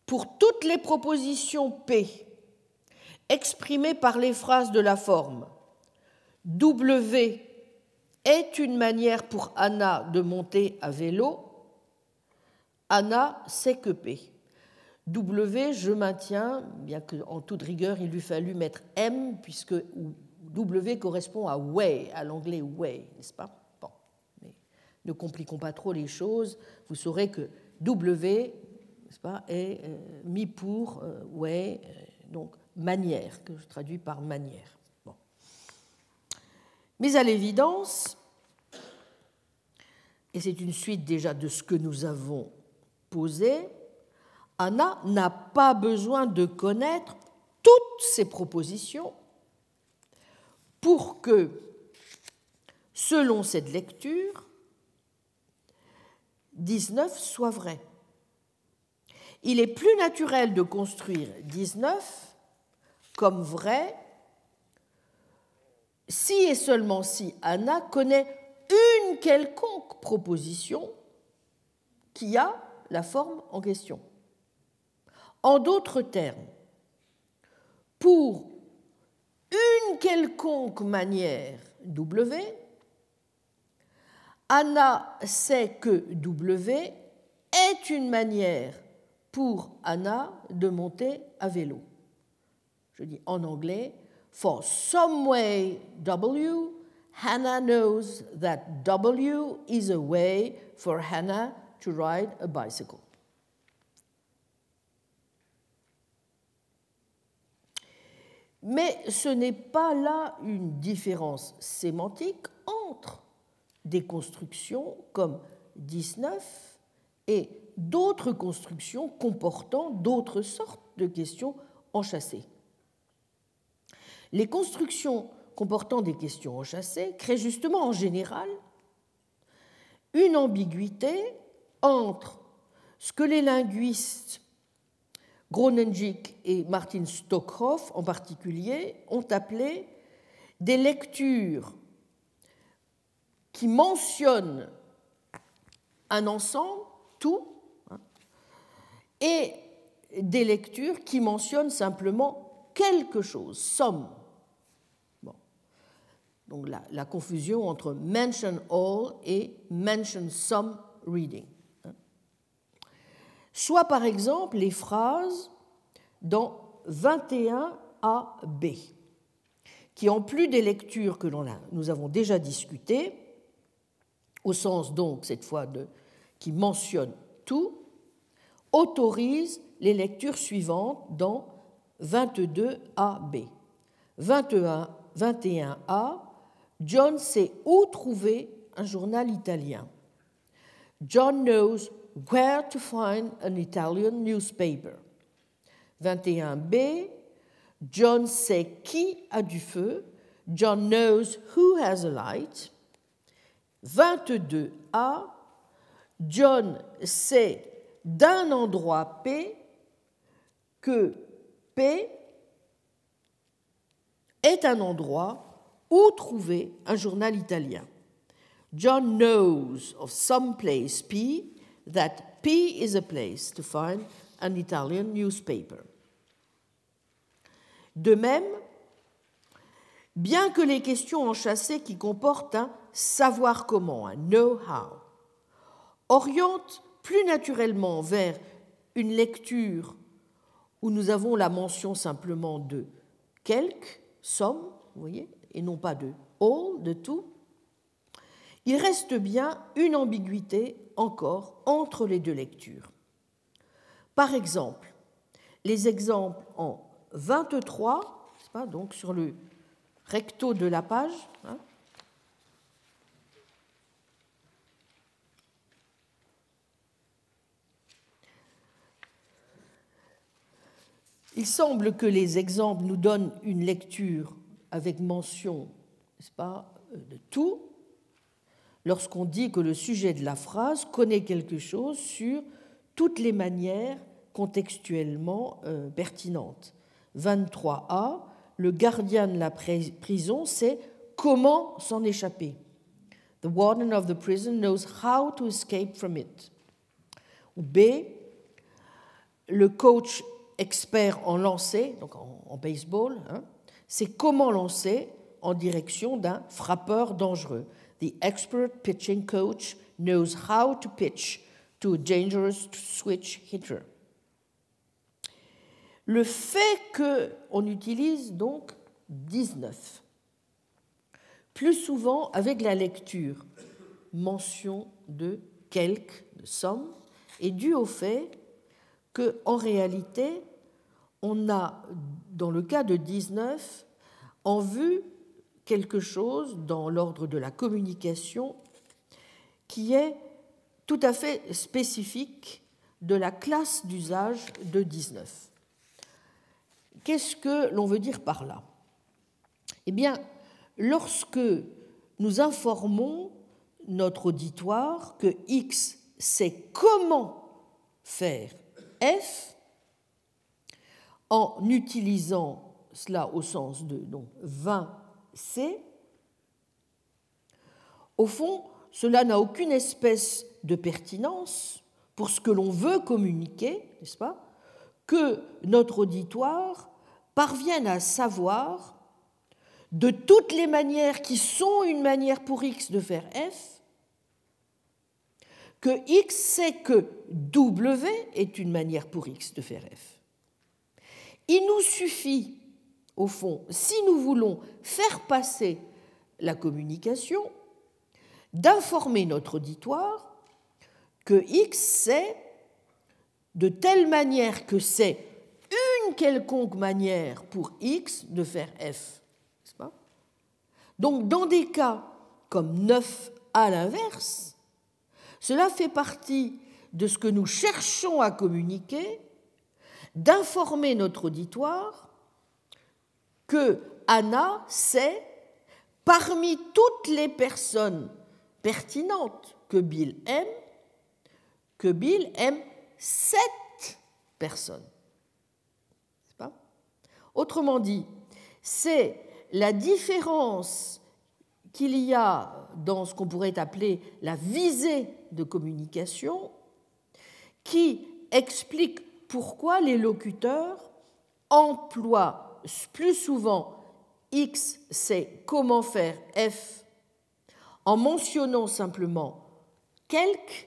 pour 0.05 0.37
toutes 0.37 0.65
les 0.65 0.77
propositions 0.77 1.71
P 1.71 2.09
exprimées 3.29 3.93
par 3.93 4.17
les 4.17 4.33
phrases 4.33 4.73
de 4.73 4.81
la 4.81 4.97
forme 4.97 5.47
W 6.43 7.41
est 8.25 8.59
une 8.59 8.75
manière 8.75 9.23
pour 9.29 9.53
Anna 9.55 10.09
de 10.11 10.19
monter 10.19 10.77
à 10.81 10.91
vélo, 10.91 11.39
Anna 12.89 13.41
sait 13.47 13.77
que 13.77 13.91
P. 13.91 14.19
W, 15.07 15.73
je 15.73 15.91
maintiens, 15.91 16.63
bien 16.79 16.99
qu'en 16.99 17.39
toute 17.39 17.61
rigueur, 17.61 17.97
il 18.01 18.09
lui 18.09 18.21
fallu 18.21 18.55
mettre 18.55 18.81
M, 18.95 19.37
puisque 19.41 19.75
W 20.55 20.97
correspond 20.97 21.47
à 21.47 21.57
way, 21.57 22.09
à 22.13 22.23
l'anglais 22.23 22.61
way, 22.61 23.07
n'est-ce 23.15 23.33
pas? 23.33 23.49
Bon, 23.81 23.89
mais 24.41 24.53
ne 25.03 25.11
compliquons 25.11 25.57
pas 25.57 25.73
trop 25.73 25.91
les 25.91 26.07
choses. 26.07 26.57
Vous 26.87 26.95
saurez 26.95 27.29
que 27.29 27.49
W, 27.81 28.53
n'est-ce 29.05 29.19
pas, 29.19 29.43
est 29.49 29.81
euh, 29.83 30.21
mis 30.23 30.45
pour 30.45 31.03
euh, 31.03 31.23
way, 31.33 31.81
euh, 31.83 32.31
donc 32.31 32.55
manière, 32.77 33.43
que 33.43 33.57
je 33.57 33.67
traduis 33.67 33.97
par 33.97 34.21
manière. 34.21 34.71
Mais 36.97 37.17
à 37.17 37.23
l'évidence, 37.23 38.17
et 40.33 40.39
c'est 40.39 40.61
une 40.61 40.71
suite 40.71 41.03
déjà 41.03 41.33
de 41.33 41.49
ce 41.49 41.61
que 41.61 41.75
nous 41.75 42.05
avons 42.05 42.49
posé, 43.09 43.67
Anna 44.57 45.01
n'a 45.03 45.29
pas 45.29 45.73
besoin 45.73 46.25
de 46.25 46.45
connaître 46.45 47.17
toutes 47.61 48.01
ces 48.01 48.23
propositions 48.23 49.11
pour 50.85 51.19
que, 51.19 51.49
selon 52.93 53.41
cette 53.41 53.73
lecture, 53.73 54.47
19 56.53 57.17
soit 57.17 57.49
vrai. 57.49 57.79
Il 59.41 59.59
est 59.59 59.65
plus 59.65 59.95
naturel 59.97 60.53
de 60.53 60.61
construire 60.61 61.29
19 61.41 62.37
comme 63.17 63.41
vrai 63.41 63.95
si 66.07 66.35
et 66.35 66.53
seulement 66.53 67.01
si 67.01 67.33
Anna 67.41 67.81
connaît 67.81 68.27
une 68.69 69.17
quelconque 69.17 69.99
proposition 70.01 70.93
qui 72.13 72.37
a 72.37 72.61
la 72.91 73.01
forme 73.01 73.41
en 73.49 73.59
question. 73.59 73.99
En 75.41 75.57
d'autres 75.57 76.03
termes, 76.03 76.45
pour 77.97 78.54
une 79.55 79.97
quelconque 79.97 80.81
manière 80.81 81.59
W, 81.83 82.35
Anna 84.49 85.17
sait 85.23 85.77
que 85.79 86.03
W 86.13 86.93
est 87.51 87.89
une 87.89 88.09
manière 88.09 88.73
pour 89.31 89.71
Anna 89.83 90.31
de 90.49 90.69
monter 90.69 91.21
à 91.39 91.47
vélo. 91.47 91.81
Je 92.95 93.03
dis 93.03 93.21
en 93.25 93.43
anglais, 93.43 93.93
for 94.31 94.63
some 94.63 95.27
way 95.27 95.79
W, 96.03 96.71
Hannah 97.23 97.61
knows 97.61 98.23
that 98.39 98.83
W 98.83 99.59
is 99.67 99.89
a 99.89 99.99
way 99.99 100.59
for 100.77 100.99
Hannah 100.99 101.53
to 101.79 101.91
ride 101.91 102.29
a 102.39 102.47
bicycle. 102.47 103.04
Mais 108.65 108.99
ce 109.07 109.29
n'est 109.29 109.53
pas 109.53 109.93
là 109.93 110.35
une 110.41 110.79
différence 110.79 111.53
sémantique 111.59 112.47
entre 112.65 113.21
des 113.85 114.03
constructions 114.03 114.97
comme 115.13 115.39
19 115.75 116.79
et 117.27 117.49
d'autres 117.77 118.31
constructions 118.31 119.07
comportant 119.07 119.91
d'autres 119.91 120.41
sortes 120.41 120.81
de 120.97 121.05
questions 121.05 121.55
enchâssées. 121.93 122.43
Les 124.31 124.47
constructions 124.47 125.29
comportant 125.55 126.01
des 126.01 126.17
questions 126.17 126.57
enchâssées 126.57 127.13
créent 127.19 127.37
justement 127.37 127.87
en 127.87 127.91
général 127.91 128.49
une 130.13 130.35
ambiguïté 130.35 131.35
entre 131.83 132.41
ce 132.97 133.13
que 133.13 133.23
les 133.23 133.43
linguistes 133.43 134.41
Gronenjik 135.55 136.35
et 136.43 136.65
Martin 136.65 137.05
Stockhoff 137.05 137.89
en 137.95 138.03
particulier 138.03 138.93
ont 139.07 139.25
appelé 139.31 139.87
des 140.59 140.75
lectures 140.75 141.73
qui 143.53 143.69
mentionnent 143.69 144.67
un 146.09 146.27
ensemble, 146.27 146.81
tout, 147.19 147.47
hein, 147.89 147.99
et 149.21 149.53
des 150.21 150.43
lectures 150.43 150.99
qui 151.05 151.21
mentionnent 151.21 151.69
simplement 151.69 152.67
quelque 152.73 153.21
chose, 153.21 153.57
somme. 153.57 154.09
Donc 156.49 156.67
la, 156.67 156.81
la 156.91 157.05
confusion 157.05 157.69
entre 157.69 157.93
mention 157.93 158.59
all 158.69 159.13
et 159.23 159.55
mention 159.69 160.29
some 160.29 160.77
reading 161.07 161.45
soit 163.55 163.85
par 163.85 164.03
exemple 164.03 164.57
les 164.57 164.69
phrases 164.69 165.49
dans 166.21 166.59
21AB, 166.89 168.77
qui 169.95 170.09
en 170.09 170.21
plus 170.21 170.49
des 170.49 170.61
lectures 170.61 171.17
que 171.17 171.27
nous 171.71 171.89
avons 171.89 172.09
déjà 172.09 172.37
discutées, 172.37 173.13
au 174.43 174.51
sens 174.51 174.93
donc 174.93 175.23
cette 175.23 175.45
fois 175.45 175.65
de 175.65 175.87
qui 176.37 176.51
mentionne 176.51 177.13
tout, 177.45 177.79
autorisent 178.73 179.61
les 179.79 179.93
lectures 179.93 180.37
suivantes 180.37 181.07
dans 181.11 181.47
22AB. 182.03 183.47
21, 184.17 184.89
21A, 185.17 186.19
John 186.81 187.17
sait 187.17 187.53
où 187.63 187.85
trouver 187.85 188.49
un 188.75 188.83
journal 188.83 189.29
italien. 189.29 189.87
John 191.01 191.45
knows 191.45 191.89
Where 192.15 192.63
to 192.63 192.79
find 192.79 193.35
an 193.41 193.57
Italian 193.57 194.23
newspaper. 194.23 194.97
21b, 196.01 197.09
John 197.91 198.25
sait 198.27 198.83
qui 198.83 199.27
a 199.31 199.43
du 199.43 199.59
feu. 199.59 200.03
John 200.53 200.89
knows 200.89 201.37
who 201.55 201.77
has 201.77 202.05
a 202.05 202.09
light. 202.09 202.69
22a, 203.85 205.29
John 206.27 206.81
sait 207.03 207.63
d'un 208.05 208.51
endroit 208.51 209.21
P 209.23 209.53
que 210.79 211.13
P 211.75 212.07
est 214.41 214.63
un 214.63 214.79
endroit 214.79 215.41
où 215.89 216.11
trouver 216.11 216.71
un 216.85 216.95
journal 216.95 217.35
italien. 217.35 217.83
John 218.73 219.17
knows 219.17 219.95
of 219.99 220.11
some 220.11 220.55
place 220.55 221.01
P 221.01 221.54
that 221.87 222.41
P 222.41 222.81
is 222.81 222.95
a 222.95 223.01
place 223.01 223.51
to 223.51 223.63
find 223.63 224.01
an 224.41 224.55
Italian 224.55 225.13
newspaper. 225.13 225.83
De 227.95 228.15
même, 228.15 228.43
bien 230.15 230.49
que 230.49 230.61
les 230.61 230.81
questions 230.81 231.29
enchâssées 231.29 231.81
qui 231.81 231.97
comportent 231.97 232.55
un 232.55 232.69
savoir 232.91 233.65
comment, 233.65 234.07
un 234.07 234.15
know-how, 234.15 234.99
orientent 236.09 236.83
plus 237.03 237.23
naturellement 237.25 238.01
vers 238.01 238.37
une 238.95 239.11
lecture 239.11 239.95
où 240.81 240.91
nous 240.91 241.09
avons 241.09 241.35
la 241.35 241.49
mention 241.49 241.93
simplement 241.93 242.59
de 242.59 242.85
quelques, 243.43 244.01
some, 244.21 244.71
vous 244.95 245.01
voyez, 245.01 245.29
et 245.53 245.61
non 245.61 245.77
pas 245.77 245.95
de 245.95 246.11
all, 246.41 246.81
de 246.83 246.93
tout, 246.93 247.25
il 248.65 248.77
reste 248.77 249.13
bien 249.13 249.61
une 249.75 249.95
ambiguïté 249.95 250.77
encore 250.97 251.61
entre 251.65 252.07
les 252.07 252.19
deux 252.19 252.33
lectures. 252.33 252.91
Par 254.15 254.33
exemple, 254.33 254.93
les 255.63 255.87
exemples 255.87 256.45
en 256.57 256.81
23, 257.11 258.33
pas, 258.53 258.65
donc 258.65 258.93
sur 258.93 259.13
le 259.13 259.35
recto 260.05 260.53
de 260.53 260.65
la 260.65 260.81
page, 260.81 261.11
hein, 261.43 261.57
Il 271.37 271.45
semble 271.45 271.97
que 271.97 272.05
les 272.05 272.37
exemples 272.37 272.83
nous 272.83 272.95
donnent 272.95 273.31
une 273.43 273.65
lecture 273.65 274.33
avec 274.71 275.01
mention, 275.01 275.67
pas, 276.37 276.73
de 276.93 277.17
tout, 277.29 277.61
lorsqu'on 278.85 279.25
dit 279.25 279.51
que 279.51 279.59
le 279.59 279.73
sujet 279.73 280.13
de 280.13 280.23
la 280.23 280.35
phrase 280.35 280.85
connaît 280.85 281.23
quelque 281.23 281.57
chose 281.57 281.97
sur 281.97 282.41
toutes 282.95 283.19
les 283.19 283.33
manières 283.33 283.97
contextuellement 284.33 285.59
euh, 285.65 285.89
pertinentes. 285.89 286.73
23a, 287.17 288.21
le 288.57 288.71
gardien 288.71 289.27
de 289.27 289.37
la 289.37 289.51
prison 289.51 290.45
sait 290.45 290.79
comment 291.15 291.77
s'en 291.79 292.03
échapper. 292.03 292.55
The 293.41 293.47
warden 293.47 293.93
of 293.93 294.07
the 294.07 294.13
prison 294.13 294.59
knows 294.59 294.85
how 295.03 295.31
to 295.31 295.47
escape 295.47 295.97
from 295.97 296.17
it. 296.17 296.51
Ou 297.55 297.61
B, 297.61 297.79
le 299.47 299.69
coach 299.69 300.23
expert 300.57 301.19
en 301.27 301.37
lancer, 301.37 301.95
donc 301.99 302.15
en, 302.15 302.57
baseball, 302.57 303.17
hein, 303.29 303.43
c'est 303.87 304.07
comment 304.07 304.51
lancer 304.51 305.09
en 305.41 305.53
direction 305.53 306.17
d'un 306.17 306.43
frappeur 306.49 307.13
dangereux. 307.13 307.65
The 308.01 308.13
expert 308.21 308.83
pitching 308.83 309.25
coach 309.25 309.75
knows 309.97 310.35
how 310.49 310.75
to 310.75 310.89
pitch 310.89 311.41
to 311.79 311.93
a 311.93 311.97
dangerous 311.97 312.67
switch 312.73 313.41
hitter. 313.51 313.83
Le 316.05 316.23
fait 316.23 316.79
qu'on 316.93 317.65
utilise 317.65 318.33
donc 318.33 318.71
19, 319.09 320.03
plus 321.53 321.73
souvent 321.73 322.29
avec 322.31 322.61
la 322.61 322.75
lecture, 322.75 323.45
mention 324.13 324.87
de 325.07 325.39
quelques, 325.69 326.23
de 326.35 326.45
somme, 326.45 326.91
est 327.39 327.51
dû 327.51 327.73
au 327.73 327.85
fait 327.85 328.29
qu'en 329.13 329.55
réalité, 329.55 330.43
on 331.21 331.49
a, 331.49 331.81
dans 332.31 332.51
le 332.51 332.61
cas 332.61 332.83
de 332.83 332.97
19, 332.97 333.85
en 334.43 334.59
vue 334.59 335.01
quelque 335.65 335.99
chose 335.99 336.57
dans 336.59 336.89
l'ordre 336.89 337.27
de 337.27 337.37
la 337.37 337.51
communication 337.51 338.55
qui 339.67 339.93
est 339.93 340.15
tout 340.87 340.99
à 341.01 341.11
fait 341.11 341.41
spécifique 341.53 342.61
de 343.01 343.15
la 343.15 343.31
classe 343.31 343.85
d'usage 343.85 344.39
de 344.63 344.83
19. 344.83 345.49
Qu'est-ce 347.03 347.35
que 347.35 347.73
l'on 347.73 347.85
veut 347.85 347.99
dire 347.99 348.21
par 348.21 348.45
là? 348.45 348.63
Eh 349.85 349.91
bien, 349.91 350.17
lorsque 350.77 351.39
nous 352.19 352.41
informons 352.41 353.31
notre 353.87 354.27
auditoire 354.27 355.17
que 355.17 355.35
X 355.47 355.99
sait 356.17 356.69
comment 356.73 357.43
faire 358.03 358.51
F, 359.01 359.55
en 361.29 361.57
utilisant 361.69 362.75
cela 362.93 363.27
au 363.33 363.41
sens 363.41 363.83
de 363.83 363.97
donc, 363.97 364.27
20C, 365.35 365.77
au 368.17 368.27
fond, 368.27 368.63
cela 368.91 369.23
n'a 369.23 369.39
aucune 369.39 369.71
espèce 369.71 370.45
de 370.63 370.75
pertinence 370.75 371.83
pour 372.15 372.29
ce 372.29 372.39
que 372.39 372.51
l'on 372.51 372.69
veut 372.69 372.99
communiquer, 372.99 373.83
n'est-ce 373.99 374.17
pas 374.17 374.41
Que 375.05 375.41
notre 375.63 375.99
auditoire 375.99 376.89
parvienne 377.35 377.87
à 377.87 377.99
savoir 377.99 378.95
de 379.91 380.11
toutes 380.11 380.53
les 380.53 380.67
manières 380.67 381.21
qui 381.21 381.37
sont 381.37 381.83
une 381.83 382.01
manière 382.01 382.43
pour 382.43 382.63
X 382.63 382.91
de 382.91 382.99
faire 382.99 383.29
F, 383.33 383.81
que 385.81 385.89
X 386.07 386.35
sait 386.35 386.73
que 386.73 387.05
W 387.29 388.09
est 388.33 388.57
une 388.57 388.71
manière 388.71 389.07
pour 389.07 389.27
X 389.27 389.53
de 389.53 389.61
faire 389.61 389.83
F. 389.83 390.19
Il 391.47 391.65
nous 391.67 391.81
suffit, 391.81 392.57
au 393.17 393.27
fond, 393.27 393.63
si 393.69 393.95
nous 394.05 394.19
voulons 394.19 394.59
faire 394.83 395.21
passer 395.21 395.79
la 396.39 396.55
communication, 396.55 397.41
d'informer 398.53 399.25
notre 399.25 399.55
auditoire 399.55 400.35
que 401.25 401.43
X 401.47 401.77
sait 401.77 402.35
de 403.55 403.69
telle 403.69 404.07
manière 404.07 404.65
que 404.65 404.79
c'est 404.79 405.25
une 406.07 406.15
quelconque 406.15 406.75
manière 406.75 407.43
pour 407.45 407.71
X 407.81 408.25
de 408.25 408.43
faire 408.43 408.69
F. 408.79 409.21
Pas? 409.77 409.91
Donc 410.99 411.27
dans 411.27 411.45
des 411.45 411.67
cas 411.67 412.03
comme 412.49 412.85
9 412.85 413.31
à 413.53 413.69
l'inverse, 413.69 414.55
cela 415.39 415.69
fait 415.69 415.89
partie 415.89 416.59
de 416.93 417.07
ce 417.07 417.17
que 417.17 417.27
nous 417.27 417.45
cherchons 417.45 418.21
à 418.21 418.31
communiquer, 418.31 419.19
d'informer 420.15 420.95
notre 420.95 421.25
auditoire 421.25 422.04
que 423.47 423.81
Anna 424.07 424.63
sait, 424.67 425.23
parmi 426.03 426.57
toutes 426.73 427.07
les 427.07 427.27
personnes 427.27 428.09
pertinentes 428.61 429.55
que 429.69 429.77
Bill 429.77 430.15
aime, 430.25 430.47
que 431.77 431.91
Bill 431.91 432.31
aime 432.35 432.59
sept 432.97 433.99
personnes. 434.39 434.85
Pas 436.37 436.51
Autrement 437.33 437.79
dit, 437.79 438.05
c'est 438.61 439.19
la 439.51 439.73
différence 439.73 441.01
qu'il 441.73 441.95
y 441.97 442.13
a 442.13 442.67
dans 442.77 443.05
ce 443.05 443.13
qu'on 443.13 443.27
pourrait 443.27 443.59
appeler 443.59 444.01
la 444.21 444.35
visée 444.35 445.09
de 445.31 445.43
communication 445.43 446.51
qui 447.63 448.07
explique 448.31 449.27
pourquoi 449.27 449.81
les 449.81 449.97
locuteurs 449.97 450.77
emploient 451.49 452.44
plus 452.93 453.13
souvent 453.13 453.93
X 454.31 454.79
c'est 454.89 455.43
comment 455.45 455.81
faire 455.81 456.17
F 456.35 456.85
en 457.85 457.97
mentionnant 457.97 458.67
simplement 458.67 459.45
quelque 460.07 460.65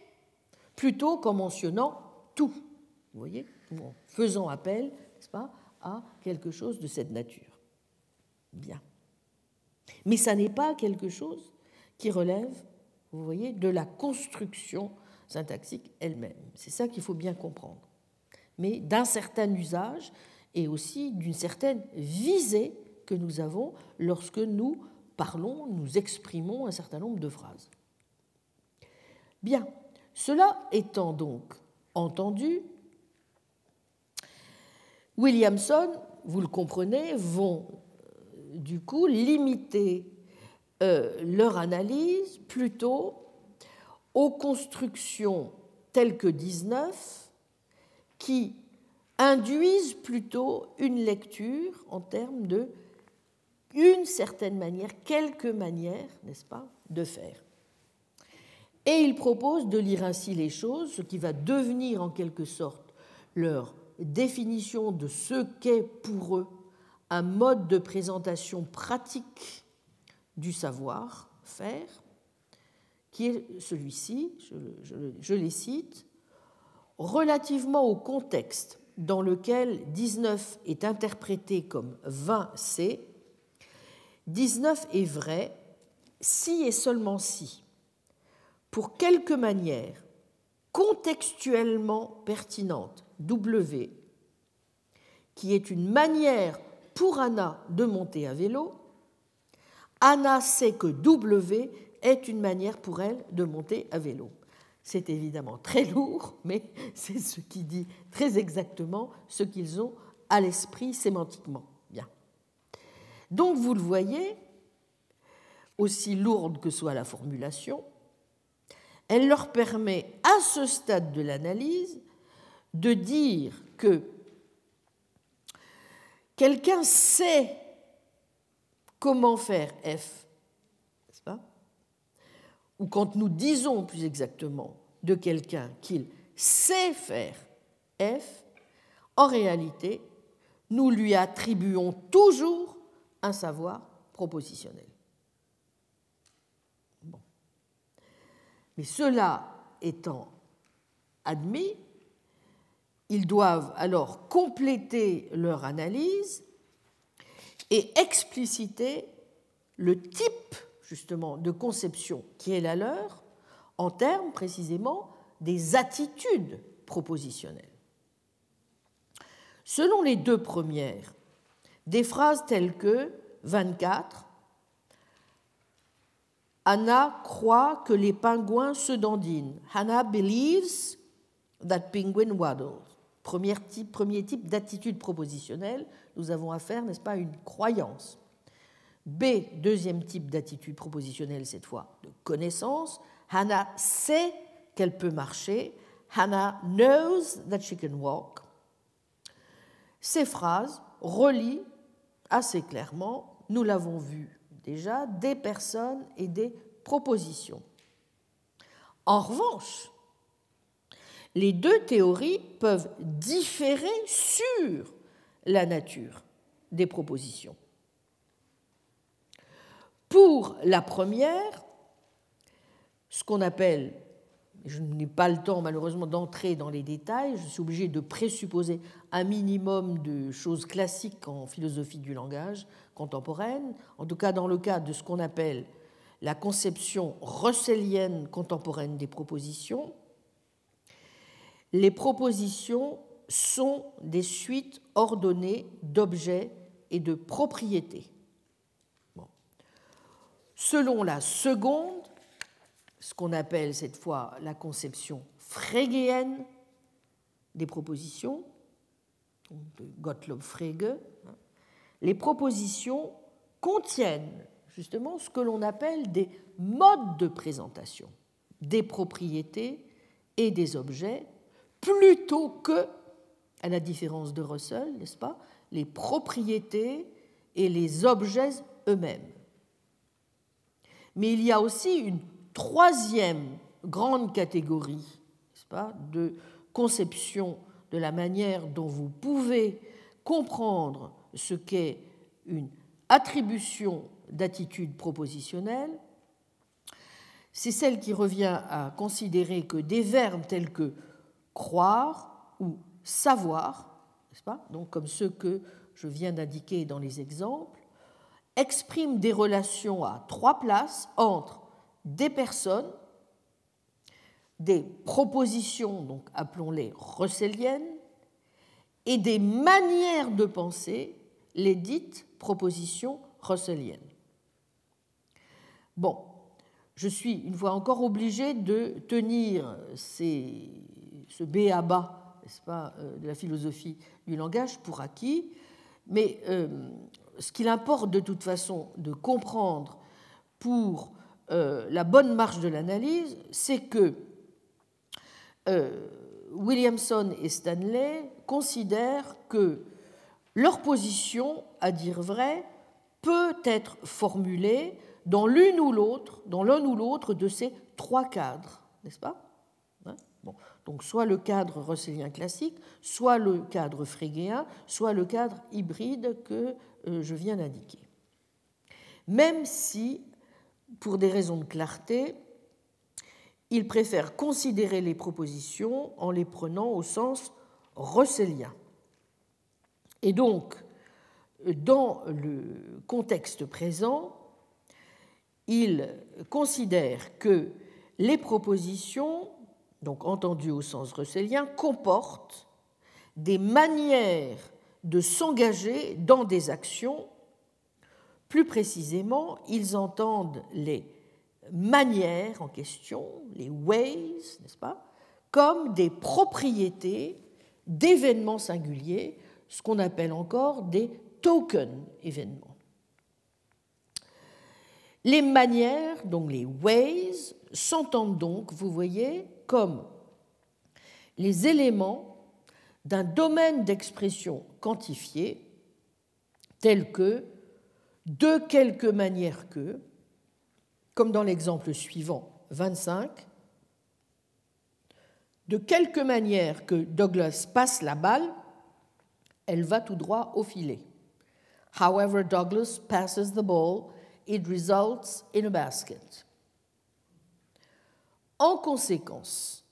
plutôt 0.76 1.18
qu'en 1.18 1.34
mentionnant 1.34 2.00
tout. 2.34 2.52
Vous 3.12 3.18
voyez 3.20 3.46
En 3.72 3.94
faisant 4.06 4.48
appel, 4.48 4.84
n'est-ce 4.86 5.28
pas, 5.28 5.52
à 5.80 6.02
quelque 6.22 6.50
chose 6.50 6.78
de 6.78 6.86
cette 6.86 7.10
nature. 7.10 7.58
Bien. 8.52 8.80
Mais 10.04 10.16
ça 10.16 10.34
n'est 10.34 10.48
pas 10.48 10.74
quelque 10.74 11.08
chose 11.08 11.52
qui 11.98 12.10
relève 12.10 12.64
vous 13.12 13.24
voyez, 13.24 13.52
de 13.52 13.68
la 13.68 13.84
construction 13.84 14.90
syntaxique 15.28 15.90
elle-même. 16.00 16.36
C'est 16.54 16.70
ça 16.70 16.88
qu'il 16.88 17.02
faut 17.02 17.14
bien 17.14 17.34
comprendre. 17.34 17.88
Mais 18.58 18.80
d'un 18.80 19.04
certain 19.04 19.52
usage 19.54 20.12
et 20.58 20.66
aussi 20.66 21.12
d'une 21.12 21.34
certaine 21.34 21.84
visée 21.94 22.76
que 23.06 23.14
nous 23.14 23.38
avons 23.38 23.74
lorsque 24.00 24.38
nous 24.38 24.84
parlons, 25.16 25.68
nous 25.68 25.96
exprimons 25.96 26.66
un 26.66 26.72
certain 26.72 26.98
nombre 26.98 27.20
de 27.20 27.28
phrases. 27.28 27.70
Bien, 29.40 29.64
Cela 30.14 30.60
étant 30.72 31.12
donc 31.12 31.54
entendu, 31.94 32.60
Williamson, 35.16 35.92
vous 36.24 36.40
le 36.40 36.48
comprenez, 36.48 37.14
vont 37.14 37.64
euh, 37.70 38.58
du 38.58 38.80
coup 38.80 39.06
limiter 39.06 40.10
euh, 40.82 41.22
leur 41.22 41.56
analyse 41.56 42.38
plutôt 42.48 43.14
aux 44.12 44.30
constructions 44.30 45.52
telles 45.92 46.18
que 46.18 46.26
19 46.26 47.30
qui 48.18 48.56
induisent 49.18 49.94
plutôt 49.94 50.66
une 50.78 50.96
lecture 50.96 51.84
en 51.88 52.00
termes 52.00 52.46
de 52.46 52.68
une 53.74 54.06
certaine 54.06 54.56
manière, 54.56 54.90
quelques 55.04 55.46
manières, 55.46 56.08
n'est-ce 56.24 56.44
pas, 56.44 56.66
de 56.88 57.04
faire. 57.04 57.42
Et 58.86 59.02
ils 59.02 59.14
proposent 59.14 59.68
de 59.68 59.78
lire 59.78 60.04
ainsi 60.04 60.34
les 60.34 60.48
choses, 60.48 60.92
ce 60.92 61.02
qui 61.02 61.18
va 61.18 61.32
devenir 61.32 62.02
en 62.02 62.08
quelque 62.08 62.46
sorte 62.46 62.94
leur 63.34 63.74
définition 63.98 64.92
de 64.92 65.08
ce 65.08 65.44
qu'est 65.60 65.82
pour 65.82 66.38
eux 66.38 66.46
un 67.10 67.22
mode 67.22 67.68
de 67.68 67.78
présentation 67.78 68.64
pratique 68.64 69.64
du 70.36 70.52
savoir-faire, 70.52 71.88
qui 73.10 73.26
est 73.26 73.60
celui-ci, 73.60 74.32
je, 75.20 75.34
les 75.34 75.50
cite, 75.50 76.06
relativement 76.98 77.82
au 77.82 77.96
contexte 77.96 78.78
dans 78.98 79.22
lequel 79.22 79.90
19 79.92 80.58
est 80.66 80.84
interprété 80.84 81.62
comme 81.62 81.96
20C, 82.06 83.00
19 84.26 84.88
est 84.92 85.04
vrai 85.04 85.56
si 86.20 86.64
et 86.64 86.72
seulement 86.72 87.18
si, 87.18 87.62
pour 88.70 88.96
quelque 88.96 89.32
manière 89.32 90.04
contextuellement 90.72 92.22
pertinente, 92.26 93.04
W, 93.20 93.90
qui 95.34 95.54
est 95.54 95.70
une 95.70 95.90
manière 95.90 96.58
pour 96.94 97.20
Anna 97.20 97.64
de 97.70 97.84
monter 97.84 98.26
à 98.26 98.34
vélo, 98.34 98.74
Anna 100.00 100.40
sait 100.40 100.72
que 100.72 100.88
W 100.88 101.70
est 102.02 102.28
une 102.28 102.40
manière 102.40 102.78
pour 102.78 103.00
elle 103.00 103.24
de 103.30 103.44
monter 103.44 103.86
à 103.92 103.98
vélo. 103.98 104.30
C'est 104.90 105.10
évidemment 105.10 105.58
très 105.58 105.84
lourd, 105.84 106.38
mais 106.44 106.62
c'est 106.94 107.18
ce 107.18 107.42
qui 107.42 107.62
dit 107.62 107.86
très 108.10 108.38
exactement 108.38 109.10
ce 109.28 109.42
qu'ils 109.42 109.82
ont 109.82 109.94
à 110.30 110.40
l'esprit 110.40 110.94
sémantiquement. 110.94 111.64
Bien. 111.90 112.08
Donc 113.30 113.58
vous 113.58 113.74
le 113.74 113.82
voyez, 113.82 114.34
aussi 115.76 116.14
lourde 116.14 116.58
que 116.58 116.70
soit 116.70 116.94
la 116.94 117.04
formulation, 117.04 117.84
elle 119.08 119.28
leur 119.28 119.52
permet 119.52 120.10
à 120.22 120.40
ce 120.40 120.64
stade 120.64 121.12
de 121.12 121.20
l'analyse 121.20 122.00
de 122.72 122.94
dire 122.94 123.62
que 123.76 124.00
quelqu'un 126.34 126.82
sait 126.82 127.58
comment 128.98 129.36
faire 129.36 129.70
F, 129.84 130.26
Ou 132.78 132.86
quand 132.86 133.16
nous 133.16 133.28
disons 133.28 133.84
plus 133.84 134.04
exactement 134.04 134.76
de 135.02 135.14
quelqu'un 135.14 135.70
qu'il 135.80 136.06
sait 136.36 136.92
faire 136.92 137.34
F, 138.00 138.44
en 139.16 139.26
réalité, 139.26 140.00
nous 140.70 140.90
lui 140.90 141.14
attribuons 141.14 141.92
toujours 141.92 142.76
un 143.22 143.32
savoir 143.32 143.88
propositionnel. 144.12 144.86
Mais 148.76 148.84
cela 148.84 149.56
étant 149.82 150.28
admis, 151.24 151.74
ils 153.08 153.26
doivent 153.26 153.72
alors 153.76 154.28
compléter 154.28 155.28
leur 155.32 155.64
analyse 155.64 156.44
et 157.70 157.90
expliciter 157.98 159.06
le 159.76 160.00
type 160.00 160.54
justement 160.88 161.36
de 161.36 161.50
conception 161.50 162.24
qui 162.38 162.52
est 162.52 162.60
la 162.60 162.74
leur 162.74 163.22
en 163.76 163.90
termes 163.90 164.32
précisément 164.32 165.10
des 165.40 165.76
attitudes 165.76 166.60
propositionnelles. 166.86 167.68
Selon 169.64 170.00
les 170.00 170.16
deux 170.16 170.42
premières, 170.42 171.12
des 171.86 172.02
phrases 172.02 172.44
telles 172.46 172.74
que 172.74 173.12
24, 173.44 174.24
Anna 176.64 177.20
croit 177.22 177.84
que 177.86 177.92
les 177.92 178.14
pingouins 178.14 178.72
se 178.72 178.92
dandinent. 178.92 179.60
Hannah 179.74 180.04
believes 180.04 180.96
that 181.66 181.80
penguin 181.80 182.30
waddles. 182.30 182.80
Premier 183.22 183.54
type, 183.68 183.92
premier 183.92 184.24
type 184.24 184.46
d'attitude 184.46 184.98
propositionnelle, 184.98 185.86
nous 186.16 186.30
avons 186.30 186.50
affaire, 186.50 186.82
n'est-ce 186.82 187.00
pas, 187.00 187.12
à 187.12 187.16
une 187.16 187.36
croyance. 187.44 188.18
B, 189.08 189.24
deuxième 189.54 190.04
type 190.04 190.30
d'attitude 190.30 190.76
propositionnelle, 190.76 191.46
cette 191.46 191.64
fois 191.64 191.98
de 192.02 192.10
connaissance. 192.24 193.00
Hannah 193.30 193.68
sait 193.76 194.32
qu'elle 194.74 194.98
peut 194.98 195.10
marcher. 195.10 195.74
Hannah 196.14 196.60
knows 196.62 197.40
that 197.48 197.60
she 197.60 197.74
can 197.74 197.94
walk. 197.94 198.40
Ces 200.00 200.26
phrases 200.26 200.82
relient 201.00 201.62
assez 202.28 202.60
clairement, 202.60 203.38
nous 203.48 203.62
l'avons 203.62 203.98
vu 203.98 204.38
déjà 204.62 205.06
des 205.06 205.34
personnes 205.34 206.04
et 206.18 206.28
des 206.28 206.54
propositions. 206.84 207.62
En 209.06 209.20
revanche, 209.20 209.90
les 211.34 211.54
deux 211.54 211.86
théories 211.86 212.40
peuvent 212.60 212.90
différer 212.98 213.88
sur 214.06 214.92
la 215.46 215.64
nature 215.64 216.22
des 216.70 216.86
propositions. 216.86 217.56
Pour 220.08 220.56
la 220.64 220.80
première, 220.80 221.64
ce 223.10 223.24
qu'on 223.24 223.40
appelle, 223.40 223.94
je 224.64 224.80
n'ai 224.80 225.06
pas 225.06 225.28
le 225.28 225.42
temps 225.42 225.60
malheureusement 225.60 226.06
d'entrer 226.06 226.56
dans 226.56 226.70
les 226.70 226.82
détails, 226.82 227.36
je 227.36 227.46
suis 227.48 227.60
obligé 227.60 227.88
de 227.88 228.00
présupposer 228.00 228.80
un 229.12 229.24
minimum 229.24 229.98
de 230.02 230.30
choses 230.30 230.66
classiques 230.66 231.28
en 231.28 231.46
philosophie 231.46 231.98
du 231.98 232.14
langage, 232.14 232.66
contemporaine, 232.94 233.74
en 233.98 234.06
tout 234.06 234.16
cas 234.16 234.32
dans 234.32 234.46
le 234.46 234.58
cas 234.58 234.80
de 234.80 234.92
ce 234.92 235.02
qu'on 235.02 235.18
appelle 235.18 235.66
la 236.20 236.34
conception 236.34 237.16
russellienne 237.22 238.28
contemporaine 238.28 238.96
des 238.96 239.06
propositions, 239.06 239.92
les 241.72 241.90
propositions 241.90 242.98
sont 243.28 243.84
des 244.02 244.22
suites 244.22 244.80
ordonnées 244.94 245.66
d'objets 245.82 246.50
et 246.90 246.98
de 246.98 247.14
propriétés. 247.14 248.10
Selon 250.60 251.04
la 251.04 251.20
seconde, 251.20 252.02
ce 252.98 253.14
qu'on 253.14 253.32
appelle 253.32 253.76
cette 253.76 253.96
fois 253.96 254.34
la 254.42 254.54
conception 254.54 255.22
frégéenne 255.36 256.44
des 257.54 257.64
propositions, 257.64 258.42
Gottlob 260.00 260.42
Frege, 260.42 260.96
les 262.02 262.14
propositions 262.14 263.12
contiennent 263.60 264.44
justement 264.74 265.18
ce 265.18 265.30
que 265.30 265.38
l'on 265.38 265.62
appelle 265.62 266.10
des 266.10 266.28
modes 266.58 267.16
de 267.18 267.28
présentation 267.28 268.10
des 268.60 268.82
propriétés 268.82 269.80
et 270.36 270.50
des 270.50 270.74
objets, 270.74 271.24
plutôt 271.80 272.48
que, 272.48 272.88
à 273.62 273.68
la 273.68 273.78
différence 273.78 274.34
de 274.34 274.42
Russell, 274.42 274.92
n'est-ce 274.98 275.16
pas, 275.16 275.38
les 275.70 275.84
propriétés 275.84 277.06
et 277.54 277.68
les 277.68 278.04
objets 278.04 278.50
eux-mêmes. 278.88 279.37
Mais 281.18 281.34
il 281.34 281.42
y 281.42 281.52
a 281.52 281.60
aussi 281.60 281.96
une 281.98 282.20
troisième 282.54 283.58
grande 283.84 284.32
catégorie 284.32 285.18
pas, 285.68 285.92
de 286.12 286.36
conception 286.72 287.58
de 287.90 287.98
la 287.98 288.12
manière 288.12 288.66
dont 288.66 288.86
vous 288.86 289.08
pouvez 289.08 289.80
comprendre 290.24 291.12
ce 291.34 291.54
qu'est 291.54 291.98
une 292.46 292.68
attribution 293.08 294.04
d'attitude 294.30 294.96
propositionnelle, 294.96 295.90
c'est 297.52 297.72
celle 297.72 297.98
qui 297.98 298.12
revient 298.12 298.60
à 298.68 298.92
considérer 298.96 299.66
que 299.66 299.78
des 299.78 300.02
verbes 300.02 300.46
tels 300.46 300.70
que 300.70 300.92
croire 301.54 302.54
ou 302.60 302.76
savoir, 303.02 303.98
n'est-ce 304.30 304.42
pas, 304.42 304.64
donc 304.70 304.90
comme 304.90 305.06
ceux 305.06 305.30
que 305.30 305.62
je 305.94 306.06
viens 306.06 306.32
d'indiquer 306.32 306.84
dans 306.84 306.98
les 306.98 307.20
exemples, 307.20 307.77
expriment 308.58 309.18
des 309.18 309.32
relations 309.32 310.04
à 310.04 310.24
trois 310.28 310.60
places 310.60 311.08
entre 311.16 311.62
des 312.04 312.28
personnes, 312.28 312.90
des 314.58 314.82
propositions, 315.04 316.02
donc 316.02 316.28
appelons-les 316.34 316.92
russelliennes, 316.96 317.86
et 319.06 319.16
des 319.16 319.38
manières 319.38 320.32
de 320.32 320.44
penser, 320.44 321.16
les 321.54 321.76
dites 321.76 322.26
propositions 322.38 323.20
russelliennes. 323.40 324.00
Bon, 325.96 326.18
je 326.96 327.08
suis 327.08 327.34
une 327.34 327.54
fois 327.54 327.72
encore 327.72 328.02
obligé 328.02 328.54
de 328.54 328.98
tenir 329.08 329.78
ce 329.94 331.44
B 331.44 331.70
à 331.72 331.80
bas, 331.80 332.40
n'est-ce 332.42 332.60
pas, 332.60 332.92
euh, 332.98 333.16
de 333.18 333.26
la 333.26 333.34
philosophie 333.34 333.96
du 334.26 334.36
langage 334.36 334.78
pour 334.80 335.00
acquis, 335.00 335.52
mais 336.06 336.40
euh, 336.48 336.90
ce 337.38 337.52
qu'il 337.52 337.68
importe 337.68 338.10
de 338.10 338.20
toute 338.20 338.42
façon 338.42 338.88
de 338.96 339.12
comprendre 339.12 339.98
pour 340.58 341.12
euh, 341.50 341.86
la 341.90 342.04
bonne 342.04 342.34
marche 342.34 342.60
de 342.60 342.68
l'analyse, 342.68 343.38
c'est 343.50 343.80
que 343.80 344.14
Williamson 346.52 347.34
et 347.42 347.50
Stanley 347.50 348.32
considèrent 348.46 349.36
que 349.50 349.84
leur 350.54 350.80
position, 350.80 351.62
à 351.80 351.92
dire 351.92 352.20
vrai, 352.20 352.64
peut 353.22 353.54
être 353.64 353.96
formulée 354.02 354.98
dans 355.26 355.46
l'une 355.46 355.78
ou 355.78 355.92
l'autre, 355.92 356.40
dans 356.46 356.64
l'un 356.64 356.80
ou 356.84 356.96
l'autre 356.96 357.34
de 357.34 357.48
ces 357.48 357.72
trois 357.96 358.24
cadres, 358.24 358.82
n'est-ce 359.04 359.18
pas? 359.18 359.36
Hein? 360.06 360.16
Donc 360.86 361.02
soit 361.02 361.26
le 361.26 361.36
cadre 361.36 361.80
russellien 361.82 362.30
classique, 362.30 362.76
soit 363.02 363.38
le 363.38 363.58
cadre 363.58 364.04
frégéen, 364.04 364.66
soit 364.86 365.12
le 365.12 365.26
cadre 365.26 365.56
hybride 365.70 366.42
que 366.44 366.54
euh, 366.54 366.74
je 367.22 367.34
viens 367.34 367.56
d'indiquer. 367.56 367.98
Même 369.26 369.64
si, 369.66 370.22
pour 371.00 371.18
des 371.18 371.28
raisons 371.28 371.58
de 371.58 371.64
clarté, 371.64 372.34
il 373.70 373.86
préfère 373.86 374.36
considérer 374.36 375.00
les 375.00 375.14
propositions 375.14 376.12
en 376.18 376.30
les 376.30 376.44
prenant 376.44 376.88
au 376.88 377.02
sens 377.02 377.52
russellien. 377.96 378.72
Et 380.22 380.32
donc, 380.32 380.74
dans 381.66 382.22
le 382.26 383.02
contexte 383.06 383.66
présent, 383.66 384.34
il 385.66 386.08
considère 386.48 387.38
que 387.38 387.70
les 388.18 388.38
propositions, 388.38 389.50
donc 390.02 390.24
entendues 390.24 390.70
au 390.70 390.80
sens 390.80 391.12
russellien, 391.12 391.66
comportent 391.66 392.66
des 393.36 393.58
manières 393.58 394.58
de 395.08 395.20
s'engager 395.20 396.14
dans 396.16 396.44
des 396.44 396.68
actions. 396.68 397.26
Plus 398.48 398.66
précisément, 398.66 399.58
ils 399.68 399.96
entendent 399.96 400.62
les 400.72 401.10
manières 401.72 402.60
en 402.60 402.68
question, 402.68 403.26
les 403.54 403.70
ways, 403.70 404.36
n'est-ce 404.60 404.76
pas, 404.76 405.04
comme 405.50 405.94
des 405.94 406.10
propriétés 406.10 407.40
d'événements 407.86 408.58
singuliers, 408.58 409.38
ce 409.68 409.80
qu'on 409.80 409.98
appelle 409.98 410.32
encore 410.32 410.82
des 410.82 411.10
token 411.40 412.04
événements. 412.22 412.76
Les 415.24 415.42
manières, 415.42 416.24
donc 416.26 416.50
les 416.52 416.66
ways, 416.66 417.54
s'entendent 417.72 418.38
donc, 418.38 418.72
vous 418.72 418.90
voyez, 418.90 419.46
comme 419.66 420.04
les 421.38 421.66
éléments 421.66 422.36
d'un 423.04 423.24
domaine 423.24 423.84
d'expression 423.84 424.64
quantifié, 424.80 425.64
tel 426.80 427.12
que 427.12 427.44
de 428.26 428.58
quelque 428.58 429.06
manière 429.06 429.68
que, 429.68 430.00
comme 431.14 431.32
dans 431.32 431.42
l'exemple 431.42 431.94
suivant 431.94 432.52
25, 432.70 433.46
de 435.68 435.76
quelque 435.76 436.20
manière 436.20 436.86
que 436.86 436.94
Douglas 436.94 437.66
passe 437.72 438.02
la 438.02 438.14
balle, 438.14 438.48
elle 439.66 439.84
va 439.84 440.00
tout 440.00 440.14
droit 440.14 440.52
au 440.54 440.62
filet. 440.62 441.00
However 442.00 442.44
Douglas 442.44 442.98
passes 443.08 443.52
the 443.52 443.62
ball, 443.62 444.12
it 444.46 444.66
results 444.66 445.44
in 445.54 445.66
a 445.66 445.70
basket. 445.70 446.46
En 448.58 448.76
conséquence, 448.76 449.84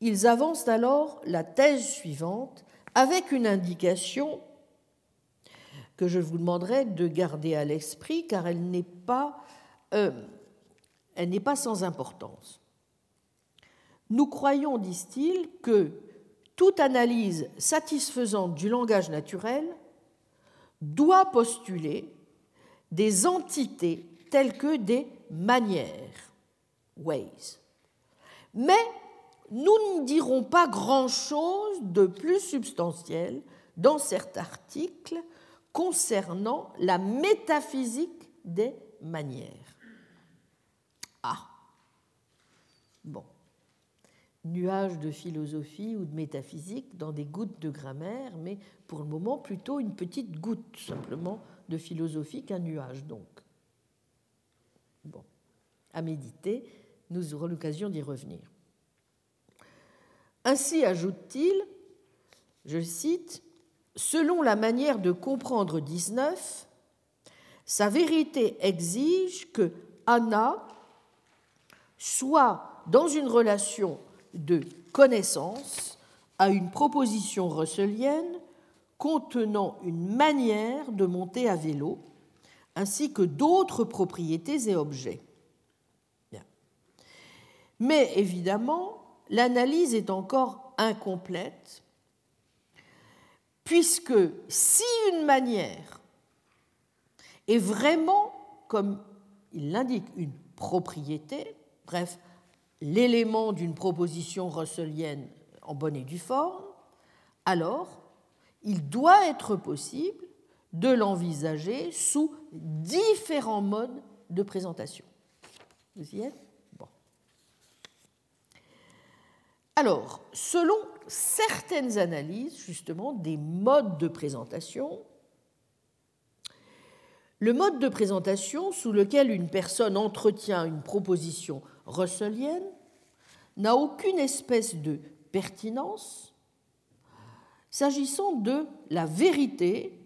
ils 0.00 0.26
avancent 0.26 0.68
alors 0.68 1.20
la 1.24 1.44
thèse 1.44 1.88
suivante 1.88 2.64
avec 2.94 3.32
une 3.32 3.46
indication 3.46 4.40
que 5.96 6.08
je 6.08 6.18
vous 6.18 6.38
demanderai 6.38 6.84
de 6.84 7.06
garder 7.08 7.54
à 7.54 7.64
l'esprit 7.64 8.26
car 8.26 8.46
elle 8.46 8.70
n'est 8.70 8.82
pas, 8.82 9.44
euh, 9.94 10.10
pas 11.44 11.56
sans 11.56 11.84
importance. 11.84 12.60
Nous 14.08 14.26
croyons, 14.26 14.78
disent-ils, 14.78 15.48
que 15.62 15.92
toute 16.56 16.80
analyse 16.80 17.48
satisfaisante 17.58 18.54
du 18.54 18.68
langage 18.68 19.08
naturel 19.08 19.64
doit 20.80 21.26
postuler 21.26 22.12
des 22.90 23.26
entités 23.26 24.06
telles 24.30 24.56
que 24.56 24.76
des 24.76 25.06
manières, 25.30 26.32
ways. 26.96 27.58
Mais 28.54 28.72
nous 29.50 30.00
ne 30.00 30.04
dirons 30.04 30.44
pas 30.44 30.68
grand-chose 30.68 31.82
de 31.82 32.06
plus 32.06 32.40
substantiel 32.40 33.42
dans 33.76 33.98
cet 33.98 34.36
article 34.36 35.22
concernant 35.72 36.72
la 36.78 36.98
métaphysique 36.98 38.30
des 38.44 38.74
manières. 39.02 39.76
Ah, 41.22 41.48
bon, 43.04 43.24
nuage 44.44 44.98
de 44.98 45.10
philosophie 45.10 45.96
ou 45.96 46.04
de 46.04 46.14
métaphysique 46.14 46.96
dans 46.96 47.12
des 47.12 47.24
gouttes 47.24 47.60
de 47.60 47.70
grammaire, 47.70 48.36
mais 48.38 48.58
pour 48.86 49.00
le 49.00 49.04
moment 49.04 49.38
plutôt 49.38 49.80
une 49.80 49.94
petite 49.94 50.40
goutte 50.40 50.76
simplement 50.76 51.40
de 51.68 51.76
philosophie 51.76 52.44
qu'un 52.44 52.58
nuage 52.58 53.04
donc. 53.04 53.26
Bon, 55.04 55.24
à 55.92 56.02
méditer, 56.02 56.64
nous 57.10 57.34
aurons 57.34 57.46
l'occasion 57.46 57.88
d'y 57.88 58.02
revenir. 58.02 58.40
Ainsi 60.44 60.84
ajoute-t-il, 60.84 61.66
je 62.64 62.80
cite, 62.80 63.42
Selon 63.96 64.40
la 64.40 64.56
manière 64.56 64.98
de 64.98 65.12
comprendre 65.12 65.80
19, 65.80 66.66
sa 67.66 67.88
vérité 67.88 68.56
exige 68.60 69.52
que 69.52 69.72
Anna 70.06 70.66
soit 71.98 72.82
dans 72.86 73.08
une 73.08 73.28
relation 73.28 73.98
de 74.32 74.60
connaissance 74.92 75.98
à 76.38 76.48
une 76.48 76.70
proposition 76.70 77.48
russellienne 77.48 78.40
contenant 78.96 79.78
une 79.82 80.14
manière 80.14 80.92
de 80.92 81.04
monter 81.04 81.48
à 81.48 81.56
vélo, 81.56 81.98
ainsi 82.76 83.12
que 83.12 83.22
d'autres 83.22 83.84
propriétés 83.84 84.70
et 84.70 84.76
objets. 84.76 85.20
Mais 87.78 88.12
évidemment, 88.16 88.99
l'analyse 89.30 89.94
est 89.94 90.10
encore 90.10 90.74
incomplète, 90.76 91.82
puisque 93.64 94.14
si 94.48 94.84
une 95.12 95.24
manière 95.24 96.00
est 97.48 97.58
vraiment, 97.58 98.32
comme 98.68 99.02
il 99.52 99.72
l'indique, 99.72 100.06
une 100.16 100.32
propriété, 100.56 101.56
bref, 101.86 102.18
l'élément 102.80 103.52
d'une 103.52 103.74
proposition 103.74 104.48
russellienne 104.48 105.26
en 105.62 105.74
bonne 105.74 105.96
et 105.96 106.04
due 106.04 106.18
forme, 106.18 106.62
alors 107.46 108.00
il 108.62 108.88
doit 108.88 109.26
être 109.28 109.56
possible 109.56 110.24
de 110.72 110.88
l'envisager 110.88 111.90
sous 111.92 112.34
différents 112.52 113.62
modes 113.62 114.02
de 114.28 114.42
présentation 114.42 115.04
Bon. 116.78 116.86
Alors, 119.80 120.20
selon 120.34 120.76
certaines 121.06 121.96
analyses, 121.96 122.54
justement, 122.58 123.14
des 123.14 123.38
modes 123.38 123.96
de 123.96 124.08
présentation, 124.08 125.00
le 127.38 127.54
mode 127.54 127.78
de 127.78 127.88
présentation 127.88 128.72
sous 128.72 128.92
lequel 128.92 129.30
une 129.30 129.48
personne 129.48 129.96
entretient 129.96 130.66
une 130.66 130.82
proposition 130.82 131.62
russellienne 131.86 132.62
n'a 133.56 133.74
aucune 133.74 134.18
espèce 134.18 134.76
de 134.76 135.00
pertinence 135.32 136.34
s'agissant 137.70 138.34
de 138.34 138.66
la 138.90 139.06
vérité 139.06 139.98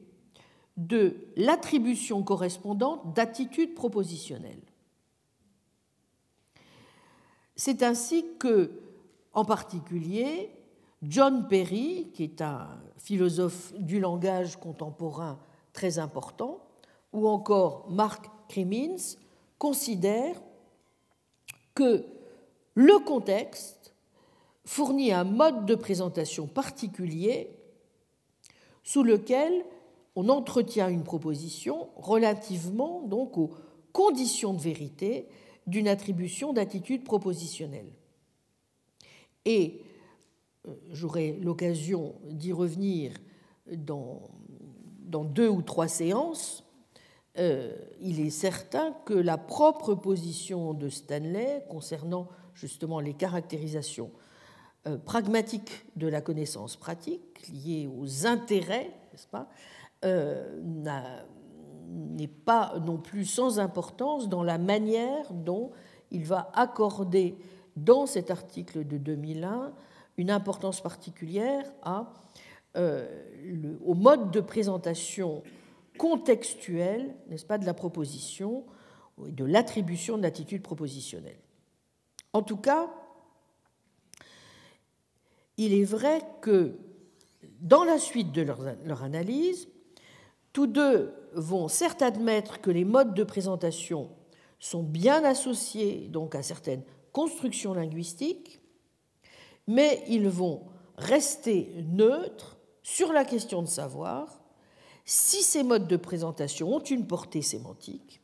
de 0.76 1.16
l'attribution 1.34 2.22
correspondante 2.22 3.12
d'attitude 3.12 3.74
propositionnelle. 3.74 4.62
C'est 7.56 7.82
ainsi 7.82 8.24
que, 8.38 8.84
en 9.35 9.45
particulier, 9.45 10.51
John 11.03 11.49
Perry, 11.49 12.11
qui 12.14 12.24
est 12.24 12.41
un 12.41 12.68
philosophe 12.97 13.74
du 13.78 14.01
langage 14.01 14.57
contemporain 14.57 15.39
très 15.72 15.99
important, 15.99 16.61
ou 17.12 17.28
encore 17.28 17.87
Mark 17.91 18.30
Crimmins, 18.49 19.16
considèrent 19.59 20.41
que 21.74 22.05
le 22.74 22.99
contexte 23.05 23.95
fournit 24.64 25.12
un 25.12 25.24
mode 25.24 25.66
de 25.66 25.74
présentation 25.74 26.47
particulier 26.47 27.51
sous 28.82 29.03
lequel 29.03 29.64
on 30.16 30.28
entretient 30.28 30.89
une 30.89 31.03
proposition 31.03 31.89
relativement 31.97 33.03
donc 33.03 33.37
aux 33.37 33.51
conditions 33.93 34.55
de 34.55 34.61
vérité 34.61 35.28
d'une 35.66 35.89
attribution 35.89 36.53
d'attitude 36.53 37.05
propositionnelle. 37.05 37.91
Et 39.45 39.82
euh, 40.66 40.74
j'aurai 40.92 41.32
l'occasion 41.42 42.14
d'y 42.30 42.53
revenir 42.53 43.12
dans, 43.70 44.22
dans, 45.01 45.24
deux 45.24 45.49
ou 45.49 45.62
trois 45.62 45.88
séances, 45.88 46.64
euh, 47.38 47.74
il 48.01 48.20
est 48.20 48.30
certain 48.30 48.92
que 49.05 49.14
la 49.14 49.38
propre 49.38 49.95
position 49.95 50.72
de 50.72 50.88
Stanley 50.88 51.64
concernant 51.68 52.28
justement 52.55 53.01
les 53.01 53.14
caractérisations 53.14 54.11
euh, 54.86 54.97
pragmatiques 54.99 55.86
de 55.97 56.07
la 56.07 56.20
connaissance 56.20 56.76
pratique 56.76 57.49
liées 57.49 57.88
aux 57.88 58.26
intérêts, 58.26 58.90
n'est-ce 59.12 59.26
pas, 59.26 59.49
n'est 61.88 62.28
pas 62.28 62.74
non 62.84 62.99
plus 62.99 63.24
sans 63.24 63.59
importance 63.59 64.28
dans 64.28 64.42
la 64.42 64.59
manière 64.59 65.32
dont 65.32 65.70
il 66.11 66.24
va 66.24 66.51
accorder 66.55 67.36
dans 67.76 68.06
cet 68.06 68.30
article 68.30 68.86
de 68.86 68.98
2001 68.98 69.72
une 70.16 70.30
importance 70.30 70.80
particulière 70.80 71.64
euh, 72.76 73.06
au 73.84 73.94
mode 73.94 74.30
de 74.30 74.40
présentation 74.40 75.42
contextuel, 75.98 77.14
n'est-ce 77.28 77.46
pas, 77.46 77.58
de 77.58 77.66
la 77.66 77.74
proposition 77.74 78.64
et 79.26 79.32
de 79.32 79.44
l'attribution 79.44 80.16
de 80.16 80.22
l'attitude 80.22 80.62
propositionnelle. 80.62 81.38
En 82.32 82.42
tout 82.42 82.56
cas, 82.56 82.90
il 85.56 85.72
est 85.72 85.84
vrai 85.84 86.20
que 86.40 86.76
dans 87.60 87.84
la 87.84 87.98
suite 87.98 88.32
de 88.32 88.42
leur, 88.42 88.60
leur 88.84 89.02
analyse, 89.04 89.68
tous 90.52 90.66
deux 90.66 91.14
vont 91.32 91.68
certes 91.68 92.02
admettre 92.02 92.60
que 92.60 92.70
les 92.70 92.84
modes 92.84 93.14
de 93.14 93.24
présentation 93.24 94.10
sont 94.58 94.82
bien 94.82 95.24
associés 95.24 96.08
donc 96.08 96.34
à 96.34 96.42
certaines 96.42 96.82
constructions 97.14 97.72
linguistiques, 97.72 98.60
mais 99.66 100.04
ils 100.08 100.28
vont 100.28 100.66
rester 100.98 101.72
neutres 101.86 102.58
sur 102.82 103.12
la 103.12 103.24
question 103.24 103.62
de 103.62 103.68
savoir 103.68 104.42
si 105.06 105.42
ces 105.42 105.62
modes 105.62 105.86
de 105.86 105.96
présentation 105.96 106.74
ont 106.74 106.80
une 106.82 107.06
portée 107.06 107.40
sémantique 107.40 108.20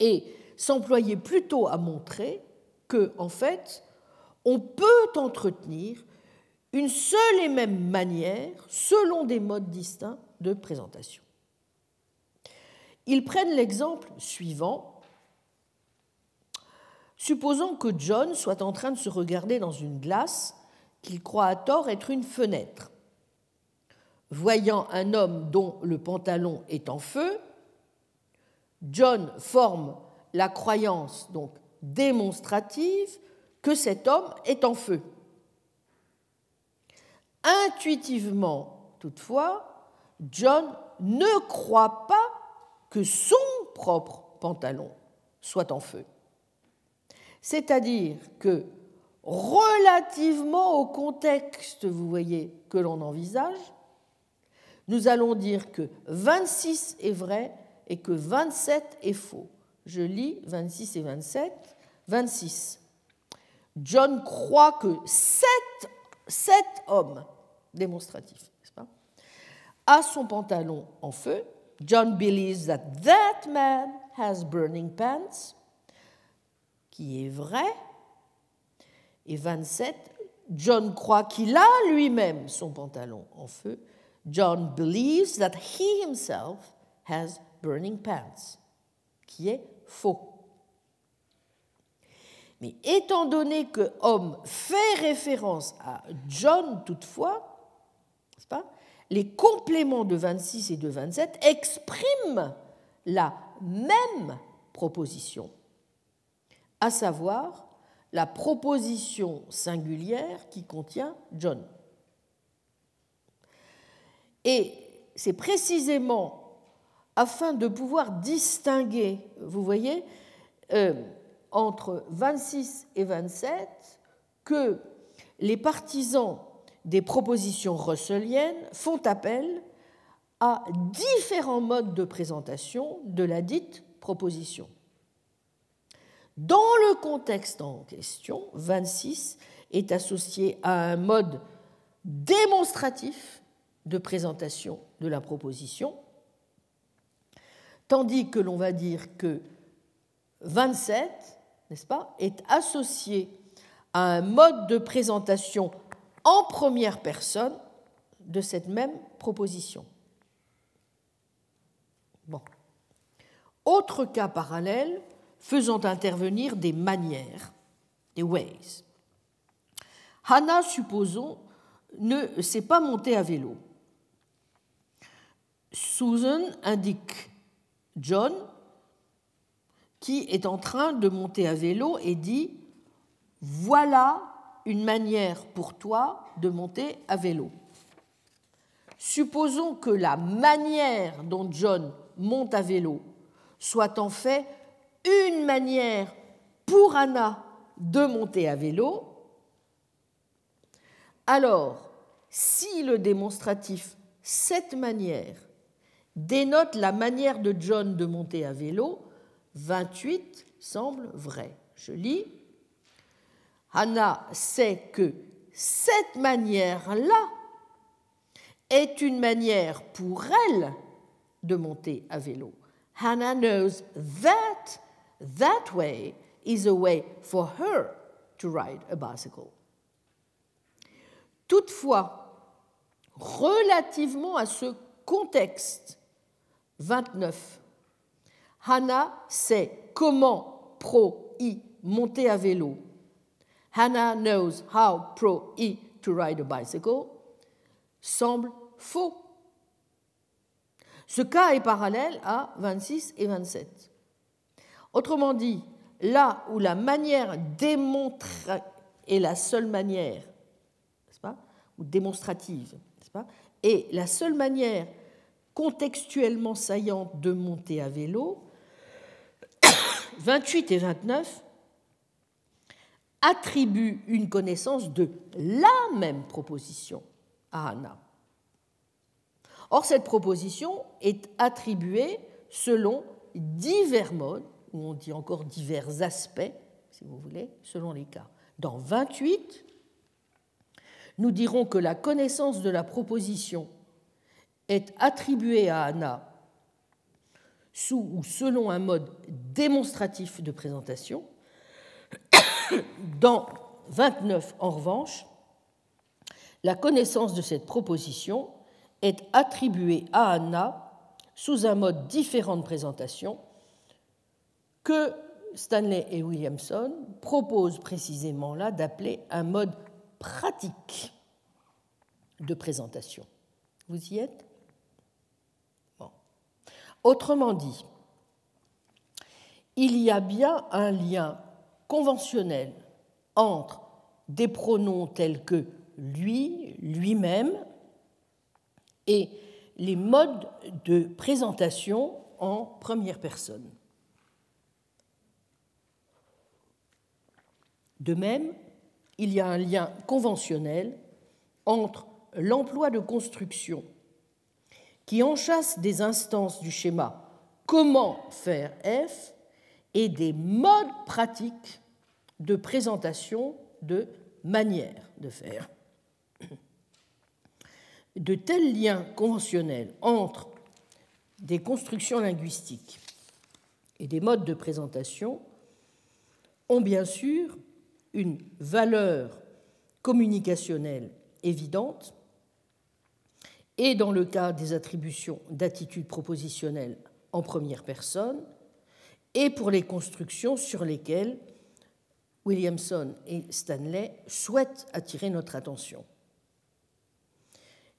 et 0.00 0.24
s'employer 0.56 1.16
plutôt 1.16 1.68
à 1.68 1.78
montrer 1.78 2.42
que, 2.88 3.12
en 3.16 3.28
fait, 3.28 3.84
on 4.44 4.58
peut 4.58 5.10
entretenir 5.14 6.04
une 6.72 6.88
seule 6.88 7.40
et 7.42 7.48
même 7.48 7.90
manière 7.90 8.66
selon 8.68 9.24
des 9.24 9.40
modes 9.40 9.70
distincts 9.70 10.18
de 10.40 10.52
présentation. 10.52 11.22
Ils 13.06 13.24
prennent 13.24 13.54
l'exemple 13.54 14.10
suivant. 14.18 14.95
Supposons 17.16 17.76
que 17.76 17.88
John 17.96 18.34
soit 18.34 18.62
en 18.62 18.72
train 18.72 18.90
de 18.90 18.98
se 18.98 19.08
regarder 19.08 19.58
dans 19.58 19.72
une 19.72 19.98
glace 20.00 20.54
qu'il 21.02 21.22
croit 21.22 21.46
à 21.46 21.56
tort 21.56 21.88
être 21.88 22.10
une 22.10 22.22
fenêtre. 22.22 22.90
Voyant 24.30 24.86
un 24.90 25.14
homme 25.14 25.50
dont 25.50 25.78
le 25.82 25.98
pantalon 25.98 26.64
est 26.68 26.88
en 26.88 26.98
feu, 26.98 27.38
John 28.82 29.32
forme 29.38 29.96
la 30.34 30.48
croyance 30.48 31.30
donc 31.32 31.52
démonstrative 31.80 33.08
que 33.62 33.74
cet 33.74 34.08
homme 34.08 34.34
est 34.44 34.64
en 34.64 34.74
feu. 34.74 35.00
Intuitivement, 37.68 38.96
toutefois, 38.98 39.92
John 40.30 40.66
ne 41.00 41.38
croit 41.48 42.06
pas 42.06 42.28
que 42.90 43.04
son 43.04 43.36
propre 43.74 44.22
pantalon 44.40 44.90
soit 45.40 45.70
en 45.72 45.80
feu. 45.80 46.04
C'est-à-dire 47.48 48.16
que 48.40 48.64
relativement 49.22 50.80
au 50.80 50.86
contexte, 50.86 51.84
vous 51.84 52.08
voyez, 52.08 52.52
que 52.68 52.76
l'on 52.76 53.00
envisage, 53.00 53.72
nous 54.88 55.06
allons 55.06 55.36
dire 55.36 55.70
que 55.70 55.88
26 56.08 56.96
est 56.98 57.12
vrai 57.12 57.54
et 57.86 57.98
que 57.98 58.10
27 58.10 58.98
est 59.00 59.12
faux. 59.12 59.46
Je 59.84 60.02
lis 60.02 60.40
26 60.44 60.96
et 60.96 61.02
27. 61.02 61.52
26. 62.08 62.80
John 63.76 64.24
croit 64.24 64.72
que 64.80 64.96
sept, 65.04 65.90
sept 66.26 66.64
hommes 66.88 67.24
démonstratifs 67.72 68.50
a 69.86 70.02
son 70.02 70.26
pantalon 70.26 70.84
en 71.00 71.12
feu. 71.12 71.44
John 71.80 72.16
believes 72.18 72.66
that 72.66 73.02
that 73.04 73.48
man 73.48 73.92
has 74.18 74.42
burning 74.42 74.90
pants, 74.90 75.54
qui 76.96 77.26
est 77.26 77.28
vrai. 77.28 77.66
Et 79.26 79.36
27, 79.36 79.94
John 80.50 80.94
croit 80.94 81.24
qu'il 81.24 81.54
a 81.54 81.68
lui-même 81.90 82.48
son 82.48 82.70
pantalon 82.70 83.26
en 83.36 83.46
feu. 83.46 83.78
John 84.26 84.74
believes 84.74 85.36
that 85.38 85.52
he 85.56 86.02
himself 86.02 86.74
has 87.04 87.38
burning 87.62 87.98
pants, 87.98 88.58
qui 89.26 89.50
est 89.50 89.62
faux. 89.84 90.32
Mais 92.62 92.76
étant 92.82 93.26
donné 93.26 93.66
que 93.66 93.92
homme 94.00 94.38
fait 94.44 94.94
référence 95.00 95.74
à 95.80 96.02
John 96.28 96.82
toutefois, 96.86 97.52
pas 98.48 98.64
les 99.10 99.28
compléments 99.28 100.04
de 100.04 100.16
26 100.16 100.70
et 100.70 100.76
de 100.76 100.88
27 100.88 101.38
expriment 101.42 102.54
la 103.04 103.34
même 103.60 104.38
proposition, 104.72 105.50
à 106.80 106.90
savoir 106.90 107.68
la 108.12 108.26
proposition 108.26 109.42
singulière 109.48 110.48
qui 110.50 110.64
contient 110.64 111.14
John. 111.32 111.62
Et 114.44 114.72
c'est 115.16 115.32
précisément 115.32 116.42
afin 117.16 117.54
de 117.54 117.66
pouvoir 117.66 118.12
distinguer, 118.12 119.20
vous 119.40 119.64
voyez, 119.64 120.04
euh, 120.72 120.94
entre 121.50 122.04
26 122.10 122.86
et 122.96 123.04
27 123.04 123.68
que 124.44 124.78
les 125.40 125.56
partisans 125.56 126.38
des 126.84 127.02
propositions 127.02 127.76
russelliennes 127.76 128.68
font 128.72 129.00
appel 129.04 129.62
à 130.40 130.64
différents 130.92 131.60
modes 131.60 131.94
de 131.94 132.04
présentation 132.04 132.98
de 133.04 133.24
la 133.24 133.42
dite 133.42 133.82
proposition. 134.00 134.68
Dans 136.36 136.76
le 136.88 136.96
contexte 137.00 137.62
en 137.62 137.84
question, 137.84 138.48
26 138.52 139.38
est 139.70 139.90
associé 139.90 140.58
à 140.62 140.90
un 140.90 140.96
mode 140.96 141.40
démonstratif 142.04 143.42
de 143.86 143.98
présentation 143.98 144.78
de 145.00 145.08
la 145.08 145.20
proposition, 145.20 145.94
tandis 147.88 148.30
que 148.30 148.38
l'on 148.38 148.56
va 148.56 148.72
dire 148.72 149.16
que 149.16 149.40
27, 150.42 151.10
n'est-ce 151.70 151.86
pas, 151.86 152.14
est 152.18 152.42
associé 152.48 153.30
à 153.94 154.16
un 154.16 154.20
mode 154.20 154.66
de 154.66 154.78
présentation 154.78 155.70
en 156.24 156.44
première 156.44 157.00
personne 157.00 157.56
de 158.20 158.40
cette 158.40 158.68
même 158.68 158.92
proposition. 159.18 159.86
Bon. 162.26 162.40
Autre 163.64 164.04
cas 164.04 164.28
parallèle 164.28 165.00
faisant 165.46 165.84
intervenir 165.84 166.56
des 166.56 166.72
manières, 166.72 167.52
des 168.16 168.24
ways. 168.24 168.82
Hannah, 170.24 170.62
supposons, 170.62 171.38
ne 172.00 172.42
sait 172.42 172.66
pas 172.66 172.80
monter 172.80 173.16
à 173.16 173.22
vélo. 173.22 173.56
Susan 175.70 176.40
indique 176.64 177.30
John 177.96 178.32
qui 180.00 180.26
est 180.30 180.46
en 180.46 180.58
train 180.58 180.92
de 180.92 181.08
monter 181.08 181.46
à 181.46 181.54
vélo 181.54 181.98
et 182.02 182.16
dit 182.16 182.50
Voilà 183.40 184.20
une 184.64 184.82
manière 184.82 185.46
pour 185.46 185.74
toi 185.74 186.24
de 186.38 186.48
monter 186.48 186.98
à 187.06 187.14
vélo. 187.14 187.52
Supposons 188.98 189.76
que 189.76 189.90
la 189.90 190.16
manière 190.16 191.22
dont 191.22 191.48
John 191.52 191.92
monte 192.16 192.52
à 192.52 192.62
vélo 192.62 193.00
soit 193.60 194.00
en 194.00 194.10
fait 194.10 194.44
une 195.06 195.44
manière 195.44 196.12
pour 196.64 196.96
Anna 196.96 197.44
de 197.76 198.06
monter 198.06 198.48
à 198.48 198.56
vélo. 198.56 199.04
Alors, 201.26 201.90
si 202.28 202.82
le 202.82 202.98
démonstratif 202.98 203.96
cette 204.22 204.74
manière 204.74 205.36
dénote 206.16 206.74
la 206.74 206.92
manière 206.92 207.38
de 207.38 207.54
John 207.58 207.96
de 207.96 208.06
monter 208.06 208.44
à 208.44 208.52
vélo, 208.52 209.06
28 209.54 210.46
semble 210.58 211.08
vrai. 211.14 211.56
Je 211.76 211.92
lis 211.92 212.24
Anna 213.72 214.26
sait 214.32 214.90
que 214.92 215.12
cette 215.52 216.16
manière-là 216.16 217.28
est 218.70 219.00
une 219.00 219.20
manière 219.20 219.82
pour 219.92 220.24
elle 220.24 220.72
de 221.42 221.56
monter 221.56 222.04
à 222.10 222.18
vélo. 222.18 222.52
Hannah 223.00 223.34
knows 223.34 223.82
that 224.22 224.80
that 225.20 225.74
way 225.74 226.14
is 226.44 226.66
a 226.66 226.74
way 226.74 227.04
for 227.22 227.46
her 227.58 227.94
to 228.38 228.48
ride 228.48 228.80
a 228.90 228.96
bicycle. 228.96 229.52
Toutefois, 231.48 232.10
relativement 233.14 234.36
à 234.36 234.46
ce 234.46 234.74
contexte, 235.04 235.98
29, 236.80 237.60
Hannah 238.66 239.12
sait 239.28 239.90
comment 239.94 240.76
pro-I 240.78 241.62
monter 241.82 242.28
à 242.28 242.36
vélo. 242.36 242.76
Hannah 243.72 244.14
knows 244.14 244.62
how 244.72 245.12
pro-I 245.16 245.78
to 246.02 246.12
ride 246.12 246.40
a 246.40 246.44
bicycle 246.44 247.06
semble 248.00 248.50
faux. 248.78 249.14
Ce 251.06 251.22
cas 251.22 251.54
est 251.54 251.60
parallèle 251.60 252.20
à 252.24 252.54
26 252.58 253.14
et 253.16 253.26
27. 253.26 253.90
Autrement 254.96 255.34
dit, 255.34 255.62
là 256.00 256.42
où 256.50 256.58
la 256.58 256.74
manière 256.74 257.36
démontre 257.58 258.26
est 259.06 259.18
la 259.18 259.34
seule 259.34 259.66
manière, 259.66 260.22
pas, 261.20 261.36
ou 261.76 261.84
démonstrative, 261.84 262.78
pas, 263.12 263.26
et 263.62 263.88
la 263.92 264.06
seule 264.06 264.32
manière 264.32 264.86
contextuellement 265.52 266.54
saillante 266.54 267.20
de 267.20 267.30
monter 267.34 267.82
à 267.82 267.90
vélo, 267.90 268.42
28 270.20 270.72
et 270.72 270.78
29 270.78 271.44
attribuent 273.20 274.02
une 274.06 274.30
connaissance 274.30 274.94
de 274.94 275.10
la 275.36 275.94
même 275.94 276.26
proposition 276.26 277.02
à 277.52 277.68
Anna. 277.68 277.98
Or, 279.68 279.84
cette 279.84 280.04
proposition 280.04 280.86
est 281.02 281.28
attribuée 281.36 282.18
selon 282.48 283.04
divers 283.34 284.14
modes, 284.14 284.46
ou 284.76 284.90
on 284.90 284.94
dit 284.94 285.12
encore 285.12 285.44
divers 285.44 286.02
aspects, 286.02 286.52
si 286.90 287.04
vous 287.04 287.18
voulez, 287.18 287.50
selon 287.62 287.92
les 287.92 288.04
cas. 288.04 288.28
Dans 288.58 288.76
28, 288.76 289.64
nous 291.18 291.30
dirons 291.30 291.64
que 291.64 291.78
la 291.78 291.94
connaissance 291.94 292.60
de 292.60 292.68
la 292.68 292.84
proposition 292.84 293.68
est 294.68 294.94
attribuée 294.98 295.70
à 295.70 295.84
Anna 295.84 296.30
sous 297.72 298.10
ou 298.12 298.22
selon 298.22 298.70
un 298.70 298.78
mode 298.78 299.10
démonstratif 299.28 300.42
de 300.42 300.50
présentation. 300.50 301.24
Dans 303.20 303.46
29, 303.88 304.56
en 304.58 304.70
revanche, 304.70 305.26
la 306.64 306.74
connaissance 306.74 307.34
de 307.34 307.42
cette 307.42 307.64
proposition 307.64 308.50
est 309.02 309.22
attribuée 309.32 310.04
à 310.12 310.32
Anna 310.32 310.92
sous 311.34 311.66
un 311.66 311.74
mode 311.74 312.08
différent 312.08 312.56
de 312.56 312.62
présentation 312.62 313.38
que 314.86 315.12
Stanley 315.56 316.06
et 316.10 316.22
Williamson 316.22 316.92
proposent 317.20 317.80
précisément 317.80 318.54
là 318.54 318.70
d'appeler 318.70 319.18
un 319.30 319.42
mode 319.42 319.74
pratique 320.20 321.12
de 322.38 322.54
présentation. 322.54 323.26
Vous 323.88 324.12
y 324.12 324.20
êtes? 324.20 324.44
Autrement 327.02 327.52
dit, 327.52 327.84
il 329.74 329.96
y 329.98 330.08
a 330.08 330.20
bien 330.20 330.64
un 330.70 330.92
lien 330.92 331.40
conventionnel 331.88 332.72
entre 333.34 333.80
des 334.28 334.46
pronoms 334.46 335.08
tels 335.08 335.44
que 335.44 335.66
lui, 335.98 336.76
lui-même, 336.78 337.52
et 339.08 339.30
les 339.78 339.96
modes 339.96 340.48
de 340.84 341.08
présentation 341.08 342.18
en 342.38 342.64
première 342.64 343.20
personne. 343.20 343.68
De 348.00 348.14
même, 348.14 348.52
il 349.18 349.32
y 349.32 349.40
a 349.40 349.46
un 349.46 349.58
lien 349.58 349.92
conventionnel 350.06 350.98
entre 351.64 352.06
l'emploi 352.34 352.90
de 352.90 352.98
construction 352.98 353.82
qui 355.06 355.22
enchasse 355.22 355.78
des 355.78 356.02
instances 356.02 356.60
du 356.60 356.70
schéma 356.70 357.26
comment 357.66 358.30
faire 358.30 358.72
F 358.84 359.32
et 359.94 360.08
des 360.08 360.32
modes 360.32 361.04
pratiques 361.06 361.80
de 362.40 362.56
présentation 362.56 363.56
de 363.82 364.08
manière 364.44 365.10
de 365.18 365.30
faire. 365.30 365.68
De 368.16 368.34
tels 368.34 368.72
liens 368.72 369.04
conventionnels 369.16 369.94
entre 370.00 370.48
des 371.38 371.58
constructions 371.58 372.20
linguistiques 372.20 372.98
et 373.98 374.06
des 374.06 374.20
modes 374.20 374.44
de 374.44 374.54
présentation 374.54 375.40
ont 376.68 376.80
bien 376.80 377.04
sûr 377.04 377.56
une 378.16 378.38
valeur 378.60 379.38
communicationnelle 380.00 381.10
évidente 381.42 382.14
et 383.76 383.94
dans 383.94 384.10
le 384.10 384.24
cas 384.24 384.52
des 384.52 384.72
attributions 384.72 385.38
d'attitude 385.50 386.06
propositionnelle 386.06 386.96
en 387.32 387.42
première 387.42 387.84
personne, 387.84 388.42
et 389.34 389.50
pour 389.50 389.70
les 389.70 389.82
constructions 389.82 390.56
sur 390.56 390.86
lesquelles 390.86 391.38
Williamson 392.46 393.14
et 393.26 393.44
Stanley 393.50 394.16
souhaitent 394.26 394.86
attirer 394.94 395.28
notre 395.28 395.54
attention. 395.54 396.02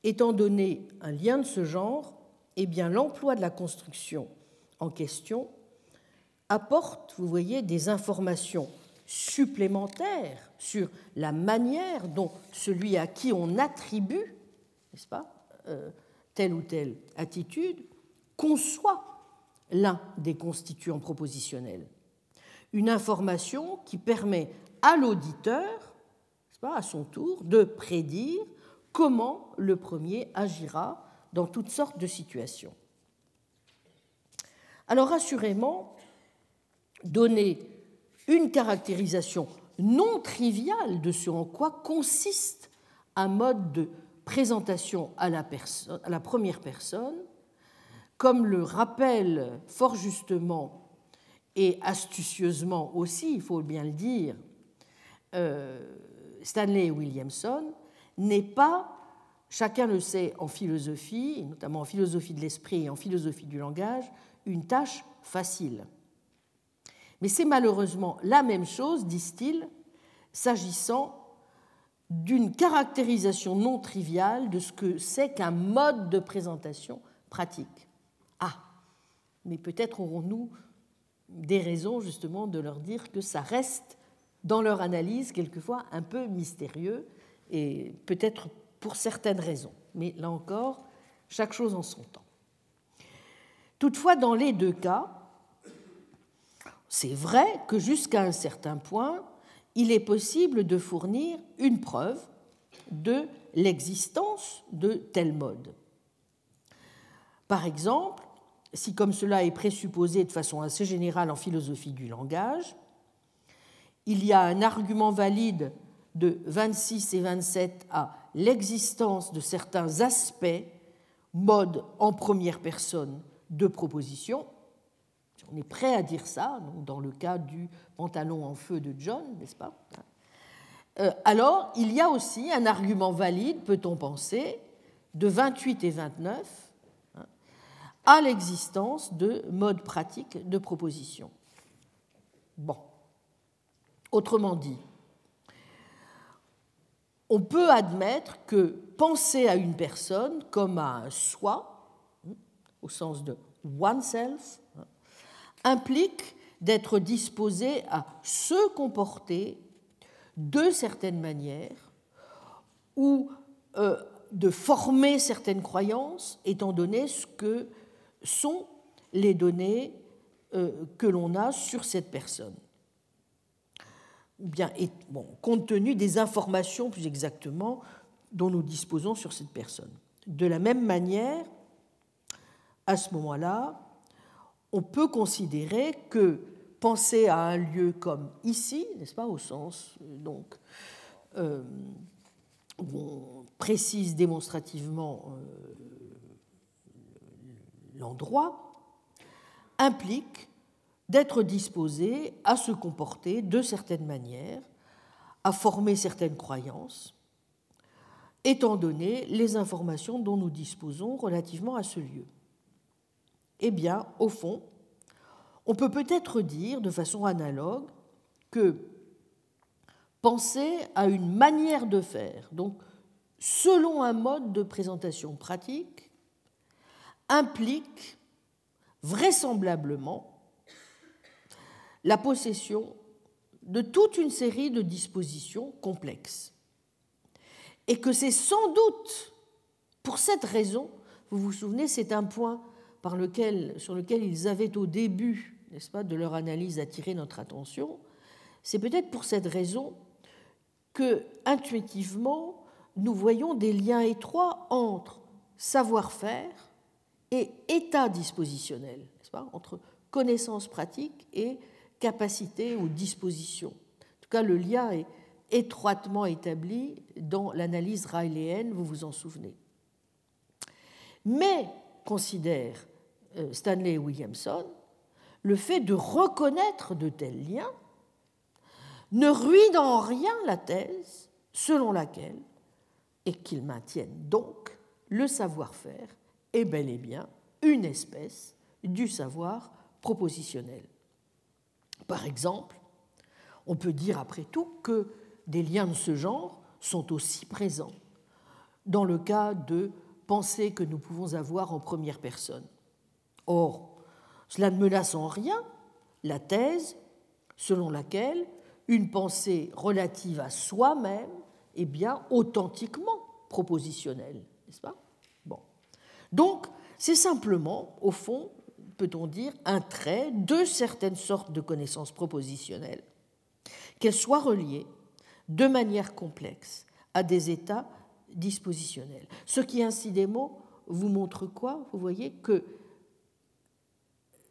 Étant 0.03 0.33
donné 0.33 0.87
un 1.01 1.11
lien 1.11 1.37
de 1.37 1.45
ce 1.45 1.63
genre, 1.63 2.19
eh 2.55 2.65
bien 2.65 2.89
l'emploi 2.89 3.35
de 3.35 3.41
la 3.41 3.51
construction 3.51 4.27
en 4.79 4.89
question 4.89 5.47
apporte, 6.49 7.13
vous 7.19 7.27
voyez, 7.27 7.61
des 7.61 7.89
informations 7.89 8.67
supplémentaires 9.07 10.51
sur 10.59 10.89
la 11.15 11.31
manière 11.31 12.09
dont 12.09 12.31
celui 12.51 12.97
à 12.97 13.07
qui 13.07 13.31
on 13.33 13.57
attribue, 13.57 14.35
n'est-ce 14.93 15.07
pas, 15.07 15.33
euh, 15.67 15.89
telle 16.35 16.53
ou 16.53 16.61
telle 16.61 16.97
attitude, 17.15 17.81
conçoit 18.35 19.03
l'un 19.71 19.99
des 20.17 20.35
constituants 20.35 20.99
propositionnels. 20.99 21.87
Une 22.73 22.89
information 22.89 23.77
qui 23.85 23.97
permet 23.97 24.51
à 24.81 24.97
l'auditeur, 24.97 25.95
à 26.61 26.81
son 26.81 27.05
tour, 27.05 27.43
de 27.43 27.63
prédire 27.63 28.43
comment 28.91 29.51
le 29.57 29.77
premier 29.77 30.29
agira 30.33 31.03
dans 31.31 31.47
toutes 31.47 31.69
sortes 31.69 31.97
de 31.97 32.07
situations. 32.07 32.73
Alors 34.87 35.11
assurément, 35.13 35.95
donner 37.03 37.76
une 38.27 38.51
caractérisation 38.51 39.47
non 39.79 40.19
triviale 40.19 41.01
de 41.01 41.11
ce 41.11 41.29
en 41.29 41.45
quoi 41.45 41.81
consiste 41.83 42.71
un 43.15 43.27
mode 43.27 43.71
de 43.71 43.89
présentation 44.25 45.11
à 45.17 45.29
la, 45.29 45.43
première 46.19 46.59
personne, 46.59 47.15
comme 48.17 48.45
le 48.45 48.63
rappelle 48.63 49.61
fort 49.67 49.95
justement 49.95 50.89
et 51.55 51.79
astucieusement 51.81 52.95
aussi, 52.95 53.33
il 53.33 53.41
faut 53.41 53.61
bien 53.61 53.83
le 53.83 53.91
dire, 53.91 54.35
euh, 55.33 55.95
Stanley 56.43 56.91
Williamson, 56.91 57.73
n'est 58.17 58.43
pas, 58.43 58.99
chacun 59.49 59.87
le 59.87 59.99
sait 59.99 60.33
en 60.37 60.47
philosophie, 60.47 61.43
notamment 61.43 61.81
en 61.81 61.85
philosophie 61.85 62.33
de 62.33 62.41
l'esprit 62.41 62.83
et 62.83 62.89
en 62.89 62.95
philosophie 62.95 63.45
du 63.45 63.57
langage, 63.57 64.05
une 64.45 64.65
tâche 64.65 65.03
facile. 65.21 65.85
Mais 67.21 67.27
c'est 67.27 67.45
malheureusement 67.45 68.17
la 68.23 68.43
même 68.43 68.65
chose, 68.65 69.05
disent-ils, 69.05 69.67
s'agissant 70.31 71.27
d'une 72.09 72.55
caractérisation 72.55 73.55
non 73.55 73.79
triviale 73.79 74.49
de 74.49 74.59
ce 74.59 74.71
que 74.71 74.97
c'est 74.97 75.33
qu'un 75.33 75.51
mode 75.51 76.09
de 76.09 76.19
présentation 76.19 77.01
pratique. 77.29 77.87
Ah, 78.39 78.63
mais 79.45 79.57
peut-être 79.57 79.99
aurons-nous 79.99 80.49
des 81.29 81.59
raisons 81.59 81.99
justement 81.99 82.47
de 82.47 82.59
leur 82.59 82.79
dire 82.79 83.11
que 83.11 83.19
ça 83.19 83.41
reste 83.41 83.97
dans 84.43 84.61
leur 84.61 84.81
analyse 84.81 85.33
quelquefois 85.33 85.85
un 85.91 86.01
peu 86.01 86.27
mystérieux 86.27 87.07
et 87.49 87.93
peut-être 88.05 88.49
pour 88.79 88.95
certaines 88.95 89.39
raisons. 89.39 89.73
Mais 89.95 90.13
là 90.17 90.29
encore, 90.29 90.83
chaque 91.27 91.53
chose 91.53 91.75
en 91.75 91.81
son 91.81 92.03
temps. 92.03 92.23
Toutefois, 93.79 94.15
dans 94.15 94.33
les 94.33 94.53
deux 94.53 94.71
cas, 94.71 95.16
c'est 96.89 97.13
vrai 97.13 97.45
que 97.67 97.79
jusqu'à 97.79 98.23
un 98.23 98.31
certain 98.31 98.77
point, 98.77 99.23
il 99.75 99.91
est 99.91 99.99
possible 99.99 100.65
de 100.65 100.77
fournir 100.77 101.37
une 101.59 101.79
preuve 101.79 102.19
de 102.91 103.27
l'existence 103.53 104.63
de 104.71 104.93
tel 104.93 105.33
mode. 105.33 105.73
Par 107.47 107.65
exemple, 107.65 108.23
si 108.73 108.93
comme 108.93 109.13
cela 109.13 109.43
est 109.43 109.51
présupposé 109.51 110.23
de 110.23 110.31
façon 110.31 110.61
assez 110.61 110.85
générale 110.85 111.31
en 111.31 111.35
philosophie 111.35 111.93
du 111.93 112.07
langage, 112.07 112.75
il 114.05 114.25
y 114.25 114.33
a 114.33 114.41
un 114.41 114.61
argument 114.61 115.11
valide 115.11 115.71
de 116.15 116.39
26 116.45 117.13
et 117.13 117.21
27 117.21 117.87
à 117.89 118.15
l'existence 118.33 119.31
de 119.33 119.39
certains 119.39 120.01
aspects, 120.01 120.65
modes 121.33 121.83
en 121.99 122.13
première 122.13 122.59
personne 122.59 123.21
de 123.49 123.67
proposition, 123.67 124.45
on 125.51 125.57
est 125.57 125.63
prêt 125.63 125.95
à 125.95 126.03
dire 126.03 126.25
ça, 126.25 126.59
dans 126.85 126.99
le 126.99 127.11
cas 127.11 127.37
du 127.37 127.69
pantalon 127.95 128.45
en 128.45 128.53
feu 128.53 128.79
de 128.79 128.93
John, 128.97 129.23
n'est-ce 129.39 129.55
pas? 129.55 129.73
Euh, 130.99 131.11
Alors, 131.25 131.71
il 131.75 131.93
y 131.93 132.01
a 132.01 132.09
aussi 132.09 132.51
un 132.51 132.65
argument 132.65 133.11
valide, 133.11 133.63
peut-on 133.63 133.95
penser, 133.95 134.59
de 135.13 135.27
28 135.27 135.83
et 135.83 135.89
29 135.91 136.71
hein, 137.15 137.25
à 138.05 138.21
l'existence 138.21 139.13
de 139.13 139.45
modes 139.51 139.81
pratiques 139.81 140.47
de 140.47 140.57
proposition. 140.57 141.31
Bon. 142.57 142.77
Autrement 144.11 144.55
dit, 144.55 144.77
on 147.29 147.41
peut 147.41 147.69
admettre 147.69 148.45
que 148.45 148.67
penser 148.97 149.47
à 149.47 149.55
une 149.55 149.75
personne 149.75 150.43
comme 150.49 150.77
à 150.77 150.95
un 150.95 151.09
soi, 151.09 151.89
hein, 152.25 152.33
au 152.81 152.89
sens 152.89 153.23
de 153.23 153.37
oneself, 153.79 154.59
hein, 154.77 154.85
implique 155.67 156.35
d'être 156.61 156.99
disposé 156.99 157.83
à 157.89 158.05
se 158.23 158.69
comporter 158.73 159.59
de 160.37 160.71
certaines 160.71 161.19
manières 161.19 161.91
ou 162.95 163.29
euh, 163.75 163.97
de 164.31 164.49
former 164.49 165.19
certaines 165.19 165.61
croyances, 165.61 166.39
étant 166.45 166.73
donné 166.73 167.07
ce 167.07 167.25
que 167.25 167.67
sont 168.23 168.65
les 169.13 169.33
données 169.33 169.93
euh, 170.53 170.71
que 170.97 171.07
l'on 171.07 171.35
a 171.35 171.51
sur 171.51 171.85
cette 171.85 172.11
personne. 172.11 172.55
Bien, 174.39 174.69
compte 175.41 175.67
tenu 175.67 175.95
des 175.95 176.17
informations, 176.17 176.89
plus 176.89 177.07
exactement, 177.07 177.81
dont 178.31 178.49
nous 178.49 178.61
disposons 178.61 179.15
sur 179.15 179.33
cette 179.33 179.49
personne. 179.49 179.91
De 180.27 180.45
la 180.45 180.59
même 180.59 180.85
manière, 180.85 181.43
à 182.85 182.97
ce 182.97 183.13
moment-là, 183.15 183.86
on 184.71 184.81
peut 184.81 185.07
considérer 185.07 185.93
que 186.09 186.39
penser 186.79 187.27
à 187.27 187.39
un 187.39 187.57
lieu 187.57 187.93
comme 187.93 188.29
ici, 188.43 188.85
n'est-ce 188.97 189.15
pas, 189.15 189.25
au 189.25 189.37
sens 189.37 189.95
euh, 190.01 190.17
donc 190.17 190.55
euh, 191.37 191.63
où 192.77 192.99
on 192.99 193.45
précise 193.57 194.15
démonstrativement 194.15 195.33
euh, 195.35 195.73
l'endroit, 197.95 198.73
implique 199.79 200.49
d'être 201.09 201.41
disposé 201.41 202.33
à 202.43 202.57
se 202.57 202.71
comporter 202.71 203.41
de 203.41 203.61
certaines 203.61 204.05
manières, 204.05 204.61
à 205.43 205.51
former 205.51 205.95
certaines 205.95 206.35
croyances, 206.35 207.15
étant 208.43 208.75
donné 208.75 209.25
les 209.25 209.55
informations 209.55 210.19
dont 210.19 210.37
nous 210.37 210.49
disposons 210.49 211.15
relativement 211.15 211.75
à 211.75 211.83
ce 211.83 211.99
lieu. 211.99 212.25
Eh 213.59 213.71
bien, 213.71 214.05
au 214.19 214.29
fond, 214.29 214.63
on 215.65 215.75
peut 215.75 215.89
peut-être 215.89 216.41
dire 216.41 216.81
de 216.81 216.91
façon 216.91 217.25
analogue 217.25 217.89
que 218.51 218.75
penser 220.21 220.79
à 220.95 221.07
une 221.07 221.35
manière 221.35 221.85
de 221.85 222.01
faire, 222.01 222.49
donc 222.51 222.79
selon 223.39 224.03
un 224.03 224.13
mode 224.13 224.53
de 224.53 224.63
présentation 224.63 225.35
pratique, 225.35 226.09
implique 227.29 228.17
vraisemblablement 229.03 230.41
la 232.03 232.17
possession 232.17 232.95
de 233.63 233.81
toute 233.81 234.17
une 234.17 234.29
série 234.29 234.71
de 234.71 234.81
dispositions 234.81 235.71
complexes. 235.81 236.53
Et 237.87 237.99
que 237.99 238.13
c'est 238.13 238.31
sans 238.31 238.73
doute 238.73 239.33
pour 240.03 240.17
cette 240.17 240.45
raison, 240.45 240.89
vous 241.29 241.39
vous 241.39 241.51
souvenez, 241.51 241.87
c'est 241.87 242.11
un 242.13 242.23
point 242.23 242.61
par 243.01 243.15
lequel, 243.15 243.73
sur 243.79 243.95
lequel 243.95 244.23
ils 244.23 244.47
avaient 244.47 244.77
au 244.77 244.85
début, 244.85 245.59
n'est-ce 245.71 245.89
pas, 245.89 246.03
de 246.03 246.15
leur 246.15 246.33
analyse 246.33 246.79
attiré 246.79 247.13
notre 247.13 247.39
attention, 247.39 247.97
c'est 248.63 248.79
peut-être 248.79 249.09
pour 249.11 249.23
cette 249.23 249.47
raison 249.47 249.93
que, 250.93 251.23
intuitivement, 251.45 252.65
nous 252.95 253.13
voyons 253.13 253.53
des 253.53 253.73
liens 253.73 254.01
étroits 254.01 254.67
entre 254.69 255.21
savoir-faire 255.57 256.69
et 257.31 257.51
état 257.67 258.09
dispositionnel, 258.09 258.99
n'est-ce 258.99 259.31
pas, 259.31 259.47
entre 259.53 259.79
connaissance 260.11 260.67
pratique 260.67 261.27
et 261.33 261.59
capacité 261.99 262.75
ou 262.75 262.87
disposition. 262.87 263.69
En 263.69 264.21
tout 264.21 264.29
cas, 264.29 264.41
le 264.41 264.57
lien 264.57 264.91
est 264.91 265.05
étroitement 265.51 266.25
établi 266.25 267.01
dans 267.15 267.51
l'analyse 267.51 268.05
rayléenne, 268.05 268.71
vous 268.71 268.85
vous 268.85 269.03
en 269.03 269.11
souvenez. 269.11 269.55
Mais, 271.25 271.67
considère 272.07 272.87
euh, 273.35 273.51
Stanley 273.51 273.97
Williamson, 273.97 274.65
le 275.43 275.57
fait 275.57 275.81
de 275.81 275.93
reconnaître 275.93 276.95
de 276.95 277.09
tels 277.09 277.51
liens 277.51 277.73
ne 279.11 279.27
ruine 279.27 279.77
en 279.77 279.99
rien 279.99 280.33
la 280.45 280.55
thèse 280.55 281.29
selon 281.51 281.91
laquelle, 281.91 282.39
et 283.25 283.33
qu'ils 283.33 283.63
maintiennent 283.63 284.29
donc, 284.29 284.77
le 285.09 285.27
savoir-faire 285.27 286.07
est 286.53 286.63
bel 286.63 286.89
et 286.89 286.97
bien 286.97 287.27
une 287.61 287.83
espèce 287.83 288.55
du 288.85 289.09
savoir 289.09 289.73
propositionnel. 290.01 290.83
Par 292.07 292.25
exemple, 292.25 292.79
on 293.65 293.75
peut 293.75 293.91
dire 293.91 294.17
après 294.17 294.45
tout 294.45 294.79
que 294.81 295.11
des 295.45 295.61
liens 295.61 295.87
de 295.87 295.93
ce 295.93 296.15
genre 296.15 296.61
sont 296.79 297.11
aussi 297.11 297.45
présents 297.45 297.91
dans 298.85 299.03
le 299.03 299.17
cas 299.17 299.53
de 299.53 299.91
pensées 300.27 300.71
que 300.71 300.83
nous 300.83 300.99
pouvons 300.99 301.33
avoir 301.33 301.73
en 301.73 301.79
première 301.79 302.19
personne. 302.19 302.65
Or, 303.47 303.97
cela 304.49 304.69
ne 304.69 304.77
menace 304.77 305.15
en 305.15 305.27
rien 305.27 305.63
la 306.23 306.39
thèse 306.39 306.97
selon 307.55 307.89
laquelle 307.89 308.45
une 308.87 309.09
pensée 309.09 309.71
relative 309.75 310.39
à 310.39 310.49
soi-même 310.49 311.29
est 311.75 311.85
bien 311.85 312.25
authentiquement 312.29 313.19
propositionnelle, 313.49 314.43
n'est-ce 314.67 314.81
pas? 314.81 314.95
Bon. 315.45 315.59
Donc, 316.31 316.67
c'est 316.97 317.15
simplement, 317.15 317.95
au 318.01 318.11
fond, 318.11 318.51
peut-on 318.97 319.27
dire, 319.27 319.53
un 319.65 319.81
trait 319.81 320.31
de 320.31 320.65
certaines 320.65 321.15
sortes 321.15 321.51
de 321.51 321.61
connaissances 321.61 322.11
propositionnelles, 322.11 323.03
qu'elles 323.99 324.13
soient 324.13 324.39
reliées 324.39 324.87
de 325.49 325.67
manière 325.67 326.15
complexe 326.15 326.85
à 327.13 327.23
des 327.23 327.49
états 327.49 327.87
dispositionnels. 328.37 329.27
Ce 329.45 329.59
qui, 329.59 329.83
incidemment, 329.83 330.65
vous 330.87 331.09
montre 331.09 331.45
quoi 331.45 331.89
Vous 331.91 331.99
voyez 331.99 332.31
que 332.31 332.63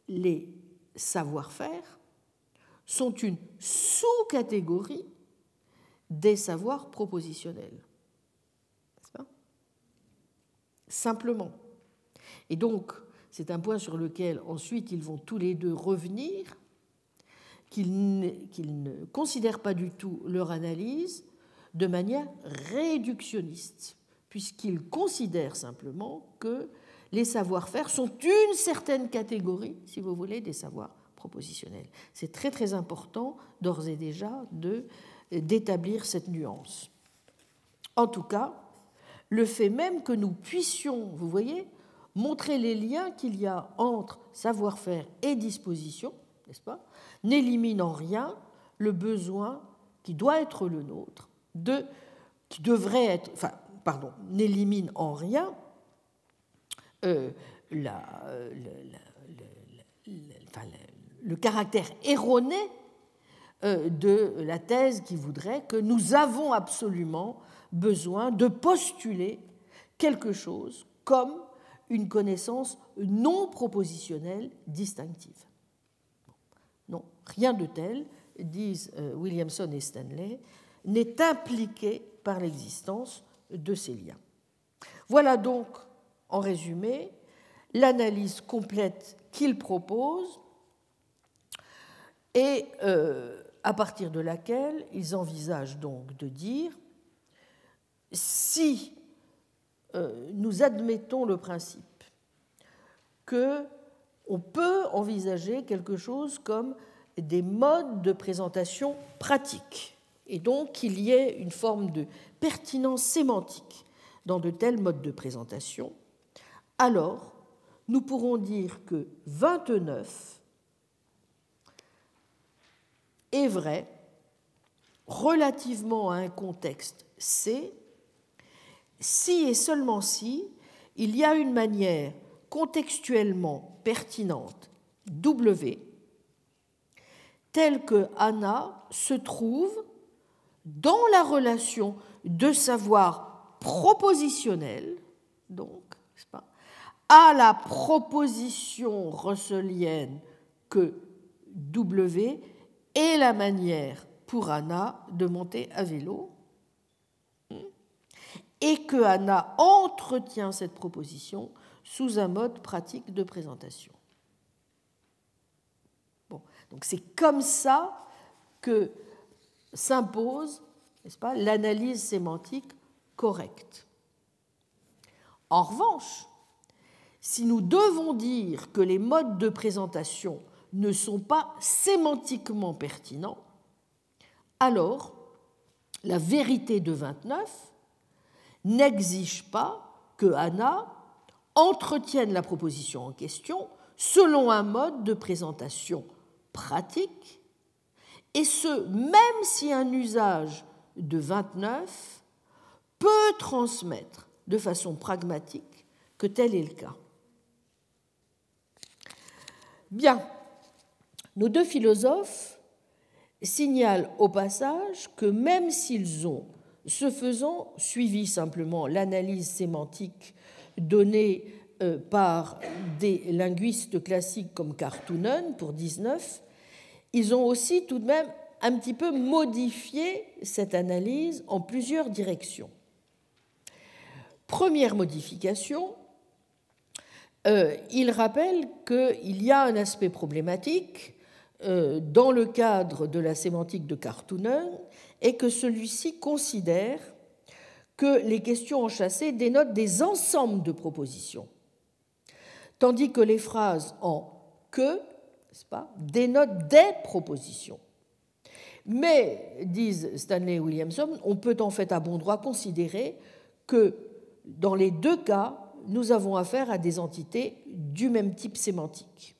les 0.08 0.52
savoir-faire 0.94 1.98
sont 2.84 3.12
une 3.12 3.36
sous-catégorie 3.58 5.06
des 6.10 6.36
savoirs 6.36 6.90
propositionnels. 6.90 7.82
Pas? 9.12 9.26
Simplement. 10.86 11.50
Et 12.48 12.56
donc, 12.56 12.92
c'est 13.30 13.50
un 13.50 13.58
point 13.58 13.78
sur 13.78 13.96
lequel 13.96 14.40
ensuite 14.46 14.92
ils 14.92 15.02
vont 15.02 15.18
tous 15.18 15.38
les 15.38 15.54
deux 15.54 15.74
revenir, 15.74 16.56
qu'ils 17.68 18.20
ne, 18.20 19.04
considèrent 19.06 19.60
pas 19.60 19.74
du 19.74 19.90
tout 19.90 20.22
leur 20.26 20.52
analyse 20.52 21.24
de 21.76 21.86
manière 21.86 22.26
réductionniste, 22.72 23.96
puisqu'ils 24.30 24.82
considèrent 24.82 25.56
simplement 25.56 26.26
que 26.40 26.70
les 27.12 27.24
savoir-faire 27.24 27.90
sont 27.90 28.10
une 28.18 28.54
certaine 28.54 29.08
catégorie, 29.08 29.76
si 29.86 30.00
vous 30.00 30.14
voulez, 30.14 30.40
des 30.40 30.52
savoirs 30.52 30.94
propositionnels. 31.14 31.88
C'est 32.12 32.32
très 32.32 32.50
très 32.50 32.74
important 32.74 33.36
d'ores 33.60 33.88
et 33.88 33.96
déjà 33.96 34.44
d'établir 35.30 36.04
cette 36.04 36.28
nuance. 36.28 36.90
En 37.94 38.06
tout 38.06 38.22
cas, 38.22 38.54
le 39.28 39.44
fait 39.44 39.70
même 39.70 40.02
que 40.02 40.12
nous 40.12 40.32
puissions, 40.32 41.06
vous 41.14 41.28
voyez, 41.28 41.68
montrer 42.14 42.58
les 42.58 42.74
liens 42.74 43.10
qu'il 43.10 43.38
y 43.38 43.46
a 43.46 43.68
entre 43.76 44.18
savoir-faire 44.32 45.06
et 45.22 45.36
disposition, 45.36 46.14
n'est-ce 46.46 46.60
pas, 46.60 46.84
n'élimine 47.22 47.82
en 47.82 47.92
rien 47.92 48.34
le 48.78 48.92
besoin 48.92 49.62
qui 50.02 50.14
doit 50.14 50.40
être 50.40 50.68
le 50.68 50.82
nôtre, 50.82 51.28
qui 52.48 52.62
devrait 52.62 53.06
être, 53.06 53.30
enfin, 53.32 53.52
pardon, 53.84 54.12
n'élimine 54.28 54.90
en 54.94 55.12
rien 55.12 55.54
euh, 57.04 57.30
le 61.22 61.36
caractère 61.36 61.88
erroné 62.04 62.56
euh, 63.64 63.88
de 63.88 64.34
la 64.38 64.58
thèse 64.58 65.00
qui 65.00 65.16
voudrait 65.16 65.64
que 65.66 65.76
nous 65.76 66.14
avons 66.14 66.52
absolument 66.52 67.40
besoin 67.72 68.30
de 68.30 68.46
postuler 68.46 69.40
quelque 69.98 70.32
chose 70.32 70.86
comme 71.04 71.34
une 71.88 72.08
connaissance 72.08 72.78
non 72.96 73.48
propositionnelle 73.48 74.50
distinctive. 74.66 75.44
Non, 76.88 77.04
rien 77.26 77.52
de 77.52 77.66
tel, 77.66 78.06
disent 78.38 78.92
euh, 78.98 79.14
Williamson 79.14 79.70
et 79.72 79.80
Stanley, 79.80 80.40
n'est 80.86 81.20
impliqué 81.20 82.02
par 82.24 82.40
l'existence 82.40 83.24
de 83.50 83.74
ces 83.74 83.94
liens. 83.94 84.18
Voilà 85.08 85.36
donc 85.36 85.66
en 86.28 86.40
résumé, 86.40 87.12
l'analyse 87.74 88.40
complète 88.40 89.16
qu'il 89.32 89.58
propose 89.58 90.40
et 92.34 92.66
euh, 92.82 93.42
à 93.62 93.74
partir 93.74 94.10
de 94.10 94.20
laquelle 94.20 94.86
ils 94.92 95.14
envisagent 95.14 95.78
donc 95.78 96.16
de 96.16 96.28
dire 96.28 96.72
si 98.12 98.92
euh, 99.94 100.30
nous 100.32 100.62
admettons 100.62 101.24
le 101.24 101.36
principe 101.36 102.04
que 103.24 103.64
on 104.28 104.40
peut 104.40 104.86
envisager 104.92 105.64
quelque 105.64 105.96
chose 105.96 106.38
comme 106.38 106.74
des 107.16 107.42
modes 107.42 108.02
de 108.02 108.12
présentation 108.12 108.96
pratiques, 109.18 109.95
et 110.26 110.38
donc 110.38 110.72
qu'il 110.72 110.98
y 111.00 111.10
ait 111.10 111.36
une 111.38 111.50
forme 111.50 111.90
de 111.90 112.06
pertinence 112.40 113.02
sémantique 113.02 113.86
dans 114.24 114.40
de 114.40 114.50
tels 114.50 114.80
modes 114.80 115.02
de 115.02 115.10
présentation, 115.10 115.92
alors 116.78 117.32
nous 117.88 118.00
pourrons 118.00 118.36
dire 118.36 118.84
que 118.84 119.06
29 119.26 120.40
est 123.32 123.48
vrai 123.48 123.86
relativement 125.06 126.10
à 126.10 126.16
un 126.16 126.28
contexte 126.28 127.06
C. 127.18 127.72
Si 128.98 129.48
et 129.48 129.54
seulement 129.54 130.00
si 130.00 130.48
il 130.96 131.14
y 131.14 131.24
a 131.24 131.34
une 131.34 131.52
manière 131.52 132.12
contextuellement 132.48 133.78
pertinente 133.84 134.70
W 135.06 135.78
telle 137.52 137.84
que 137.84 138.08
Anna 138.16 138.84
se 138.90 139.14
trouve 139.14 139.84
dans 140.66 141.06
la 141.12 141.22
relation 141.22 141.96
de 142.24 142.52
savoir 142.52 143.56
propositionnel, 143.60 144.98
donc, 145.48 145.82
pas, 146.30 146.44
à 147.08 147.32
la 147.34 147.54
proposition 147.54 149.10
russelienne 149.10 150.20
que 150.68 151.00
W 151.54 152.40
est 152.94 153.16
la 153.16 153.32
manière 153.32 154.06
pour 154.26 154.50
Anna 154.50 155.06
de 155.12 155.26
monter 155.26 155.70
à 155.72 155.84
vélo, 155.84 156.32
et 158.60 158.86
que 158.86 159.02
Anna 159.02 159.54
entretient 159.58 160.50
cette 160.50 160.74
proposition 160.74 161.52
sous 161.84 162.18
un 162.18 162.26
mode 162.26 162.60
pratique 162.60 163.12
de 163.14 163.22
présentation. 163.22 163.92
Bon, 166.28 166.40
donc 166.70 166.84
c'est 166.84 167.14
comme 167.14 167.42
ça 167.42 167.96
que 168.60 168.90
s'impose, 169.76 170.62
n'est-ce 171.04 171.18
pas, 171.18 171.34
l'analyse 171.34 172.02
sémantique 172.02 172.72
correcte. 173.14 173.86
En 175.50 175.62
revanche, 175.62 176.26
si 177.20 177.44
nous 177.44 177.60
devons 177.60 178.14
dire 178.14 178.72
que 178.72 178.80
les 178.80 178.98
modes 178.98 179.38
de 179.38 179.48
présentation 179.48 180.40
ne 180.72 180.92
sont 180.92 181.20
pas 181.20 181.54
sémantiquement 181.60 182.74
pertinents, 182.74 183.38
alors 184.60 185.12
la 186.04 186.18
vérité 186.18 186.80
de 186.80 186.92
29 186.92 187.72
n'exige 188.64 189.50
pas 189.50 189.92
que 190.16 190.32
Anna 190.32 190.86
entretienne 191.54 192.32
la 192.32 192.42
proposition 192.42 193.06
en 193.06 193.12
question 193.12 193.68
selon 193.96 194.50
un 194.50 194.62
mode 194.62 195.04
de 195.04 195.14
présentation 195.14 196.04
pratique, 196.52 197.40
et 198.36 198.44
ce, 198.44 198.86
même 198.88 199.42
si 199.44 199.72
un 199.72 199.90
usage 199.90 200.62
de 200.96 201.16
29 201.16 202.22
peut 202.98 203.32
transmettre 203.38 204.28
de 204.46 204.58
façon 204.58 204.94
pragmatique 204.94 205.86
que 206.18 206.26
tel 206.26 206.54
est 206.54 206.62
le 206.62 206.74
cas. 206.74 206.94
Bien, 209.90 210.20
nos 211.34 211.48
deux 211.48 211.64
philosophes 211.64 212.58
signalent 213.40 214.10
au 214.18 214.28
passage 214.28 215.08
que 215.16 215.24
même 215.24 215.70
s'ils 215.70 216.26
ont 216.26 216.46
ce 216.84 217.10
faisant, 217.10 217.72
suivi 217.78 218.26
simplement 218.26 218.86
l'analyse 218.86 219.48
sémantique 219.48 220.34
donnée 220.76 221.54
euh, 221.82 221.98
par 221.98 222.60
des 223.00 223.32
linguistes 223.32 224.02
classiques 224.04 224.52
comme 224.52 224.76
Cartoonen 224.76 225.56
pour 225.56 225.72
19, 225.72 226.42
ils 227.12 227.34
ont 227.34 227.44
aussi 227.44 227.86
tout 227.86 227.98
de 227.98 228.04
même 228.04 228.26
un 228.62 228.78
petit 228.78 228.94
peu 228.94 229.10
modifié 229.10 230.24
cette 230.42 230.74
analyse 230.74 231.44
en 231.46 231.60
plusieurs 231.60 232.10
directions. 232.10 232.70
Première 234.46 234.94
modification, 234.94 235.94
euh, 237.46 237.76
il 237.90 238.10
rappelle 238.10 238.68
qu'il 238.86 239.42
y 239.42 239.52
a 239.52 239.62
un 239.62 239.76
aspect 239.76 240.08
problématique 240.08 241.14
euh, 241.64 242.00
dans 242.00 242.30
le 242.30 242.46
cadre 242.46 243.06
de 243.06 243.18
la 243.18 243.34
sémantique 243.34 243.86
de 243.86 243.94
Cartoonen 243.94 244.78
et 245.22 245.36
que 245.36 245.48
celui-ci 245.48 246.18
considère 246.18 247.00
que 247.96 248.20
les 248.26 248.40
questions 248.40 248.84
enchâssées 248.84 249.32
dénotent 249.32 249.72
des 249.72 250.02
ensembles 250.02 250.62
de 250.62 250.72
propositions, 250.72 251.48
tandis 252.78 253.10
que 253.10 253.22
les 253.22 253.38
phrases 253.38 253.94
en 254.02 254.32
que 254.70 255.00
pas, 255.64 255.90
dénotent 255.98 256.68
des 256.68 256.92
propositions. 257.04 257.78
Mais, 258.86 259.56
disent 259.64 260.16
Stanley 260.16 260.54
et 260.54 260.60
Williamson, 260.60 261.18
on 261.24 261.36
peut 261.36 261.56
en 261.60 261.70
fait 261.70 261.90
à 261.90 262.00
bon 262.00 262.18
droit 262.18 262.40
considérer 262.40 263.18
que 263.66 263.96
dans 264.44 264.74
les 264.74 264.92
deux 264.92 265.16
cas, 265.16 265.58
nous 265.88 266.12
avons 266.12 266.36
affaire 266.36 266.70
à 266.70 266.78
des 266.78 266.98
entités 266.98 267.62
du 267.66 268.08
même 268.10 268.34
type 268.34 268.56
sémantique. 268.56 269.36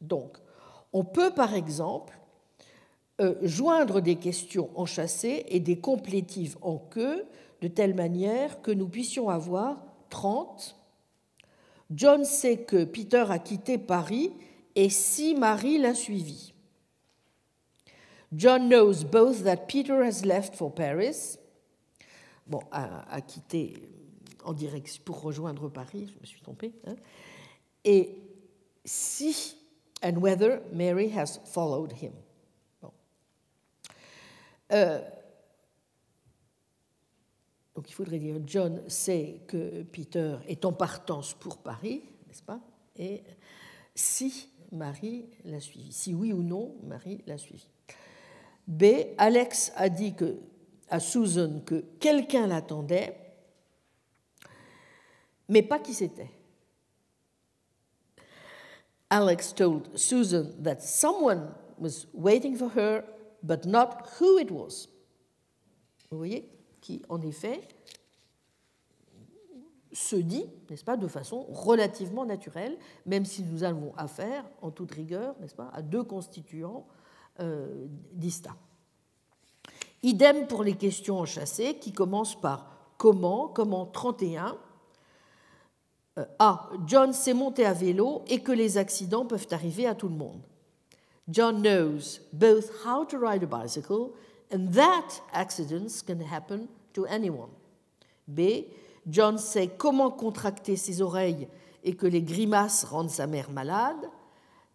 Donc, 0.00 0.38
on 0.92 1.04
peut 1.04 1.30
par 1.30 1.54
exemple 1.54 2.18
euh, 3.20 3.34
joindre 3.42 4.00
des 4.00 4.16
questions 4.16 4.70
enchâssées 4.74 5.44
et 5.48 5.60
des 5.60 5.78
complétives 5.78 6.56
en 6.62 6.78
queue 6.78 7.26
de 7.60 7.68
telle 7.68 7.94
manière 7.94 8.62
que 8.62 8.70
nous 8.70 8.88
puissions 8.88 9.28
avoir 9.28 9.84
30. 10.10 10.76
John 11.90 12.24
sait 12.24 12.58
que 12.58 12.84
Peter 12.84 13.24
a 13.28 13.38
quitté 13.38 13.76
Paris 13.76 14.32
et 14.78 14.90
si 14.90 15.34
Marie 15.34 15.76
l'a 15.78 15.92
suivi. 15.92 16.54
John 18.32 18.68
knows 18.68 19.02
both 19.02 19.42
that 19.42 19.66
Peter 19.66 20.04
has 20.04 20.24
left 20.24 20.54
for 20.54 20.72
Paris, 20.72 21.36
bon, 22.46 22.60
a, 22.70 23.20
quitté 23.22 23.74
en 24.44 24.52
direction 24.52 25.02
pour 25.04 25.20
rejoindre 25.20 25.68
Paris, 25.68 26.08
je 26.14 26.20
me 26.20 26.24
suis 26.24 26.40
trompée, 26.40 26.74
hein, 26.86 26.94
et 27.84 28.22
si 28.84 29.56
and 30.00 30.18
whether 30.18 30.60
Mary 30.72 31.10
has 31.10 31.40
followed 31.44 31.92
him. 32.00 32.12
Euh, 34.70 35.00
donc 37.74 37.90
il 37.90 37.94
faudrait 37.94 38.18
dire 38.20 38.36
John 38.46 38.82
sait 38.86 39.40
que 39.48 39.82
Peter 39.82 40.36
est 40.46 40.64
en 40.64 40.72
partance 40.72 41.34
pour 41.34 41.58
Paris, 41.58 42.02
n'est-ce 42.28 42.42
pas? 42.44 42.60
Et 42.94 43.24
si 43.94 44.50
Marie 44.72 45.26
l'a 45.44 45.60
suivi, 45.60 45.92
si 45.92 46.14
oui 46.14 46.32
ou 46.32 46.42
non 46.42 46.74
Marie 46.82 47.22
l'a 47.26 47.38
suivi. 47.38 47.68
B. 48.66 48.84
Alex 49.16 49.72
a 49.76 49.88
dit 49.88 50.14
que, 50.14 50.38
à 50.90 51.00
Susan 51.00 51.60
que 51.64 51.84
quelqu'un 51.98 52.46
l'attendait, 52.46 53.16
mais 55.48 55.62
pas 55.62 55.78
qui 55.78 55.94
c'était. 55.94 56.30
Alex 59.10 59.54
told 59.54 59.88
Susan 59.96 60.52
that 60.62 60.82
someone 60.82 61.54
was 61.78 62.06
waiting 62.12 62.56
for 62.56 62.70
her 62.76 63.04
but 63.42 63.64
not 63.64 64.06
who 64.20 64.38
it 64.38 64.50
was. 64.50 64.88
Vous 66.10 66.18
voyez 66.18 66.48
Qui, 66.80 67.02
en 67.08 67.20
effet, 67.22 67.60
se 69.92 70.16
dit, 70.16 70.44
n'est-ce 70.68 70.84
pas, 70.84 70.96
de 70.96 71.06
façon 71.06 71.46
relativement 71.48 72.24
naturelle, 72.26 72.76
même 73.06 73.24
si 73.24 73.42
nous 73.42 73.64
avons 73.64 73.94
affaire, 73.96 74.44
en 74.62 74.70
toute 74.70 74.92
rigueur, 74.92 75.34
n'est-ce 75.40 75.54
pas, 75.54 75.70
à 75.72 75.82
deux 75.82 76.02
constituants 76.02 76.86
euh, 77.40 77.86
distincts. 78.12 78.56
Idem 80.02 80.46
pour 80.46 80.62
les 80.62 80.74
questions 80.74 81.18
enchâssées 81.18 81.78
qui 81.78 81.92
commencent 81.92 82.40
par 82.40 82.70
comment, 82.98 83.48
comment 83.48 83.86
31. 83.86 84.56
Euh, 86.18 86.24
a. 86.38 86.68
John 86.86 87.12
s'est 87.12 87.34
monté 87.34 87.64
à 87.64 87.72
vélo 87.72 88.22
et 88.28 88.42
que 88.42 88.52
les 88.52 88.78
accidents 88.78 89.26
peuvent 89.26 89.48
arriver 89.50 89.86
à 89.86 89.94
tout 89.94 90.08
le 90.08 90.14
monde. 90.14 90.42
John 91.28 91.62
knows 91.62 92.20
both 92.32 92.70
how 92.84 93.04
to 93.04 93.18
ride 93.18 93.42
a 93.42 93.46
bicycle 93.46 94.12
and 94.52 94.72
that 94.72 95.20
accidents 95.32 96.02
can 96.02 96.20
happen 96.20 96.68
to 96.94 97.04
anyone. 97.06 97.50
B. 98.26 98.66
John 99.08 99.38
sait 99.38 99.68
comment 99.68 100.10
contracter 100.10 100.76
ses 100.76 101.00
oreilles 101.00 101.48
et 101.82 101.94
que 101.94 102.06
les 102.06 102.22
grimaces 102.22 102.84
rendent 102.84 103.10
sa 103.10 103.26
mère 103.26 103.50
malade. 103.50 104.10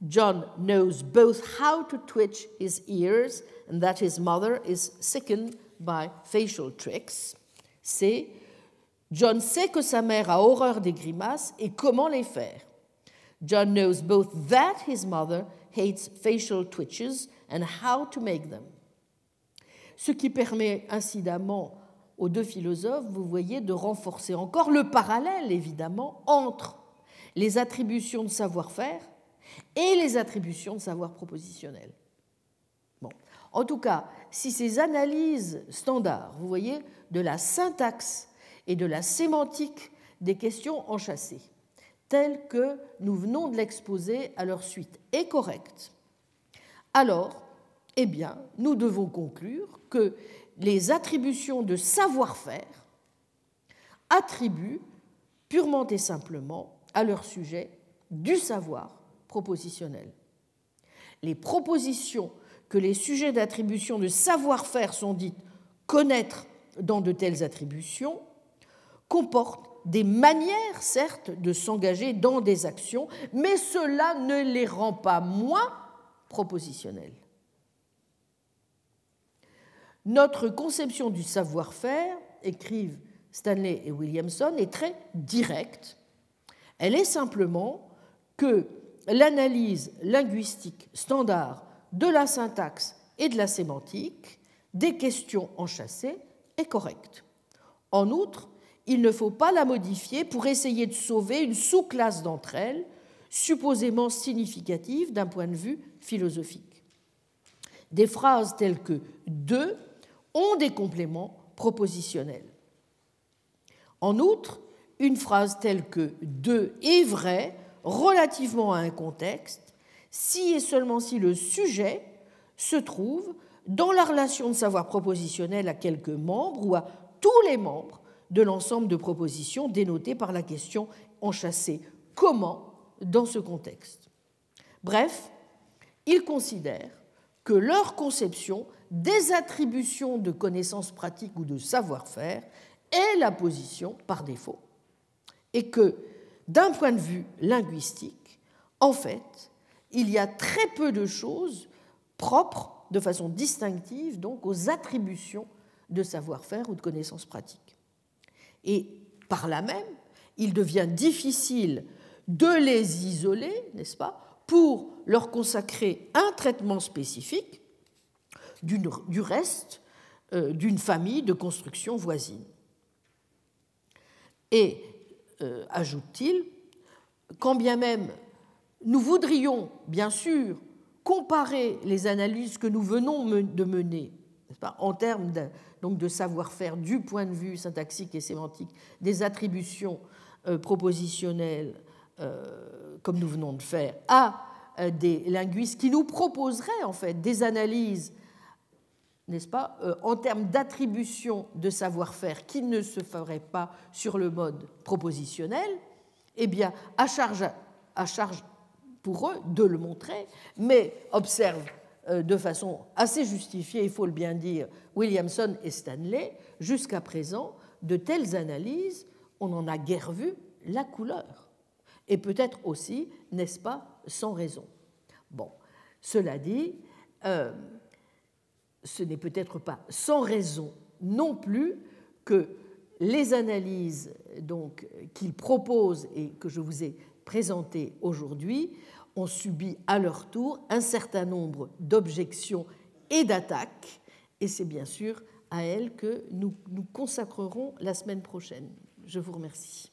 John 0.07 0.45
knows 0.57 1.03
both 1.03 1.41
how 1.60 1.84
to 1.84 1.97
twitch 2.07 2.47
his 2.60 2.81
ears 2.88 3.43
and 3.69 3.80
that 3.81 3.99
his 3.99 4.19
mother 4.19 4.61
is 4.65 4.91
sickened 4.99 5.55
by 5.80 6.10
facial 6.26 6.72
tricks. 6.72 7.35
John 9.11 9.39
sait 9.39 9.69
que 9.72 9.81
sa 9.81 10.01
mère 10.01 10.30
a 10.30 10.41
horreur 10.41 10.81
des 10.81 10.93
grimaces 10.93 11.53
et 11.60 11.69
comment 11.69 12.07
les 12.07 12.23
faire. 12.23 12.61
John 13.45 13.73
knows 13.73 14.01
both 14.01 14.49
that 14.49 14.77
his 14.88 15.05
mother 15.05 15.45
hates 15.72 16.07
facial 16.07 16.65
twitches 16.65 17.27
and 17.49 17.64
how 17.64 18.05
to 18.05 18.19
make 18.19 18.49
them. 18.49 18.64
Ce 19.95 20.11
qui 20.11 20.30
permet 20.30 20.85
incidemment 20.89 21.82
aux 22.18 22.30
deux 22.30 22.44
philosophes, 22.44 23.06
vous 23.10 23.26
voyez, 23.26 23.61
de 23.61 23.73
renforcer 23.73 24.35
encore 24.35 24.72
le 24.72 24.90
parallèle, 24.90 25.52
évidemment, 25.52 26.22
entre 26.26 26.77
les 27.35 27.57
attributions 27.57 28.23
de 28.23 28.30
savoir-faire 28.30 29.02
et 29.76 29.95
les 29.95 30.18
attributions 30.18 30.76
de 30.76 30.80
savoir 30.80 31.14
propositionnel. 31.14 31.91
Bon. 33.02 33.10
En 33.52 33.65
tout 33.65 33.80
cas, 33.80 34.06
si 34.31 34.52
ces 34.52 34.80
analyses 34.80 35.64
standards, 35.69 36.34
vous 36.40 36.48
voyez, 36.48 36.80
de 37.11 37.19
la 37.19 37.38
syntaxe 37.38 38.30
et 38.68 38.76
de 38.76 38.85
la 38.85 39.02
sémantique 39.02 39.91
des 40.22 40.35
questions 40.35 40.90
enchâssées, 40.91 41.41
telles 42.10 42.48
que 42.48 42.80
nous 42.99 43.15
venons 43.15 43.49
de 43.49 43.57
l'exposer 43.57 44.31
à 44.38 44.45
leur 44.45 44.64
suite, 44.64 44.99
est 45.11 45.27
correcte, 45.27 45.91
alors, 46.94 47.41
eh 47.95 48.06
bien, 48.06 48.38
nous 48.57 48.76
devons 48.76 49.07
conclure 49.07 49.80
que 49.90 50.15
les 50.57 50.91
attributions 50.91 51.61
de 51.61 51.75
savoir-faire 51.75 52.85
attribuent 54.09 54.81
purement 55.49 55.88
et 55.88 55.97
simplement 55.97 56.80
à 56.93 57.03
leur 57.03 57.23
sujet 57.23 57.69
du 58.11 58.38
savoir 58.38 59.01
propositionnel. 59.27 60.11
Les 61.21 61.35
propositions 61.35 62.31
que 62.69 62.77
les 62.77 62.93
sujets 62.93 63.31
d'attribution 63.31 63.99
de 63.99 64.07
savoir-faire 64.07 64.93
sont 64.93 65.13
dites 65.13 65.38
connaître 65.88 66.45
dans 66.80 67.01
de 67.01 67.11
telles 67.11 67.43
attributions 67.43 68.19
comportent 69.07 69.69
des 69.85 70.03
manières, 70.03 70.81
certes, 70.81 71.30
de 71.30 71.53
s'engager 71.53 72.13
dans 72.13 72.41
des 72.41 72.65
actions, 72.65 73.07
mais 73.34 73.57
cela 73.57 74.15
ne 74.15 74.41
les 74.41 74.65
rend 74.65 74.93
pas 74.93 75.19
moins 75.19 75.71
propositionnels. 76.30 77.13
Notre 80.05 80.49
conception 80.49 81.09
du 81.09 81.23
savoir-faire, 81.23 82.17
écrivent 82.43 82.97
Stanley 83.31 83.81
et 83.85 83.91
Williamson, 83.91 84.53
est 84.57 84.71
très 84.71 84.95
directe. 85.13 85.97
Elle 86.77 86.95
est 86.95 87.05
simplement 87.05 87.88
que 88.35 88.67
l'analyse 89.07 89.93
linguistique 90.01 90.89
standard 90.93 91.65
de 91.93 92.07
la 92.07 92.27
syntaxe 92.27 92.95
et 93.17 93.30
de 93.30 93.38
la 93.38 93.47
sémantique 93.47 94.39
des 94.73 94.97
questions 94.97 95.49
enchâssées 95.57 96.17
est 96.57 96.65
correcte. 96.65 97.23
En 97.91 98.09
outre, 98.09 98.49
il 98.85 99.01
ne 99.01 99.11
faut 99.11 99.31
pas 99.31 99.51
la 99.51 99.65
modifier 99.65 100.25
pour 100.25 100.45
essayer 100.45 100.88
de 100.88 100.93
sauver 100.93 101.41
une 101.41 101.53
sous-classe 101.53 102.23
d'entre 102.23 102.55
elles, 102.55 102.85
supposément 103.30 104.09
significative 104.09 105.13
d'un 105.13 105.25
point 105.25 105.47
de 105.47 105.55
vue 105.55 105.80
philosophique. 106.01 106.84
Des 107.91 108.07
phrases 108.07 108.55
telles 108.57 108.81
que 108.81 108.99
de 109.27 109.77
ont 110.34 110.55
des 110.55 110.72
compléments 110.72 111.38
propositionnels. 111.55 112.49
En 114.01 114.19
outre, 114.19 114.60
une 114.99 115.15
phrase 115.15 115.60
telle 115.60 115.88
que 115.89 116.14
de 116.22 116.73
est 116.81 117.03
vrai 117.03 117.55
relativement 117.84 118.73
à 118.73 118.80
un 118.80 118.89
contexte 118.89 119.73
si 120.11 120.53
et 120.53 120.60
seulement 120.60 120.99
si 120.99 121.19
le 121.19 121.34
sujet 121.34 122.03
se 122.55 122.76
trouve 122.76 123.34
dans 123.68 123.91
la 123.91 124.05
relation 124.05 124.49
de 124.49 124.53
savoir 124.53 124.88
propositionnel 124.88 125.68
à 125.68 125.73
quelques 125.73 126.10
membres 126.10 126.65
ou 126.65 126.76
à 126.76 126.85
tous 127.22 127.41
les 127.47 127.57
membres 127.57 128.01
de 128.30 128.41
l'ensemble 128.41 128.88
de 128.88 128.95
propositions 128.95 129.69
dénotées 129.69 130.15
par 130.15 130.31
la 130.31 130.41
question 130.41 130.88
enchâssée. 131.22 131.81
Comment 132.15 132.73
dans 133.01 133.26
ce 133.26 133.39
contexte 133.39 134.10
Bref, 134.84 135.31
ils 136.05 136.23
considèrent 136.23 136.91
que 137.43 137.53
leur 137.53 137.95
conception 137.95 138.65
des 138.94 139.34
attributions 139.34 140.20
de 140.20 140.30
connaissances 140.30 140.91
pratiques 140.91 141.36
ou 141.36 141.45
de 141.45 141.57
savoir-faire 141.57 142.44
est 142.91 143.18
la 143.18 143.32
position 143.32 143.98
par 144.06 144.24
défaut. 144.24 144.60
Et 145.52 145.72
que, 145.72 145.95
d'un 146.48 146.72
point 146.72 146.91
de 146.91 146.99
vue 146.99 147.26
linguistique, 147.41 148.40
en 148.80 148.94
fait, 148.94 149.52
il 149.91 150.11
y 150.11 150.20
a 150.20 150.28
très 150.28 150.68
peu 150.76 150.91
de 150.91 151.07
choses 151.07 151.70
propres, 152.18 152.86
de 152.91 152.99
façon 152.99 153.30
distinctive, 153.30 154.20
donc, 154.20 154.45
aux 154.45 154.70
attributions 154.70 155.48
de 155.90 156.03
savoir-faire 156.03 156.70
ou 156.70 156.76
de 156.76 156.82
connaissances 156.82 157.26
pratiques. 157.26 157.80
Et 158.64 158.88
par 159.28 159.48
là 159.48 159.64
même, 159.64 159.88
il 160.38 160.53
devient 160.53 160.88
difficile 160.88 161.84
de 162.28 162.60
les 162.60 163.07
isoler, 163.07 163.53
n'est-ce 163.74 163.98
pas, 163.98 164.44
pour 164.45 164.91
leur 165.07 165.32
consacrer 165.32 166.11
un 166.14 166.32
traitement 166.34 166.80
spécifique 166.80 167.62
du 168.64 169.22
reste 169.22 169.84
euh, 170.34 170.52
d'une 170.52 170.80
famille 170.80 171.22
de 171.22 171.34
construction 171.34 171.95
voisine. 171.95 172.44
Et, 174.49 174.81
euh, 175.41 175.64
ajoute-t-il, 175.69 176.45
quand 177.38 177.53
bien 177.53 177.76
même 177.76 178.07
nous 178.84 178.99
voudrions, 178.99 179.69
bien 179.88 180.10
sûr, 180.10 180.57
comparer 181.03 181.77
les 181.84 182.07
analyses 182.07 182.57
que 182.57 182.65
nous 182.65 182.81
venons 182.81 183.26
de 183.26 183.64
mener 183.64 184.11
en 184.80 184.94
termes 184.94 185.31
de, 185.34 185.49
de 185.84 186.07
savoir-faire 186.07 186.77
du 186.77 186.99
point 186.99 187.26
de 187.26 187.34
vue 187.34 187.56
syntaxique 187.56 188.15
et 188.15 188.22
sémantique 188.22 188.73
des 189.02 189.22
attributions 189.22 189.99
euh, 190.48 190.57
propositionnelles, 190.57 191.76
comme 193.02 193.19
nous 193.19 193.27
venons 193.27 193.53
de 193.53 193.61
faire, 193.61 193.95
à 194.07 194.45
des 194.99 195.23
linguistes 195.27 195.80
qui 195.80 195.90
nous 195.90 196.06
proposeraient 196.06 196.84
en 196.84 196.94
fait 196.94 197.19
des 197.22 197.44
analyses 197.44 198.14
n'est-ce 199.28 199.48
pas, 199.48 199.78
euh, 199.84 199.95
en 200.02 200.16
termes 200.16 200.45
d'attribution 200.45 201.48
de 201.56 201.70
savoir-faire 201.70 202.45
qui 202.45 202.62
ne 202.62 202.82
se 202.82 203.00
ferait 203.02 203.40
pas 203.40 203.72
sur 203.91 204.18
le 204.18 204.30
mode 204.30 204.68
propositionnel, 204.84 205.70
eh 206.36 206.48
bien, 206.48 206.74
à 206.98 207.08
charge, 207.08 207.45
à 207.95 208.06
charge 208.06 208.44
pour 209.02 209.30
eux 209.30 209.36
de 209.45 209.64
le 209.64 209.78
montrer, 209.78 210.28
mais 210.58 210.94
observe 211.12 211.64
euh, 212.10 212.22
de 212.22 212.36
façon 212.38 212.82
assez 212.95 213.24
justifiée, 213.26 213.84
il 213.84 213.90
faut 213.90 214.06
le 214.06 214.12
bien 214.12 214.34
dire, 214.34 214.68
Williamson 214.95 215.56
et 215.64 215.72
Stanley, 215.72 216.38
jusqu'à 216.60 217.02
présent, 217.02 217.56
de 217.82 217.95
telles 217.95 218.36
analyses, 218.36 219.08
on 219.40 219.50
n'en 219.50 219.68
a 219.68 219.78
guère 219.78 220.12
vu 220.12 220.34
la 220.66 220.84
couleur. 220.84 221.50
Et 222.08 222.18
peut-être 222.18 222.60
aussi, 222.64 223.10
n'est-ce 223.32 223.60
pas, 223.60 223.86
sans 224.08 224.34
raison. 224.34 224.66
Bon, 225.32 225.52
cela 226.02 226.38
dit, 226.38 226.76
euh, 227.26 227.54
ce 228.84 229.03
n'est 229.03 229.18
peut-être 229.18 229.60
pas 229.60 229.80
sans 229.89 230.22
raison 230.22 230.73
non 231.01 231.35
plus 231.35 231.76
que 232.26 232.47
les 232.99 233.34
analyses 233.34 234.14
donc 234.41 234.88
qu'ils 235.14 235.34
proposent 235.34 236.07
et 236.15 236.30
que 236.30 236.49
je 236.49 236.61
vous 236.61 236.84
ai 236.84 236.95
présentées 237.26 237.93
aujourd'hui 238.01 238.72
ont 239.15 239.27
subi 239.27 239.77
à 239.88 239.99
leur 239.99 240.30
tour 240.30 240.60
un 240.69 240.81
certain 240.81 241.26
nombre 241.26 241.69
d'objections 241.80 242.65
et 243.10 243.23
d'attaques, 243.23 244.01
et 244.41 244.47
c'est 244.47 244.65
bien 244.65 244.85
sûr 244.85 245.22
à 245.51 245.64
elles 245.64 245.95
que 245.95 246.26
nous 246.31 246.55
nous 246.72 246.85
consacrerons 246.93 247.76
la 247.80 247.93
semaine 247.93 248.22
prochaine. 248.22 248.69
Je 249.05 249.19
vous 249.19 249.34
remercie. 249.34 249.93